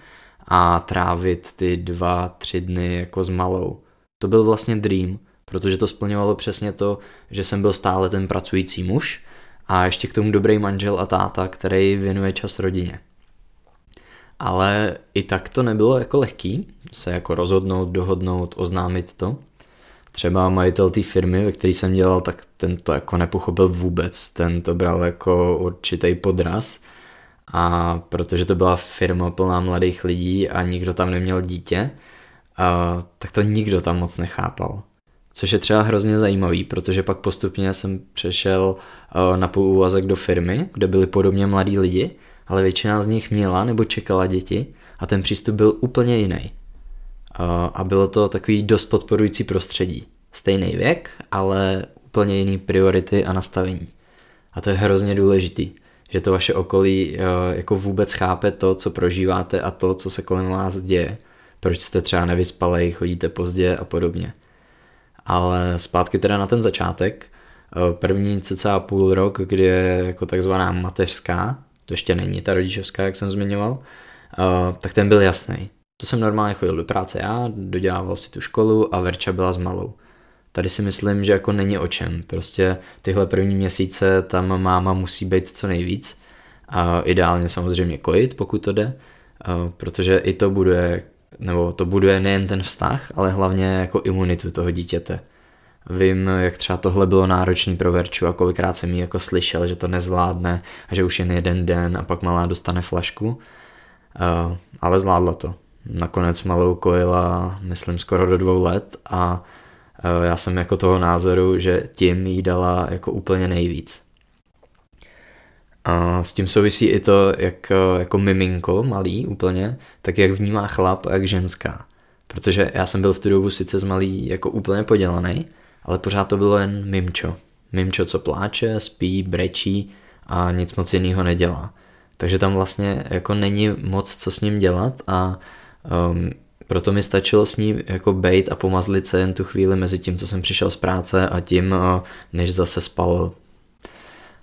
a 0.47 0.79
trávit 0.79 1.53
ty 1.53 1.77
dva, 1.77 2.35
tři 2.37 2.61
dny 2.61 2.95
jako 2.95 3.23
s 3.23 3.29
malou. 3.29 3.79
To 4.19 4.27
byl 4.27 4.43
vlastně 4.43 4.75
dream, 4.75 5.19
protože 5.45 5.77
to 5.77 5.87
splňovalo 5.87 6.35
přesně 6.35 6.71
to, 6.71 6.99
že 7.31 7.43
jsem 7.43 7.61
byl 7.61 7.73
stále 7.73 8.09
ten 8.09 8.27
pracující 8.27 8.83
muž, 8.83 9.21
a 9.67 9.85
ještě 9.85 10.07
k 10.07 10.13
tomu 10.13 10.31
dobrý 10.31 10.59
manžel 10.59 10.99
a 10.99 11.05
táta, 11.05 11.47
který 11.47 11.95
věnuje 11.95 12.33
čas 12.33 12.59
rodině. 12.59 12.99
Ale 14.39 14.97
i 15.13 15.23
tak 15.23 15.49
to 15.49 15.63
nebylo 15.63 15.99
jako 15.99 16.19
lehký 16.19 16.67
se 16.91 17.11
jako 17.11 17.35
rozhodnout, 17.35 17.89
dohodnout, 17.89 18.53
oznámit 18.57 19.13
to. 19.13 19.37
Třeba 20.11 20.49
majitel 20.49 20.89
té 20.89 21.03
firmy, 21.03 21.45
ve 21.45 21.51
které 21.51 21.73
jsem 21.73 21.93
dělal, 21.93 22.21
tak 22.21 22.43
ten 22.57 22.77
to 22.77 22.93
jako 22.93 23.17
nepochopil 23.17 23.69
vůbec, 23.69 24.29
ten 24.29 24.61
to 24.61 24.75
bral 24.75 25.03
jako 25.03 25.57
určitý 25.57 26.15
podraz. 26.15 26.79
A 27.53 27.97
protože 28.09 28.45
to 28.45 28.55
byla 28.55 28.75
firma 28.75 29.31
plná 29.31 29.59
mladých 29.59 30.03
lidí 30.03 30.49
a 30.49 30.61
nikdo 30.61 30.93
tam 30.93 31.11
neměl 31.11 31.41
dítě, 31.41 31.91
a, 32.57 33.03
tak 33.17 33.31
to 33.31 33.41
nikdo 33.41 33.81
tam 33.81 33.99
moc 33.99 34.17
nechápal. 34.17 34.83
Což 35.33 35.51
je 35.51 35.59
třeba 35.59 35.81
hrozně 35.81 36.17
zajímavý, 36.17 36.63
protože 36.63 37.03
pak 37.03 37.17
postupně 37.17 37.73
jsem 37.73 37.99
přešel 38.13 38.75
eh, 38.75 39.37
na 39.37 39.47
půl 39.47 39.65
úvazek 39.65 40.05
do 40.05 40.15
firmy, 40.15 40.69
kde 40.73 40.87
byli 40.87 41.07
podobně 41.07 41.47
mladí 41.47 41.79
lidi, 41.79 42.11
ale 42.47 42.61
většina 42.61 43.01
z 43.01 43.07
nich 43.07 43.31
měla 43.31 43.63
nebo 43.63 43.83
čekala 43.83 44.27
děti 44.27 44.65
a 44.99 45.05
ten 45.05 45.21
přístup 45.21 45.55
byl 45.55 45.73
úplně 45.79 46.17
jiný. 46.17 46.51
A 47.73 47.83
bylo 47.83 48.07
to 48.07 48.29
takový 48.29 48.63
dost 48.63 48.85
podporující 48.85 49.43
prostředí. 49.43 50.07
Stejný 50.31 50.75
věk, 50.75 51.09
ale 51.31 51.85
úplně 52.05 52.37
jiný 52.37 52.57
priority 52.57 53.25
a 53.25 53.33
nastavení. 53.33 53.87
A 54.53 54.61
to 54.61 54.69
je 54.69 54.75
hrozně 54.75 55.15
důležitý, 55.15 55.71
že 56.09 56.21
to 56.21 56.31
vaše 56.31 56.53
okolí 56.53 57.17
eh, 57.17 57.21
jako 57.55 57.75
vůbec 57.75 58.13
chápe 58.13 58.51
to, 58.51 58.75
co 58.75 58.89
prožíváte 58.89 59.61
a 59.61 59.71
to, 59.71 59.93
co 59.93 60.09
se 60.09 60.21
kolem 60.21 60.49
vás 60.49 60.81
děje. 60.81 61.17
Proč 61.59 61.79
jste 61.79 62.01
třeba 62.01 62.25
nevyspalej, 62.25 62.91
chodíte 62.91 63.29
pozdě 63.29 63.77
a 63.77 63.85
podobně. 63.85 64.33
Ale 65.25 65.73
zpátky 65.79 66.19
teda 66.19 66.37
na 66.37 66.47
ten 66.47 66.61
začátek, 66.61 67.25
eh, 67.25 67.93
první 67.93 68.41
cca 68.41 68.79
půl 68.79 69.13
rok, 69.13 69.41
kdy 69.41 69.63
je 69.63 70.03
jako 70.05 70.25
takzvaná 70.25 70.71
mateřská, 70.71 71.63
to 71.87 71.93
ještě 71.93 72.15
není 72.15 72.41
ta 72.41 72.53
rodičovská, 72.53 73.03
jak 73.03 73.15
jsem 73.15 73.29
zmiňoval, 73.29 73.79
eh, 73.79 74.75
tak 74.81 74.93
ten 74.93 75.09
byl 75.09 75.21
jasný. 75.21 75.69
To 75.97 76.05
jsem 76.05 76.19
normálně 76.19 76.53
chodil 76.53 76.75
do 76.75 76.83
práce 76.83 77.19
já, 77.21 77.49
dodělával 77.55 78.15
si 78.15 78.31
tu 78.31 78.41
školu 78.41 78.95
a 78.95 79.01
Verča 79.01 79.33
byla 79.33 79.53
s 79.53 79.57
malou. 79.57 79.93
Tady 80.51 80.69
si 80.69 80.81
myslím, 80.81 81.23
že 81.23 81.31
jako 81.31 81.51
není 81.51 81.77
o 81.77 81.87
čem. 81.87 82.23
Prostě 82.27 82.77
tyhle 83.01 83.25
první 83.25 83.55
měsíce 83.55 84.21
tam 84.21 84.61
máma 84.61 84.93
musí 84.93 85.25
být 85.25 85.47
co 85.47 85.67
nejvíc. 85.67 86.19
A 86.69 86.99
ideálně 86.99 87.49
samozřejmě 87.49 87.97
kojit, 87.97 88.37
pokud 88.37 88.57
to 88.57 88.71
jde, 88.71 88.97
protože 89.77 90.17
i 90.17 90.33
to 90.33 90.49
bude 90.49 91.03
nebo 91.39 91.71
to 91.71 91.85
buduje 91.85 92.19
nejen 92.19 92.47
ten 92.47 92.63
vztah, 92.63 93.11
ale 93.15 93.31
hlavně 93.31 93.65
jako 93.65 94.01
imunitu 94.01 94.51
toho 94.51 94.71
dítěte. 94.71 95.19
Vím, 95.89 96.27
jak 96.27 96.57
třeba 96.57 96.77
tohle 96.77 97.07
bylo 97.07 97.27
náročný 97.27 97.77
pro 97.77 97.91
Verču 97.91 98.27
a 98.27 98.33
kolikrát 98.33 98.77
jsem 98.77 98.93
jí 98.93 98.99
jako 98.99 99.19
slyšel, 99.19 99.67
že 99.67 99.75
to 99.75 99.87
nezvládne 99.87 100.63
a 100.89 100.95
že 100.95 101.03
už 101.03 101.19
jen 101.19 101.31
jeden 101.31 101.65
den 101.65 101.97
a 101.97 102.03
pak 102.03 102.21
malá 102.21 102.45
dostane 102.45 102.81
flašku. 102.81 103.27
Uh, 103.27 104.57
ale 104.81 104.99
zvládla 104.99 105.33
to. 105.33 105.55
Nakonec 105.85 106.43
malou 106.43 106.75
kojila, 106.75 107.59
myslím, 107.61 107.97
skoro 107.97 108.25
do 108.25 108.37
dvou 108.37 108.63
let 108.63 108.97
a 109.05 109.43
uh, 110.03 110.25
já 110.25 110.37
jsem 110.37 110.57
jako 110.57 110.77
toho 110.77 110.99
názoru, 110.99 111.59
že 111.59 111.83
tím 111.95 112.27
jí 112.27 112.41
dala 112.41 112.87
jako 112.91 113.11
úplně 113.11 113.47
nejvíc. 113.47 114.03
A 115.85 116.23
s 116.23 116.33
tím 116.33 116.47
souvisí 116.47 116.85
i 116.85 116.99
to, 116.99 117.33
jak 117.37 117.71
jako 117.99 118.17
miminko 118.17 118.83
malý 118.83 119.27
úplně, 119.27 119.77
tak 120.01 120.17
jak 120.17 120.31
vnímá 120.31 120.67
chlap 120.67 121.05
a 121.05 121.13
jak 121.13 121.27
ženská. 121.27 121.85
Protože 122.27 122.71
já 122.73 122.85
jsem 122.85 123.01
byl 123.01 123.13
v 123.13 123.19
tu 123.19 123.29
dobu 123.29 123.49
sice 123.49 123.79
z 123.79 123.83
malý 123.83 124.27
jako 124.27 124.49
úplně 124.49 124.83
podělaný, 124.83 125.45
ale 125.87 125.99
pořád 125.99 126.27
to 126.27 126.37
bylo 126.37 126.57
jen 126.57 126.89
mimčo. 126.89 127.35
Mimčo, 127.71 128.05
co 128.05 128.19
pláče, 128.19 128.79
spí, 128.79 129.23
brečí 129.23 129.91
a 130.27 130.51
nic 130.51 130.75
moc 130.75 130.93
jiného 130.93 131.23
nedělá. 131.23 131.73
Takže 132.17 132.39
tam 132.39 132.53
vlastně 132.53 133.03
jako 133.09 133.33
není 133.33 133.69
moc 133.83 134.15
co 134.15 134.31
s 134.31 134.41
ním 134.41 134.59
dělat 134.59 135.01
a 135.07 135.39
um, 136.11 136.29
proto 136.67 136.91
mi 136.91 137.03
stačilo 137.03 137.45
s 137.45 137.57
ním 137.57 137.81
jako 137.85 138.13
bejt 138.13 138.51
a 138.51 138.55
pomazlit 138.55 139.07
se 139.07 139.19
jen 139.19 139.33
tu 139.33 139.43
chvíli 139.43 139.75
mezi 139.75 139.99
tím, 139.99 140.17
co 140.17 140.27
jsem 140.27 140.41
přišel 140.41 140.71
z 140.71 140.75
práce 140.75 141.29
a 141.29 141.39
tím, 141.39 141.71
uh, 141.71 142.03
než 142.33 142.53
zase 142.53 142.81
spal 142.81 143.31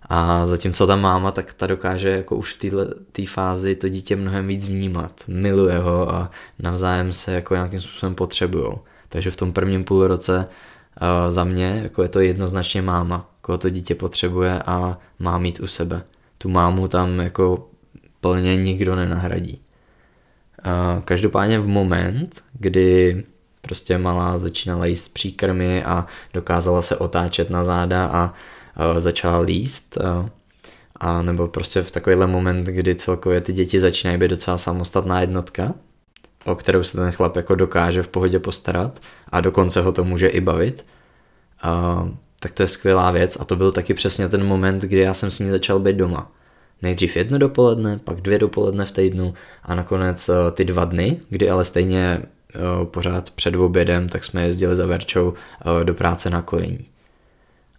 A 0.09 0.47
zatímco 0.47 0.87
ta 0.87 0.97
máma, 0.97 1.31
tak 1.31 1.53
ta 1.53 1.67
dokáže 1.67 2.09
jako 2.09 2.37
už 2.37 2.57
v 2.57 2.59
této 3.13 3.31
fázi 3.33 3.75
to 3.75 3.89
dítě 3.89 4.17
mnohem 4.17 4.47
víc 4.47 4.69
vnímat, 4.69 5.25
miluje 5.29 5.79
ho 5.79 6.15
a 6.15 6.31
navzájem 6.59 7.13
se 7.13 7.33
jako 7.33 7.55
nějakým 7.55 7.81
způsobem 7.81 8.15
potřebujou. 8.15 8.79
Takže 9.09 9.31
v 9.31 9.37
tom 9.37 9.53
prvním 9.53 9.85
půlroce 9.85 10.49
za 11.29 11.45
mě 11.45 11.81
jako 11.83 12.03
je 12.03 12.09
to 12.09 12.21
jednoznačně 12.21 12.83
máma, 12.83 13.31
koho 13.41 13.59
to 13.59 13.71
dítě 13.71 13.95
potřebuje 13.95 14.63
a 14.63 14.99
má 15.19 15.39
mít 15.39 15.61
u 15.61 15.67
sebe. 15.67 16.03
Tu 16.39 16.49
mámu 16.49 16.89
tam 16.89 17.21
jako 17.21 17.69
plně 18.21 18.57
nikdo 18.57 18.97
nenahradí. 18.97 19.61
Uh, 20.67 21.03
každopádně 21.03 21.61
v 21.61 21.69
moment, 21.69 22.45
kdy 22.53 23.25
prostě 23.61 23.99
malá 23.99 24.39
začínala 24.39 24.87
jíst 24.87 25.09
příkrmy 25.09 25.85
a 25.85 26.07
dokázala 26.35 26.83
se 26.83 26.97
otáčet 26.97 27.51
na 27.51 27.65
záda 27.65 28.07
a 28.07 28.25
uh, 28.93 28.99
začala 28.99 29.39
líst, 29.39 29.99
a 31.01 31.23
nebo 31.23 31.49
prostě 31.49 31.83
v 31.83 31.91
takovýhle 31.91 32.27
moment, 32.27 32.67
kdy 32.67 32.95
celkově 32.95 33.41
ty 33.41 33.53
děti 33.53 33.81
začínají 33.81 34.19
být 34.19 34.29
docela 34.29 34.59
samostatná 34.59 35.21
jednotka, 35.21 35.75
o 36.45 36.55
kterou 36.55 36.83
se 36.83 36.97
ten 36.97 37.11
chlap 37.11 37.37
jako 37.37 37.55
dokáže 37.55 38.03
v 38.03 38.09
pohodě 38.09 38.39
postarat 38.39 39.01
a 39.29 39.41
dokonce 39.41 39.81
ho 39.81 39.93
to 39.93 40.05
může 40.05 40.29
i 40.29 40.41
bavit, 40.41 40.87
uh, 41.65 42.09
tak 42.41 42.53
to 42.53 42.63
je 42.63 42.67
skvělá 42.67 43.11
věc 43.11 43.37
a 43.41 43.45
to 43.45 43.57
byl 43.57 43.73
taky 43.73 43.95
přesně 43.95 44.29
ten 44.29 44.47
moment, 44.47 44.83
kdy 44.83 45.01
já 45.01 45.15
jsem 45.15 45.31
s 45.31 45.41
ní 45.41 45.47
začal 45.47 45.79
být 45.79 45.97
doma. 45.97 46.33
Nejdřív 46.83 47.17
jedno 47.17 47.39
dopoledne, 47.39 47.99
pak 47.99 48.21
dvě 48.21 48.39
dopoledne 48.39 48.85
v 48.85 48.91
týdnu 48.91 49.35
a 49.63 49.75
nakonec 49.75 50.29
uh, 50.29 50.35
ty 50.53 50.65
dva 50.65 50.85
dny, 50.85 51.21
kdy 51.29 51.51
ale 51.51 51.65
stejně 51.65 52.23
uh, 52.23 52.87
pořád 52.87 53.31
před 53.31 53.55
obědem, 53.55 54.09
tak 54.09 54.25
jsme 54.25 54.45
jezdili 54.45 54.77
za 54.77 54.87
Verčou 54.87 55.29
uh, 55.29 55.85
do 55.85 55.95
práce 55.95 56.31
na 56.31 56.43
kojení. 56.43 56.85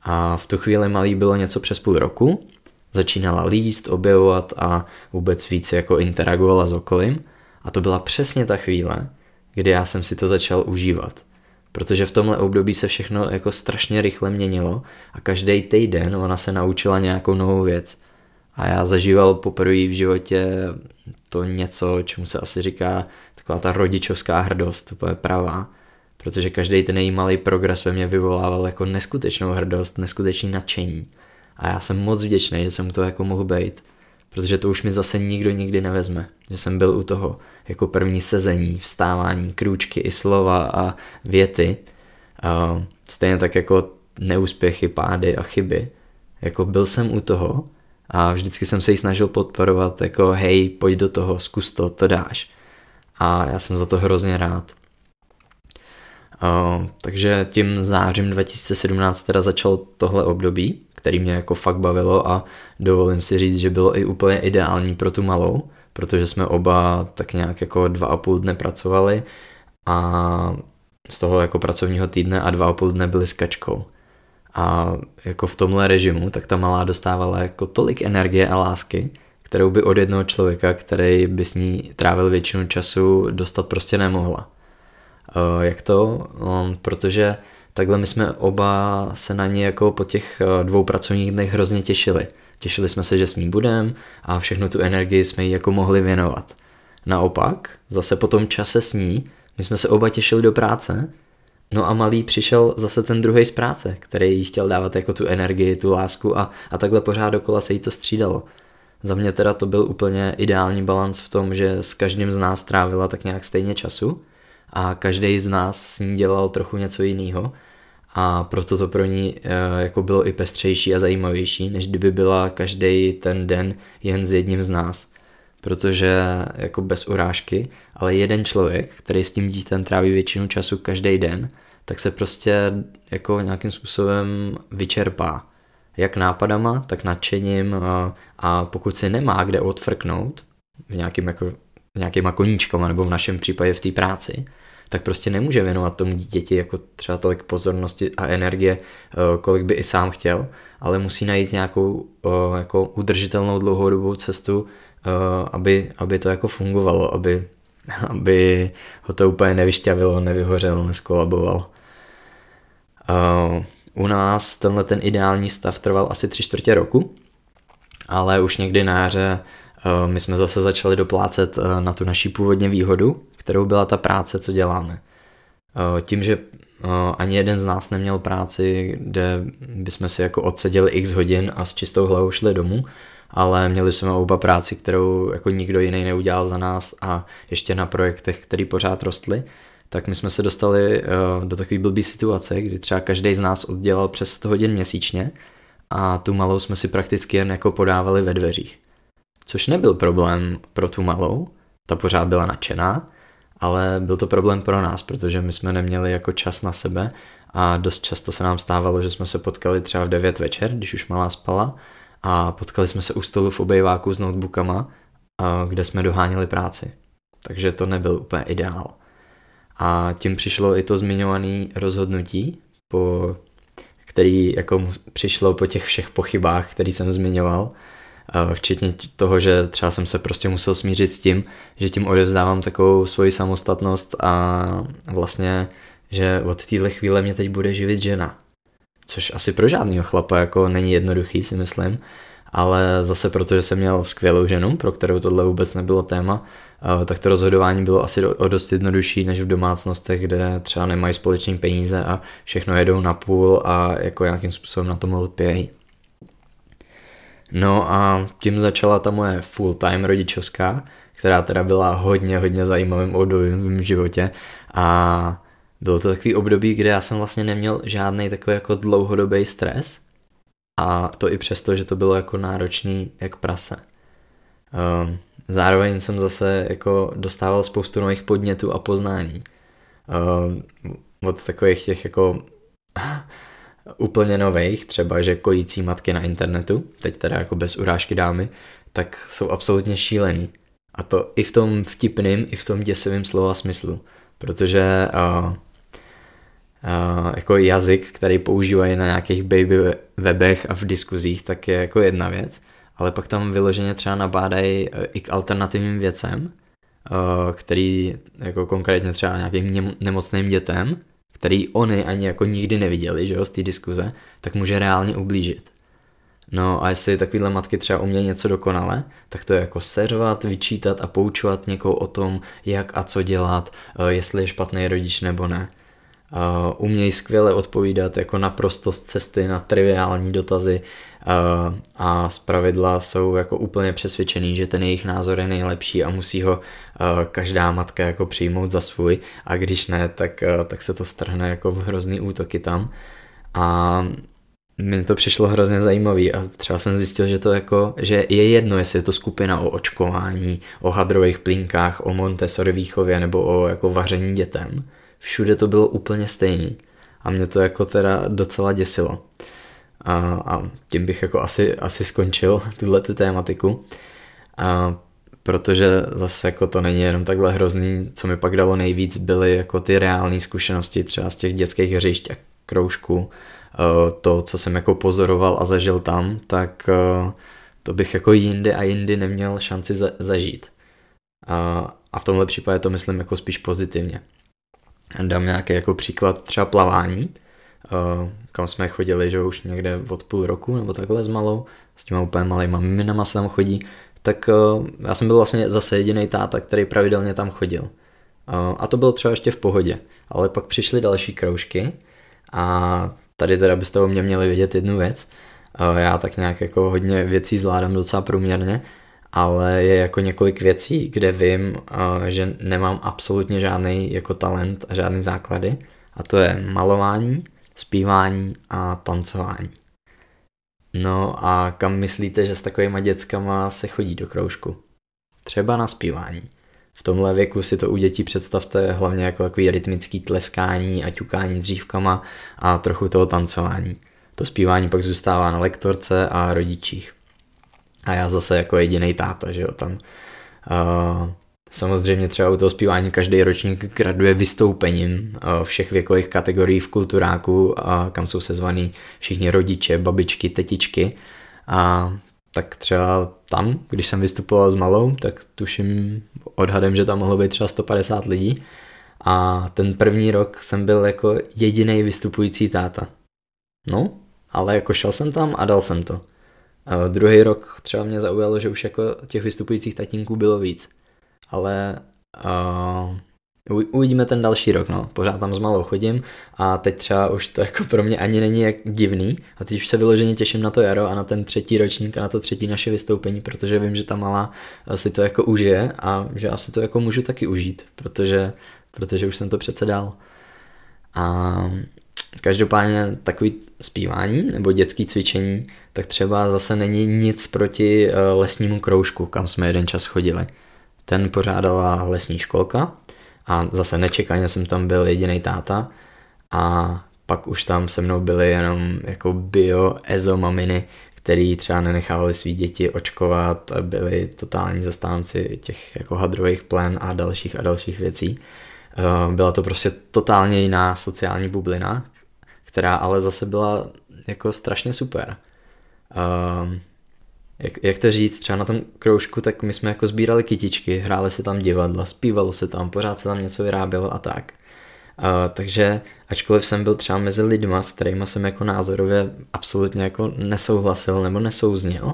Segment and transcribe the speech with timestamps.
[0.03, 2.47] A v tu chvíli malý bylo něco přes půl roku,
[2.91, 7.24] začínala líst, objevovat a vůbec víc jako interagovala s okolím–
[7.66, 9.09] a to byla přesně ta chvíle,
[9.53, 11.26] kdy já jsem si to začal užívat.
[11.72, 16.51] Protože v tomhle období se všechno jako strašně rychle měnilo a každý týden ona se
[16.51, 18.01] naučila nějakou novou věc.
[18.55, 20.47] A já zažíval poprvé v životě
[21.30, 25.70] to něco, čemu se asi říká taková ta rodičovská hrdost, to je pravá.
[26.18, 31.03] Protože každý ten její malý progres ve mně vyvolával jako neskutečnou hrdost, neskutečný nadšení.
[31.57, 33.84] A já jsem moc vděčný, že jsem to jako mohl být
[34.36, 38.21] protože to už mi zase nikdo nikdy nevezme, že jsem byl u toho jako první
[38.21, 41.77] sezení, vstávání, krůčky i slova a věty,
[42.43, 45.88] a stejně tak jako neúspěchy, pády a chyby,
[46.41, 47.69] jako byl jsem u toho
[48.09, 52.07] a vždycky jsem se jí snažil podporovat jako hej, pojď do toho, zkus to, to
[52.07, 52.49] dáš.
[53.17, 54.71] A já jsem za to hrozně rád.
[56.43, 62.43] Uh, takže tím zářím 2017 teda začal tohle období který mě jako fakt bavilo a
[62.79, 67.33] dovolím si říct, že bylo i úplně ideální pro tu malou, protože jsme oba tak
[67.33, 69.23] nějak jako dva a půl dne pracovali
[69.85, 70.57] a
[71.09, 73.85] z toho jako pracovního týdne a dva a půl dne byli s kačkou.
[74.53, 74.93] A
[75.25, 79.09] jako v tomhle režimu, tak ta malá dostávala jako tolik energie a lásky,
[79.43, 84.49] kterou by od jednoho člověka, který by s ní trávil většinu času, dostat prostě nemohla.
[85.61, 86.27] Jak to?
[86.39, 87.37] Um, protože
[87.76, 91.82] takhle my jsme oba se na ní jako po těch eh, dvou pracovních dnech hrozně
[91.82, 92.28] těšili.
[92.59, 96.01] Těšili jsme se, že s ní budeme a všechnu tu energii jsme jí jako mohli
[96.01, 96.55] věnovat.
[97.05, 99.23] Naopak, zase po tom čase s ní,
[99.57, 101.09] my jsme se oba těšili do práce,
[101.71, 105.28] no a malý přišel zase ten druhý z práce, který jí chtěl dávat jako tu
[105.28, 108.43] energii, tu lásku a, a takhle pořád dokola se jí to střídalo.
[109.03, 112.63] Za mě teda to byl úplně ideální balans v tom, že s každým z nás
[112.63, 114.21] trávila tak nějak stejně času
[114.69, 117.51] a každý z nás s ní dělal trochu něco jiného
[118.18, 119.49] a proto to pro ní eh,
[119.84, 124.61] jako bylo i pestřejší a zajímavější, než kdyby byla každý ten den jen s jedním
[124.61, 125.11] z nás.
[125.61, 126.20] Protože
[126.55, 131.49] jako bez urážky, ale jeden člověk, který s tím dítem tráví většinu času každý den,
[131.86, 132.74] tak se prostě
[133.11, 135.47] jako nějakým způsobem vyčerpá.
[135.97, 140.43] Jak nápadama, tak nadšením a, a pokud si nemá kde odfrknout
[140.89, 141.53] v nějakým jako,
[141.95, 144.45] nějakýma koníčkama nebo v našem případě v té práci,
[144.89, 149.73] tak prostě nemůže věnovat tomu dítěti jako třeba tolik pozornosti a energie, eh, kolik by
[149.73, 150.47] i sám chtěl,
[150.79, 154.65] ale musí najít nějakou eh, jako udržitelnou dlouhodobou cestu,
[155.05, 155.09] eh,
[155.51, 157.47] aby, aby to jako fungovalo, aby,
[158.07, 158.71] aby
[159.01, 161.69] ho to úplně nevyšťavilo, nevyhořel, neskolaboval.
[163.93, 167.13] U nás tenhle ten ideální stav trval asi tři čtvrtě roku,
[168.07, 169.39] ale už někdy na jaře
[170.05, 174.51] my jsme zase začali doplácet na tu naší původně výhodu, kterou byla ta práce, co
[174.51, 175.01] děláme.
[175.75, 180.91] Eh, tím, že eh, ani jeden z nás neměl práci, kde bychom si jako odseděli
[180.91, 182.86] x hodin a s čistou hlavou šli domů,
[183.29, 187.86] ale měli jsme oba práci, kterou jako nikdo jiný neudělal za nás a ještě na
[187.86, 189.43] projektech, které pořád rostly,
[189.89, 191.05] tak my jsme se dostali eh,
[191.45, 195.31] do takové blbý situace, kdy třeba každý z nás oddělal přes 100 hodin měsíčně
[195.89, 198.84] a tu malou jsme si prakticky jen jako podávali ve dveřích.
[199.45, 201.47] Což nebyl problém pro tu malou,
[201.85, 203.11] ta pořád byla nadšená,
[203.57, 207.11] ale byl to problém pro nás, protože my jsme neměli jako čas na sebe
[207.49, 210.93] a dost často se nám stávalo, že jsme se potkali třeba v 9 večer, když
[210.93, 211.75] už malá spala
[212.23, 214.87] a potkali jsme se u stolu v obejváku s notebookama,
[215.67, 216.91] kde jsme doháněli práci.
[217.43, 218.93] Takže to nebyl úplně ideál.
[219.77, 223.35] A tím přišlo i to zmiňované rozhodnutí, po,
[224.05, 224.83] který jako
[225.13, 227.71] přišlo po těch všech pochybách, který jsem zmiňoval,
[228.53, 231.43] včetně toho, že třeba jsem se prostě musel smířit s tím,
[231.78, 235.67] že tím odevzdávám takovou svoji samostatnost a vlastně,
[236.11, 238.38] že od téhle chvíle mě teď bude živit žena.
[239.07, 241.99] což asi pro žádného chlapa jako není jednoduchý, si myslím,
[242.51, 246.45] ale zase protože jsem měl skvělou ženu, pro kterou tohle vůbec nebylo téma,
[247.05, 251.57] tak to rozhodování bylo asi o dost jednodušší než v domácnostech, kde třeba nemají společné
[251.57, 255.69] peníze a všechno jedou na půl a jako nějakým způsobem na tom lpějí.
[257.51, 260.83] No a tím začala ta moje full-time rodičovská,
[261.13, 264.31] která teda byla hodně, hodně zajímavým obdobím v mém životě
[264.73, 265.43] a
[265.81, 269.99] bylo to takový období, kde já jsem vlastně neměl žádný takový jako dlouhodobý stres
[270.79, 273.75] a to i přesto, že to bylo jako náročný jak prase.
[275.05, 275.17] Um,
[275.47, 279.43] zároveň jsem zase jako dostával spoustu nových podnětů a poznání.
[280.47, 280.63] Um,
[281.23, 282.43] od takových těch jako
[283.97, 288.49] úplně nových, třeba že kojící matky na internetu, teď teda jako bez urážky dámy,
[288.93, 290.49] tak jsou absolutně šílený.
[290.95, 294.01] A to i v tom vtipným, i v tom děsivém slova smyslu.
[294.38, 295.57] Protože uh, uh,
[297.36, 299.77] jako jazyk, který používají na nějakých baby
[300.17, 302.61] webech a v diskuzích, tak je jako jedna věc.
[302.97, 306.51] Ale pak tam vyloženě třeba nabádají e, i k alternativním věcem,
[307.11, 310.97] uh, který jako konkrétně třeba nějakým nemocným dětem,
[311.36, 315.71] který oni ani jako nikdy neviděli, že jo, z té diskuze, tak může reálně ublížit.
[316.51, 321.01] No a jestli takovýhle matky třeba umějí něco dokonale, tak to je jako seřvat, vyčítat
[321.01, 325.47] a poučovat někoho o tom, jak a co dělat, eh, jestli je špatný rodič nebo
[325.47, 325.69] ne.
[326.31, 330.81] Uh, umějí skvěle odpovídat jako naprosto z cesty na triviální dotazy
[331.95, 336.53] a pravidla jsou jako úplně přesvědčený, že ten jejich názor je nejlepší a musí ho
[336.53, 341.49] uh, každá matka jako přijmout za svůj a když ne, tak, tak se to strhne
[341.49, 342.89] jako v hrozný útoky tam
[343.53, 344.07] a
[344.78, 348.78] mi to přišlo hrozně zajímavý a třeba jsem zjistil, že to jako, že je jedno,
[348.78, 353.89] jestli je to skupina o očkování, o hadrových plínkách, o Montessori výchově nebo o jako
[353.89, 354.84] vaření dětem.
[355.19, 356.78] Všude to bylo úplně stejný
[357.21, 359.23] a mě to jako teda docela děsilo.
[360.05, 363.85] A, a tím bych jako asi, asi skončil tuhle tu tématiku.
[364.57, 364.95] A
[365.43, 369.79] protože zase jako to není jenom takhle hrozný, co mi pak dalo nejvíc, byly jako
[369.79, 372.35] ty reální zkušenosti třeba z těch dětských hřišť a
[372.65, 373.29] kroužků,
[373.75, 377.31] Eh, to, co jsem jako pozoroval a zažil tam, tak eh,
[377.83, 380.65] to bych jako jindy a jindy neměl šanci zažít.
[382.11, 384.21] A v tomhle případě to myslím jako spíš pozitivně.
[385.21, 387.29] Dám nějaký jako příklad třeba plavání,
[387.85, 392.05] eh, kam jsme chodili, že už někde od půl roku nebo takhle s malou, s
[392.05, 393.79] těma úplně malýma miminama se tam chodí,
[394.21, 394.49] tak
[394.99, 397.89] já jsem byl vlastně zase jediný táta, který pravidelně tam chodil.
[398.77, 399.99] A to bylo třeba ještě v pohodě,
[400.29, 401.93] ale pak přišly další kroužky
[402.51, 405.29] a Tady teda byste o mě měli vědět jednu věc.
[405.79, 408.81] Eh, já tak nějak jako hodně věcí zvládám docela průměrně,
[409.31, 414.95] ale je jako několik věcí, kde vím, eh, že nemám absolutně žádný jako talent a
[414.95, 415.77] žádný základy.
[416.13, 417.43] A to je malování,
[417.76, 419.69] zpívání a tancování.
[420.93, 424.78] No a kam myslíte, že s takovýma dětskama se chodí do kroužku?
[425.43, 426.41] Třeba na zpívání
[426.97, 431.59] v tomhle věku si to u dětí představte hlavně jako takový rytmický tleskání a ťukání
[431.59, 432.21] dřívkama
[432.59, 433.95] a trochu toho tancování.
[434.36, 437.13] To zpívání pak zůstává na lektorce a rodičích.
[438.03, 439.97] A já zase jako jediný táta, že jo, tam uh,
[441.76, 447.76] Samozřejmě třeba u toho zpívání každý ročník graduje vystoupením všech věkových kategorií v kulturáku,
[448.11, 451.15] kam jsou sezvaný všichni rodiče, babičky, tetičky.
[451.67, 452.13] A
[452.53, 456.23] tak třeba tam, když jsem vystupoval s malou, tak tuším
[456.55, 458.63] odhadem, že tam mohlo být třeba 150 lidí.
[459.21, 463.07] A ten první rok jsem byl jako jediný vystupující táta.
[463.91, 464.09] No,
[464.51, 466.21] ale jako šel jsem tam a dal jsem to.
[466.86, 470.89] A druhý rok třeba mě zaujalo, že už jako těch vystupujících tatínků bylo víc.
[471.49, 471.99] Ale
[472.45, 473.17] uh,
[473.69, 475.09] Uvidíme ten další rok, no.
[475.13, 476.23] Pořád tam s malou chodím
[476.55, 479.87] a teď třeba už to jako pro mě ani není jak divný a teď už
[479.87, 482.67] se vyloženě těším na to jaro a na ten třetí ročník a na to třetí
[482.67, 484.51] naše vystoupení, protože vím, že ta malá
[484.95, 488.53] si to jako užije a že asi to jako můžu taky užít, protože,
[488.91, 490.13] protože už jsem to přece dal.
[491.13, 491.71] A
[492.41, 499.25] každopádně takový zpívání nebo dětský cvičení, tak třeba zase není nic proti eh, lesnímu kroužku,
[499.25, 500.47] kam jsme jeden čas chodili.
[501.05, 502.91] Ten pořádala lesní školka,
[503.47, 505.89] a zase nečekaně jsem tam byl jediný táta
[506.51, 510.83] a pak už tam se mnou byly jenom jako bio ezo maminy,
[511.15, 517.59] který třeba nenechávali svý děti očkovat, byli totální zastánci těch jako hadrových plen a dalších
[517.59, 518.39] a dalších věcí.
[518.97, 522.05] Eh, byla to prostě totálně jiná sociální bublina,
[522.63, 523.87] která ale zase byla
[524.27, 525.37] jako strašně super.
[527.59, 531.31] Jak, jak to říct, třeba na tom kroužku, tak my jsme jako sbírali kytičky, hráli
[531.31, 534.53] se tam divadla, zpívalo se tam, pořád se tam něco vyrábělo a tak.
[535.53, 541.23] takže ačkoliv jsem byl třeba mezi lidma, s kterými jsem jako názorově absolutně jako nesouhlasil
[541.23, 542.13] nebo nesouzněl,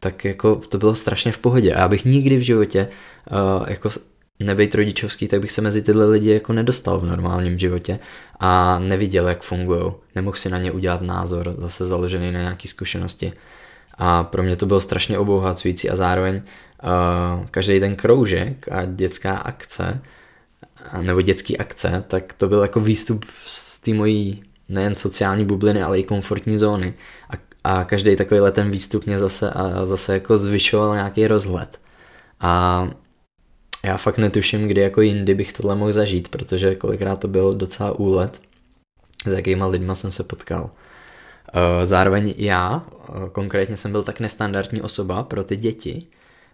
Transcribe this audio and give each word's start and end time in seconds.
tak 0.00 0.24
jako 0.24 0.56
to 0.56 0.78
bylo 0.78 0.94
strašně 0.94 1.32
v 1.32 1.38
pohodě. 1.38 1.74
A 1.74 1.80
já 1.80 1.88
bych 1.88 2.04
nikdy 2.04 2.36
v 2.36 2.40
životě 2.40 2.88
uh, 3.30 3.68
jako 3.68 3.90
nebejt 4.40 4.74
rodičovský, 4.74 5.28
tak 5.28 5.40
bych 5.40 5.50
se 5.50 5.62
mezi 5.62 5.82
tyhle 5.82 6.06
lidi 6.06 6.30
jako 6.30 6.52
nedostal 6.52 7.00
v 7.00 7.06
normálním 7.06 7.58
životě 7.58 7.98
a 8.40 8.78
neviděl, 8.78 9.28
jak 9.28 9.42
fungují. 9.42 9.92
Nemohl 10.14 10.36
si 10.36 10.50
na 10.50 10.58
ně 10.58 10.72
udělat 10.72 11.02
názor, 11.02 11.54
zase 11.58 11.86
založený 11.86 12.32
na 12.32 12.40
nějaké 12.40 12.68
zkušenosti. 12.68 13.32
A 13.94 14.24
pro 14.24 14.42
mě 14.42 14.56
to 14.56 14.66
bylo 14.66 14.80
strašně 14.80 15.18
obohacující 15.18 15.90
a 15.90 15.96
zároveň 15.96 16.34
uh, 16.34 17.46
každý 17.50 17.80
ten 17.80 17.96
kroužek 17.96 18.68
a 18.68 18.84
dětská 18.84 19.36
akce, 19.36 20.00
nebo 21.02 21.22
dětský 21.22 21.58
akce, 21.58 22.04
tak 22.08 22.32
to 22.32 22.48
byl 22.48 22.62
jako 22.62 22.80
výstup 22.80 23.24
z 23.46 23.80
té 23.80 23.94
mojí 23.94 24.42
nejen 24.68 24.94
sociální 24.94 25.44
bubliny, 25.44 25.82
ale 25.82 25.98
i 25.98 26.02
komfortní 26.02 26.56
zóny. 26.56 26.94
A, 27.30 27.32
a 27.64 27.84
každý 27.84 28.16
takový 28.16 28.40
ten 28.52 28.70
výstup 28.70 29.06
mě 29.06 29.18
zase, 29.18 29.50
a 29.50 29.84
zase 29.84 30.14
jako 30.14 30.38
zvyšoval 30.38 30.94
nějaký 30.94 31.26
rozhled. 31.26 31.80
A 32.40 32.88
já 33.84 33.96
fakt 33.96 34.18
netuším, 34.18 34.68
kdy 34.68 34.80
jako 34.80 35.00
jindy 35.00 35.34
bych 35.34 35.52
tohle 35.52 35.76
mohl 35.76 35.92
zažít, 35.92 36.28
protože 36.28 36.74
kolikrát 36.74 37.16
to 37.16 37.28
byl 37.28 37.52
docela 37.52 37.92
úlet, 37.98 38.42
s 39.26 39.32
jakýma 39.32 39.66
lidma 39.66 39.94
jsem 39.94 40.10
se 40.10 40.22
potkal. 40.22 40.70
Eh, 41.52 41.86
zároveň 41.86 42.34
já, 42.36 42.82
eh, 43.08 43.12
konkrétně 43.32 43.76
jsem 43.76 43.92
byl 43.92 44.02
tak 44.02 44.20
nestandardní 44.20 44.82
osoba 44.82 45.22
pro 45.22 45.44
ty 45.44 45.56
děti, 45.56 46.06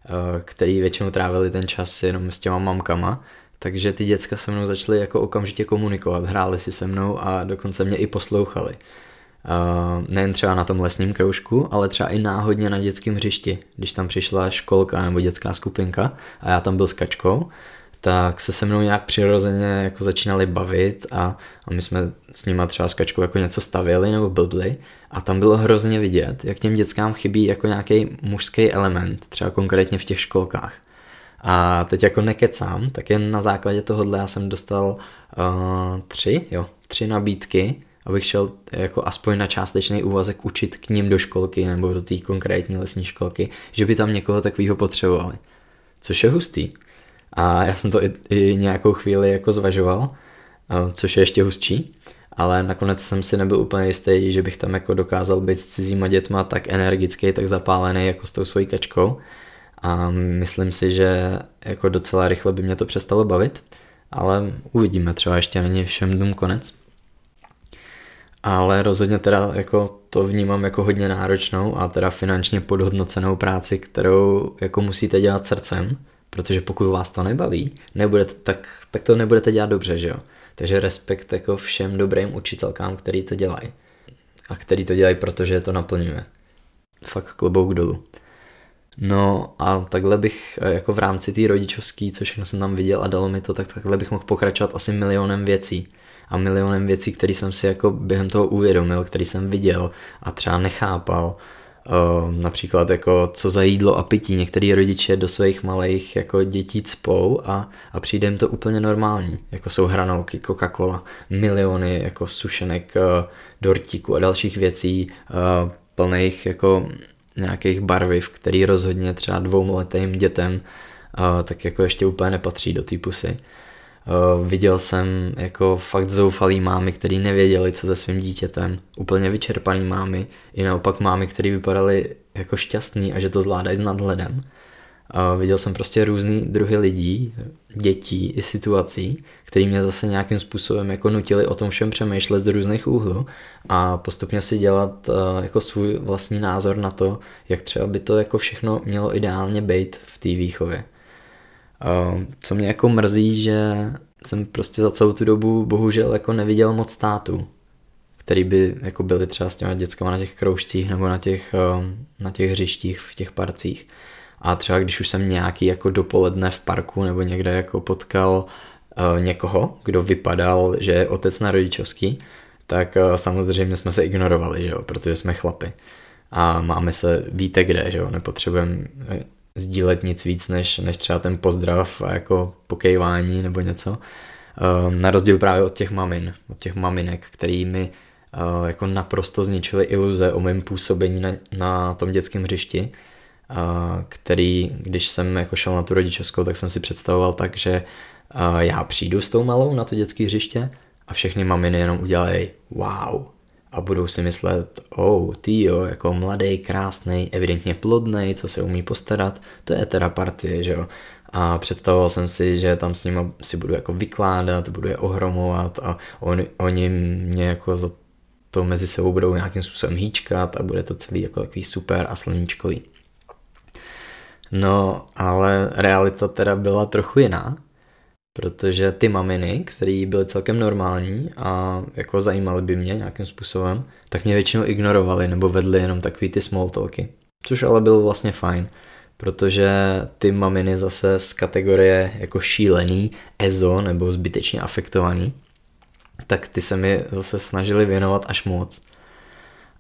eh, 0.05 0.09
který 0.45 0.81
většinou 0.81 1.11
trávili 1.11 1.51
ten 1.51 1.69
čas 1.69 2.03
jenom 2.03 2.31
s 2.31 2.39
těma 2.39 2.59
mamkama, 2.59 3.23
takže 3.59 3.93
ty 3.93 4.05
děcka 4.05 4.37
se 4.37 4.51
mnou 4.51 4.65
začaly 4.65 4.99
jako 4.99 5.21
okamžitě 5.21 5.65
komunikovat, 5.65 6.25
hráli 6.25 6.59
si 6.59 6.73
se 6.73 6.87
mnou 6.87 7.19
a 7.19 7.45
dokonce 7.45 7.85
mě 7.85 7.97
i 7.97 8.07
poslouchali. 8.07 8.77
Uh, 9.45 10.05
nejen 10.09 10.33
třeba 10.33 10.55
na 10.55 10.65
tom 10.65 10.81
lesním 10.81 11.13
kroužku, 11.13 11.69
ale 11.71 11.89
třeba 11.89 12.09
i 12.09 12.19
náhodně 12.19 12.71
na 12.71 12.79
dětském 12.79 13.15
hřišti, 13.15 13.59
když 13.77 13.93
tam 13.93 14.09
přišla 14.09 14.51
školka 14.51 15.03
nebo 15.03 15.21
dětská 15.21 15.53
skupinka 15.53 16.13
a 16.41 16.51
já 16.51 16.61
tam 16.61 16.77
byl 16.77 16.87
s 16.87 16.93
kačkou, 16.93 17.49
tak 18.01 18.41
se 18.41 18.53
se 18.53 18.67
mnou 18.67 18.81
nějak 18.81 19.05
přirozeně 19.05 19.65
jako 19.65 20.05
začínali 20.05 20.47
bavit 20.47 21.07
a, 21.11 21.39
a 21.67 21.71
my 21.71 21.83
jsme 21.83 22.13
s 22.35 22.45
nima 22.45 22.67
třeba 22.67 22.89
s 22.89 22.95
kačkou 22.95 23.23
jako 23.23 23.39
něco 23.39 23.61
stavili 23.61 24.13
nebo 24.13 24.31
blbli 24.31 24.77
a 25.11 25.21
tam 25.21 25.41
bylo 25.41 25.57
hrozně 25.57 26.01
vidět, 26.01 26.45
jak 26.45 26.59
těm 26.59 26.75
dětskám 26.77 27.15
chybí 27.15 27.45
jako 27.45 27.67
nějaký 27.67 28.17
mužský 28.23 28.73
element, 28.73 29.27
třeba 29.29 29.51
konkrétně 29.51 29.99
v 29.99 30.05
těch 30.05 30.21
školkách. 30.21 30.75
A 31.41 31.85
teď 31.85 32.03
jako 32.03 32.21
nekecám, 32.23 32.91
tak 32.91 33.11
jen 33.11 33.31
na 33.31 33.41
základě 33.41 33.83
tohohle 33.83 34.19
já 34.19 34.27
jsem 34.27 34.49
dostal 34.49 34.97
uh, 35.37 36.01
tři, 36.09 36.47
jo, 36.51 36.67
tři 36.89 37.07
nabídky 37.07 37.83
abych 38.09 38.25
šel 38.25 38.53
jako 38.73 39.07
aspoň 39.07 39.39
na 39.39 39.47
částečný 39.47 40.03
úvazek 40.03 40.45
učit 40.45 40.77
k 40.77 40.89
ním 40.89 41.09
do 41.09 41.19
školky 41.19 41.67
nebo 41.67 41.93
do 41.93 42.03
té 42.03 42.19
konkrétní 42.19 42.77
lesní 42.77 43.05
školky, 43.05 43.49
že 43.73 43.87
by 43.87 43.95
tam 43.95 44.13
někoho 44.13 44.41
takového 44.41 44.77
potřebovali. 44.77 45.35
Což 46.01 46.25
je 46.25 46.31
hustý. 46.31 46.69
A 47.33 47.65
já 47.65 47.75
jsem 47.75 47.91
to 47.91 48.05
i, 48.05 48.13
i 48.29 48.57
nějakou 48.57 48.93
chvíli 48.93 49.31
jako 49.33 49.53
zvažoval, 49.53 50.11
což 50.93 51.17
je 51.17 51.23
ještě 51.23 51.43
hustší, 51.43 51.93
ale 52.33 52.63
nakonec 52.63 53.01
jsem 53.03 53.23
si 53.23 53.37
nebyl 53.37 53.61
úplně 53.61 53.87
jistý, 53.87 54.33
že 54.33 54.43
bych 54.43 54.57
tam 54.57 54.75
jako 54.75 54.95
dokázal 54.95 55.41
být 55.41 55.61
s 55.61 55.67
cizíma 55.67 56.09
dětma 56.09 56.45
tak 56.45 56.69
energický, 56.69 57.33
tak 57.33 57.49
zapálený 57.49 58.07
jako 58.07 58.27
s 58.27 58.33
tou 58.33 58.45
svojí 58.45 58.67
kačkou. 58.67 59.19
A 59.83 60.11
myslím 60.11 60.73
si, 60.73 60.91
že 60.91 61.39
jako 61.65 61.89
docela 61.89 62.29
rychle 62.29 62.53
by 62.53 62.63
mě 62.63 62.77
to 62.77 62.87
přestalo 62.87 63.25
bavit, 63.25 63.65
ale 64.13 64.53
uvidíme, 64.73 65.15
třeba 65.15 65.37
ještě 65.37 65.63
není 65.63 65.85
všem 65.85 66.19
dům 66.19 66.35
konec 66.35 66.79
ale 68.43 68.83
rozhodně 68.83 69.19
teda 69.19 69.51
jako 69.55 70.01
to 70.11 70.25
vnímám 70.25 70.65
jako 70.65 70.85
hodně 70.85 71.09
náročnou 71.09 71.79
a 71.79 71.89
teda 71.89 72.11
finančně 72.11 72.61
podhodnocenou 72.61 73.37
práci, 73.37 73.79
kterou 73.79 74.57
jako 74.61 74.81
musíte 74.81 75.21
dělat 75.21 75.47
srdcem, 75.47 75.97
protože 76.31 76.61
pokud 76.61 76.91
vás 76.91 77.11
to 77.11 77.23
nebaví, 77.23 77.75
nebudete, 77.95 78.35
tak, 78.35 78.69
tak 78.91 79.03
to 79.03 79.17
nebudete 79.17 79.53
dělat 79.53 79.71
dobře, 79.71 79.99
že 79.99 80.09
jo. 80.09 80.17
Takže 80.55 80.81
respekt 80.81 81.33
jako 81.33 81.57
všem 81.57 81.99
dobrým 81.99 82.35
učitelkám, 82.35 82.97
který 82.97 83.23
to 83.23 83.35
dělají. 83.35 83.69
A 84.49 84.57
který 84.57 84.85
to 84.85 84.95
dělají, 84.95 85.17
protože 85.17 85.61
to 85.61 85.73
naplňuje. 85.73 86.25
Fakt 87.05 87.33
klobouk 87.33 87.75
dolů. 87.75 88.05
No 88.99 89.55
a 89.59 89.81
takhle 89.81 90.19
bych 90.19 90.59
jako 90.63 90.93
v 90.93 90.99
rámci 90.99 91.33
té 91.33 91.47
rodičovské, 91.47 92.11
co 92.11 92.25
všechno 92.25 92.45
jsem 92.45 92.61
tam 92.61 92.77
viděl 92.77 93.03
a 93.03 93.07
dalo 93.07 93.29
mi 93.29 93.41
to, 93.41 93.55
tak 93.55 93.75
takhle 93.75 93.97
bych 93.97 94.11
mohl 94.11 94.25
pokračovat 94.25 94.75
asi 94.75 94.93
milionem 94.93 95.45
věcí 95.45 95.89
a 96.29 96.37
milionem 96.37 96.87
věcí, 96.87 97.13
které 97.13 97.35
jsem 97.35 97.53
si 97.53 97.67
jako 97.67 97.91
během 97.91 98.31
toho 98.31 98.47
uvědomil, 98.47 99.05
který 99.05 99.25
jsem 99.25 99.51
viděl 99.51 99.91
a 100.23 100.31
třeba 100.31 100.59
nechápal. 100.59 101.37
Uh, 101.89 102.35
například 102.35 102.91
jako 102.91 103.31
co 103.35 103.51
za 103.51 103.63
jídlo 103.63 103.97
a 103.97 104.03
pití. 104.03 104.37
Některý 104.37 104.75
rodiče 104.75 105.17
do 105.17 105.29
svých 105.29 105.63
malých 105.63 106.17
jako 106.17 106.45
dětí 106.45 106.83
cpou 106.83 107.41
a, 107.45 107.71
a 107.93 108.01
přijde 108.01 108.27
jim 108.29 108.39
to 108.39 108.49
úplně 108.49 108.81
normální. 108.81 109.39
Jako 109.53 109.71
jsou 109.71 109.87
hranolky, 109.87 110.39
Coca-Cola, 110.39 111.03
miliony 111.31 112.01
jako 112.03 112.27
sušenek, 112.27 112.93
uh, 112.97 113.25
dortíků 113.63 114.17
a 114.17 114.19
dalších 114.19 114.57
věcí 114.57 115.07
uh, 115.11 115.71
plných 115.95 116.47
jako 116.47 116.89
nějakých 117.37 117.81
barviv, 117.81 118.29
který 118.29 118.67
rozhodně 118.67 119.15
třeba 119.15 119.39
dvouletým 119.39 120.13
dětem 120.13 120.61
tak 121.45 121.65
jako 121.65 121.83
ještě 121.83 122.07
úplně 122.07 122.31
nepatří 122.31 122.73
do 122.73 122.83
té 122.83 122.99
pusy. 122.99 123.37
Uh, 124.07 124.47
viděl 124.47 124.79
jsem 124.79 125.07
jako 125.37 125.77
fakt 125.77 126.11
zoufalý 126.11 126.61
mámy, 126.61 126.93
který 126.93 127.19
nevěděli, 127.19 127.73
co 127.73 127.87
se 127.87 127.97
svým 127.97 128.21
dítětem, 128.21 128.79
úplně 128.97 129.31
vyčerpaný 129.31 129.81
mámy, 129.81 130.27
i 130.55 130.65
naopak 130.65 131.01
mámy, 131.01 131.27
které 131.27 131.51
vypadaly 131.51 132.17
jako 132.35 132.57
šťastný 132.57 133.13
a 133.13 133.19
že 133.19 133.29
to 133.29 133.43
zvládají 133.43 133.77
s 133.77 133.81
nadhledem. 133.81 134.45
Uh, 135.15 135.41
viděl 135.41 135.59
jsem 135.59 135.75
prostě 135.75 136.05
různý 136.05 136.41
druhy 136.41 136.77
lidí, 136.77 137.35
dětí 137.75 138.31
i 138.31 138.43
situací, 138.43 139.25
které 139.45 139.67
mě 139.67 139.83
zase 139.83 140.07
nějakým 140.07 140.39
způsobem 140.39 140.91
jako 140.91 141.11
nutili 141.11 141.47
o 141.47 141.55
tom 141.55 141.71
všem 141.71 141.91
přemýšlet 141.91 142.41
z 142.41 142.47
různých 142.47 142.87
úhlů 142.87 143.27
a 143.69 143.97
postupně 143.97 144.41
si 144.41 144.59
dělat 144.59 145.09
uh, 145.09 145.15
jako 145.43 145.61
svůj 145.61 145.99
vlastní 145.99 146.41
názor 146.41 146.77
na 146.77 146.91
to, 146.91 147.19
jak 147.49 147.63
třeba 147.63 147.87
by 147.87 148.01
to 148.01 148.19
jako 148.19 148.39
všechno 148.39 148.81
mělo 148.85 149.17
ideálně 149.17 149.63
být 149.63 149.97
v 150.07 150.19
té 150.19 150.29
výchově. 150.29 150.85
Uh, 151.85 152.23
co 152.41 152.55
mě 152.55 152.67
jako 152.67 152.89
mrzí, 152.89 153.43
že 153.43 153.73
jsem 154.27 154.47
prostě 154.47 154.83
za 154.83 154.91
celou 154.91 155.13
tu 155.13 155.25
dobu 155.25 155.67
bohužel 155.67 156.13
jako 156.13 156.33
neviděl 156.33 156.73
moc 156.73 156.93
států, 156.93 157.49
který 158.17 158.45
by 158.45 158.77
jako 158.83 159.03
byli 159.03 159.27
třeba 159.27 159.51
s 159.51 159.57
těma 159.57 159.75
dětskama 159.75 160.11
na 160.11 160.19
těch 160.19 160.35
kroužcích 160.35 160.91
nebo 160.91 161.09
na 161.09 161.19
těch, 161.19 161.55
uh, 161.77 161.85
na 162.21 162.31
těch 162.31 162.51
hřištích 162.51 163.01
v 163.01 163.15
těch 163.15 163.33
parcích. 163.33 163.89
A 164.39 164.57
třeba 164.57 164.79
když 164.79 165.01
už 165.01 165.09
jsem 165.09 165.29
nějaký 165.29 165.67
jako 165.67 165.91
dopoledne 165.91 166.51
v 166.51 166.61
parku 166.61 167.05
nebo 167.05 167.23
někde 167.23 167.51
jako 167.51 167.81
potkal 167.81 168.45
uh, 169.15 169.23
někoho, 169.23 169.79
kdo 169.85 170.03
vypadal, 170.03 170.77
že 170.81 170.93
je 170.93 171.09
otec 171.09 171.41
na 171.41 171.51
rodičovský, 171.51 172.19
tak 172.67 172.97
uh, 172.97 173.15
samozřejmě 173.15 173.77
jsme 173.77 173.93
se 173.93 174.05
ignorovali, 174.05 174.63
že 174.63 174.69
jo, 174.69 174.83
protože 174.83 175.17
jsme 175.17 175.35
chlapy. 175.35 175.73
A 176.31 176.61
máme 176.61 176.93
se 176.93 177.25
víte 177.33 177.65
kde, 177.65 177.85
že 177.89 177.99
jo, 177.99 178.11
nepotřebujeme 178.11 178.89
sdílet 179.61 180.03
nic 180.03 180.25
víc 180.25 180.49
než, 180.49 180.79
než 180.79 180.97
třeba 180.97 181.19
ten 181.19 181.39
pozdrav 181.39 182.03
a 182.03 182.13
jako 182.15 182.55
pokejvání 182.67 183.43
nebo 183.43 183.61
něco. 183.61 183.99
Um, 184.89 185.01
na 185.01 185.11
rozdíl 185.11 185.39
právě 185.39 185.65
od 185.65 185.75
těch 185.75 185.91
mamin, 185.91 186.35
od 186.49 186.59
těch 186.59 186.75
maminek, 186.75 187.27
který 187.31 187.65
mi 187.65 187.91
uh, 188.61 188.67
jako 188.67 188.87
naprosto 188.87 189.45
zničili 189.45 189.85
iluze 189.85 190.33
o 190.33 190.41
mém 190.41 190.63
působení 190.63 191.21
na, 191.21 191.33
na 191.59 191.95
tom 191.95 192.13
dětském 192.13 192.43
hřišti, 192.43 192.91
uh, 193.51 193.57
který, 194.09 194.77
když 194.79 195.09
jsem 195.09 195.37
jako 195.37 195.57
šel 195.57 195.75
na 195.75 195.83
tu 195.83 195.95
rodičovskou, 195.95 196.45
tak 196.45 196.57
jsem 196.57 196.71
si 196.71 196.81
představoval 196.81 197.33
tak, 197.33 197.57
že 197.57 197.83
uh, 198.35 198.59
já 198.59 198.85
přijdu 198.85 199.21
s 199.21 199.31
tou 199.31 199.45
malou 199.45 199.75
na 199.75 199.85
to 199.85 199.95
dětské 199.95 200.25
hřiště 200.25 200.71
a 201.09 201.15
všechny 201.15 201.45
maminy 201.45 201.79
jenom 201.79 202.01
udělají 202.03 202.49
wow, 202.71 203.27
a 203.73 203.81
budou 203.81 204.07
si 204.07 204.23
myslet, 204.23 204.81
oh, 204.91 205.35
ty 205.41 205.63
jo, 205.63 205.83
jako 205.85 206.13
mladý, 206.13 206.59
krásný, 206.59 207.29
evidentně 207.33 207.75
plodný, 207.75 208.35
co 208.35 208.49
se 208.49 208.63
umí 208.63 208.83
postarat, 208.83 209.43
to 209.65 209.73
je 209.73 209.87
teda 209.87 210.09
partie, 210.09 210.65
že 210.65 210.73
jo. 210.73 210.89
A 211.33 211.59
představoval 211.59 212.09
jsem 212.09 212.29
si, 212.29 212.59
že 212.59 212.77
tam 212.77 212.95
s 212.95 213.05
nimi 213.05 213.21
si 213.43 213.57
budu 213.57 213.75
jako 213.75 213.93
vykládat, 213.93 214.69
budu 214.69 214.89
je 214.89 214.97
ohromovat 214.97 215.79
a 215.83 215.99
on, 216.21 216.43
oni 216.57 216.89
mě 216.89 217.45
jako 217.45 217.77
za 217.77 217.91
to 218.51 218.65
mezi 218.65 218.87
sebou 218.87 219.13
budou 219.13 219.35
nějakým 219.35 219.63
způsobem 219.63 219.97
hýčkat 219.97 220.57
a 220.57 220.63
bude 220.63 220.83
to 220.83 220.95
celý 220.95 221.21
jako 221.23 221.41
takový 221.41 221.65
super 221.65 222.07
a 222.09 222.17
sluníčkový. 222.17 222.83
No, 224.53 225.07
ale 225.17 225.71
realita 225.75 226.29
teda 226.29 226.57
byla 226.57 226.87
trochu 226.87 227.19
jiná 227.19 227.57
protože 228.39 228.93
ty 228.93 229.09
maminy, 229.09 229.65
které 229.67 230.05
byly 230.07 230.27
celkem 230.27 230.59
normální 230.59 231.31
a 231.37 231.83
jako 231.95 232.21
zajímaly 232.21 232.63
by 232.63 232.77
mě 232.77 232.95
nějakým 232.95 233.27
způsobem, 233.27 233.85
tak 234.09 234.25
mě 234.25 234.35
většinou 234.35 234.65
ignorovali 234.67 235.29
nebo 235.29 235.49
vedli 235.49 235.79
jenom 235.79 236.01
takový 236.01 236.29
ty 236.29 236.41
small 236.41 236.69
talky. 236.69 237.09
Což 237.43 237.63
ale 237.63 237.81
bylo 237.81 238.03
vlastně 238.03 238.33
fajn, 238.33 238.69
protože 239.17 239.71
ty 240.19 240.33
maminy 240.33 240.77
zase 240.77 241.19
z 241.19 241.33
kategorie 241.33 242.13
jako 242.19 242.41
šílený, 242.41 243.11
ezo 243.39 243.81
nebo 243.81 244.13
zbytečně 244.13 244.61
afektovaný, 244.61 245.33
tak 246.27 246.49
ty 246.49 246.61
se 246.61 246.77
mi 246.77 247.05
zase 247.11 247.39
snažili 247.39 247.87
věnovat 247.87 248.25
až 248.29 248.45
moc. 248.45 248.83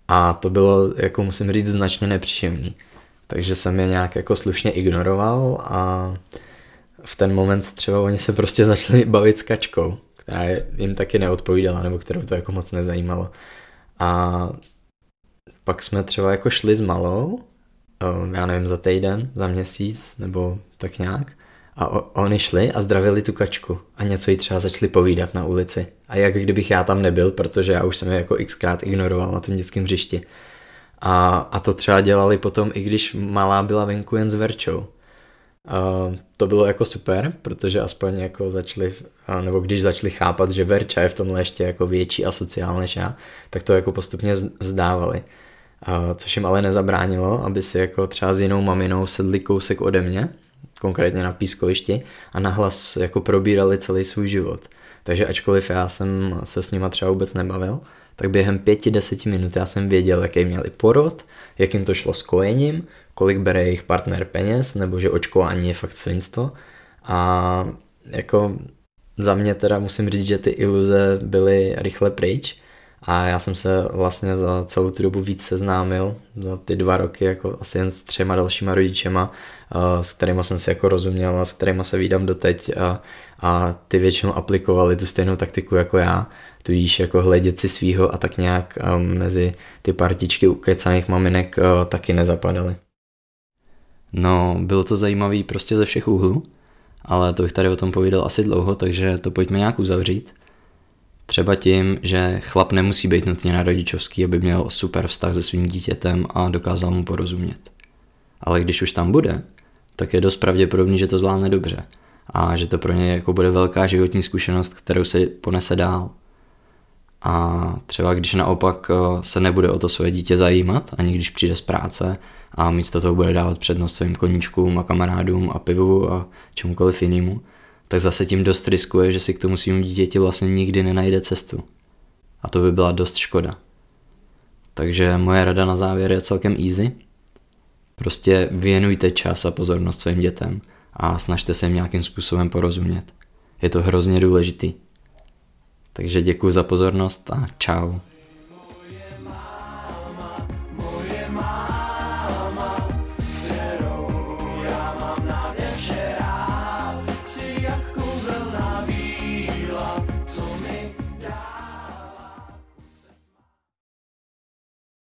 A 0.09 0.33
to 0.33 0.51
bylo, 0.51 0.95
jako 0.97 1.25
musím 1.25 1.53
říct, 1.53 1.67
značně 1.67 2.07
nepříjemný. 2.07 2.75
Takže 3.27 3.55
jsem 3.55 3.81
je 3.81 3.87
nějak 3.87 4.17
jako 4.17 4.37
slušně 4.37 4.71
ignoroval 4.71 5.59
a 5.61 6.15
v 7.05 7.16
ten 7.16 7.34
moment 7.34 7.72
třeba 7.72 8.01
oni 8.01 8.18
se 8.18 8.32
prostě 8.32 8.64
začali 8.64 9.05
bavit 9.07 9.38
s 9.38 9.42
kačkou, 9.42 9.99
která 10.16 10.44
jim 10.76 10.94
taky 10.94 11.18
neodpovídala, 11.18 11.82
nebo 11.82 11.99
kterou 11.99 12.22
to 12.22 12.34
jako 12.34 12.53
moc 12.53 12.72
nezajímalo. 12.72 13.30
A 13.99 14.51
pak 15.64 15.82
jsme 15.82 16.03
třeba 16.03 16.30
jako 16.30 16.51
šli 16.51 16.74
s 16.74 16.80
malou, 16.80 17.40
já 18.32 18.46
nevím, 18.46 18.66
za 18.66 18.76
týden, 18.76 19.30
za 19.34 19.46
měsíc, 19.49 20.18
nebo 20.18 20.59
tak 20.76 20.99
nějak. 20.99 21.32
A 21.76 22.16
oni 22.16 22.38
šli 22.38 22.72
a 22.72 22.80
zdravili 22.80 23.22
tu 23.22 23.32
kačku 23.32 23.78
a 23.96 24.05
něco 24.05 24.30
jí 24.30 24.36
třeba 24.36 24.61
začali 24.61 24.88
povídat 24.88 25.34
na 25.34 25.46
ulici. 25.46 25.86
A 26.09 26.16
jak 26.16 26.34
kdybych 26.34 26.70
já 26.70 26.84
tam 26.84 27.03
nebyl, 27.03 27.30
protože 27.30 27.72
já 27.72 27.84
už 27.84 27.96
jsem 27.96 28.12
je 28.12 28.18
jako 28.18 28.36
xkrát 28.44 28.82
ignoroval 28.82 29.32
na 29.32 29.40
tom 29.40 29.57
dětském 29.57 29.84
hřišti. 29.84 30.22
A, 30.99 31.38
a 31.38 31.61
to 31.61 31.72
třeba 31.72 32.01
dělali 32.01 32.38
potom, 32.38 32.70
i 32.74 32.82
když 32.82 33.16
malá 33.18 33.62
byla 33.62 33.84
venku 33.84 34.16
jen 34.16 34.30
s 34.30 34.34
Verčou. 34.34 34.86
To 36.37 36.47
bylo 36.47 36.66
jako 36.66 36.85
super, 36.85 37.33
protože 37.43 37.81
aspoň 37.81 38.19
jako 38.19 38.51
začali, 38.51 38.95
nebo 39.41 39.61
když 39.61 39.83
začali 39.83 40.11
chápat, 40.11 40.51
že 40.51 40.64
Verča 40.64 41.01
je 41.01 41.09
v 41.09 41.14
tomhle 41.14 41.41
ještě 41.41 41.64
jako 41.64 41.87
větší 41.87 42.27
a 42.27 42.33
sociál 42.33 42.81
než 42.81 42.97
já, 42.97 43.16
tak 43.51 43.62
to 43.62 43.73
jako 43.73 43.93
postupně 43.93 44.35
vzdávali. 44.61 45.23
Uh, 45.89 45.95
což 46.14 46.37
jim 46.37 46.47
ale 46.47 46.62
nezabránilo, 46.62 47.45
aby 47.45 47.62
si 47.62 47.79
jako 47.79 48.07
třeba 48.07 48.33
s 48.33 48.41
jinou 48.41 48.62
maminou 48.62 49.07
sedli 49.07 49.41
kousek 49.41 49.81
ode 49.81 50.01
mě, 50.01 50.29
konkrétně 50.81 51.23
na 51.23 51.33
pískovišti 51.33 52.03
a 52.33 52.41
nahlas 52.41 52.97
jako 52.97 53.21
probírali 53.21 53.79
celý 53.79 54.05
svůj 54.05 54.29
život. 54.29 54.69
Takže 55.03 55.27
ačkoliv 55.27 55.71
já 55.71 55.89
jsem 55.89 56.41
se 56.45 56.62
s 56.62 56.71
nima 56.71 56.89
třeba 56.89 57.11
vůbec 57.11 57.35
nebavil, 57.35 57.81
tak 58.19 58.31
během 58.31 58.59
pěti, 58.59 58.91
deseti 58.91 59.29
minut 59.29 59.57
já 59.57 59.66
jsem 59.66 59.89
věděl, 59.89 60.23
jaký 60.23 60.45
měli 60.45 60.71
porod, 60.71 61.27
jak 61.59 61.75
jim 61.75 61.85
to 61.85 61.95
šlo 61.95 62.14
s 62.14 62.23
kojením, 62.23 62.87
kolik 63.14 63.39
bere 63.39 63.62
jejich 63.62 63.83
partner 63.83 64.25
peněz, 64.25 64.75
nebo 64.75 65.01
že 65.01 65.11
očkování 65.11 65.69
je 65.69 65.75
fakt 65.75 65.93
svinstvo. 65.93 66.53
A 67.05 67.69
jako 68.05 68.57
za 69.19 69.35
mě 69.35 69.55
teda 69.55 69.79
musím 69.79 70.09
říct, 70.09 70.27
že 70.27 70.39
ty 70.39 70.51
iluze 70.51 71.19
byly 71.23 71.75
rychle 71.79 72.11
pryč 72.11 72.57
a 73.03 73.27
já 73.27 73.39
jsem 73.39 73.55
se 73.55 73.89
vlastně 73.93 74.37
za 74.37 74.64
celou 74.64 74.91
tu 74.91 75.03
dobu 75.03 75.23
víc 75.23 75.43
seznámil, 75.43 76.16
za 76.37 76.57
ty 76.57 76.77
dva 76.77 76.97
roky 76.97 77.25
jako 77.25 77.57
asi 77.61 77.79
jen 77.79 77.91
s 77.91 78.03
třema 78.03 78.37
dalšíma 78.37 78.75
rodičema, 78.75 79.33
s 80.03 80.12
kterými 80.12 80.45
jsem 80.45 80.59
si 80.59 80.71
jako 80.71 80.89
rozuměl 80.89 81.39
a 81.39 81.45
s 81.45 81.53
kterými 81.53 81.85
se 81.85 81.99
vídám 81.99 82.27
doteď 82.27 82.77
a, 82.77 83.03
a 83.41 83.75
ty 83.89 83.99
většinou 83.99 84.35
aplikovali 84.35 84.97
tu 84.97 85.07
stejnou 85.07 85.37
taktiku 85.37 85.75
jako 85.75 85.99
já, 85.99 86.27
tudíž 86.69 87.01
jako 87.01 87.23
hledět 87.23 87.59
si 87.59 87.69
svýho 87.69 88.14
a 88.14 88.19
tak 88.19 88.39
nějak 88.39 88.79
mezi 88.97 89.55
ty 89.83 89.93
partičky 89.93 90.49
ukecaných 90.49 91.09
maminek 91.09 91.57
taky 91.89 92.12
nezapadaly. 92.12 92.77
No, 94.12 94.57
bylo 94.61 94.85
to 94.85 94.97
zajímavý 94.97 95.45
prostě 95.45 95.77
ze 95.77 95.85
všech 95.85 96.09
úhlů, 96.09 96.43
ale 97.03 97.33
to 97.33 97.43
bych 97.43 97.53
tady 97.53 97.69
o 97.69 97.77
tom 97.77 97.93
povídal 97.93 98.25
asi 98.25 98.45
dlouho, 98.45 98.75
takže 98.75 99.19
to 99.19 99.31
pojďme 99.31 99.59
nějak 99.59 99.79
uzavřít. 99.79 100.35
Třeba 101.27 101.55
tím, 101.55 101.99
že 102.03 102.41
chlap 102.41 102.73
nemusí 102.73 103.09
být 103.09 103.27
nutně 103.27 103.53
na 103.53 103.62
rodičovský, 103.62 104.25
aby 104.25 104.39
měl 104.39 104.71
super 104.71 105.07
vztah 105.07 105.35
se 105.35 105.43
svým 105.43 105.69
dítětem 105.69 106.27
a 106.31 106.49
dokázal 106.49 106.91
mu 106.91 107.05
porozumět. 107.05 107.73
Ale 108.41 108.61
když 108.61 108.83
už 108.83 108.93
tam 108.93 109.12
bude, 109.12 109.43
tak 109.97 110.14
je 110.14 110.21
dost 110.21 110.37
pravděpodobný, 110.37 110.99
že 110.99 111.07
to 111.07 111.19
zvládne 111.19 111.49
dobře 111.49 111.85
a 112.31 112.57
že 112.57 112.66
to 112.66 112.79
pro 112.79 112.93
něj 112.93 113.14
jako 113.14 113.33
bude 113.33 113.51
velká 113.51 113.87
životní 113.87 114.23
zkušenost, 114.23 114.75
kterou 114.75 115.05
se 115.05 115.27
ponese 115.27 115.77
dál. 115.77 116.11
A 117.23 117.75
třeba 117.87 118.14
když 118.14 118.35
naopak 118.35 118.91
eh, 118.91 119.23
se 119.23 119.41
nebude 119.41 119.71
o 119.71 119.79
to 119.79 119.89
svoje 119.89 120.11
dítě 120.11 120.37
zajímat, 120.37 120.95
ani 120.99 121.12
když 121.12 121.31
přijde 121.31 121.57
z 121.57 121.61
práce 121.61 122.16
a 122.53 122.71
místo 122.71 123.01
toho 123.01 123.14
bude 123.14 123.33
dávat 123.33 123.59
přednost 123.59 123.95
svým 123.95 124.14
koníčkům 124.14 124.79
a 124.79 124.83
kamarádům 124.83 125.51
a 125.55 125.59
pivu 125.59 126.12
a 126.12 126.29
čemukoliv 126.55 127.03
jinému, 127.03 127.41
tak 127.89 128.01
zase 128.01 128.27
tím 128.27 128.45
dost 128.45 128.69
riskuje, 128.69 129.12
že 129.12 129.21
si 129.21 129.35
k 129.35 129.39
tomu 129.39 129.57
svým 129.57 129.83
dítěti 129.83 130.19
vlastně 130.19 130.49
nikdy 130.49 130.83
nenajde 130.83 131.21
cestu. 131.21 131.64
A 132.43 132.49
to 132.49 132.61
by 132.61 132.73
byla 132.73 132.93
dost 132.93 133.16
škoda. 133.16 133.59
Takže 134.75 135.19
moje 135.19 135.45
rada 135.45 135.64
na 135.64 135.77
závěr 135.77 136.12
je 136.12 136.21
celkem 136.21 136.57
easy. 136.66 136.93
Prostě 137.95 138.49
věnujte 138.53 139.11
čas 139.11 139.45
a 139.45 139.51
pozornost 139.51 139.99
svým 139.99 140.21
dětem 140.21 140.61
a 140.93 141.19
snažte 141.19 141.55
se 141.55 141.66
jim 141.66 141.75
nějakým 141.75 142.03
způsobem 142.03 142.51
porozumět. 142.51 143.14
Je 143.62 143.71
to 143.71 143.83
hrozně 143.83 144.21
důležitý. 144.21 144.75
Takže 145.99 146.22
děkuji 146.22 146.51
za 146.51 146.62
pozornost 146.62 147.30
a 147.30 147.46
čau. 147.59 147.99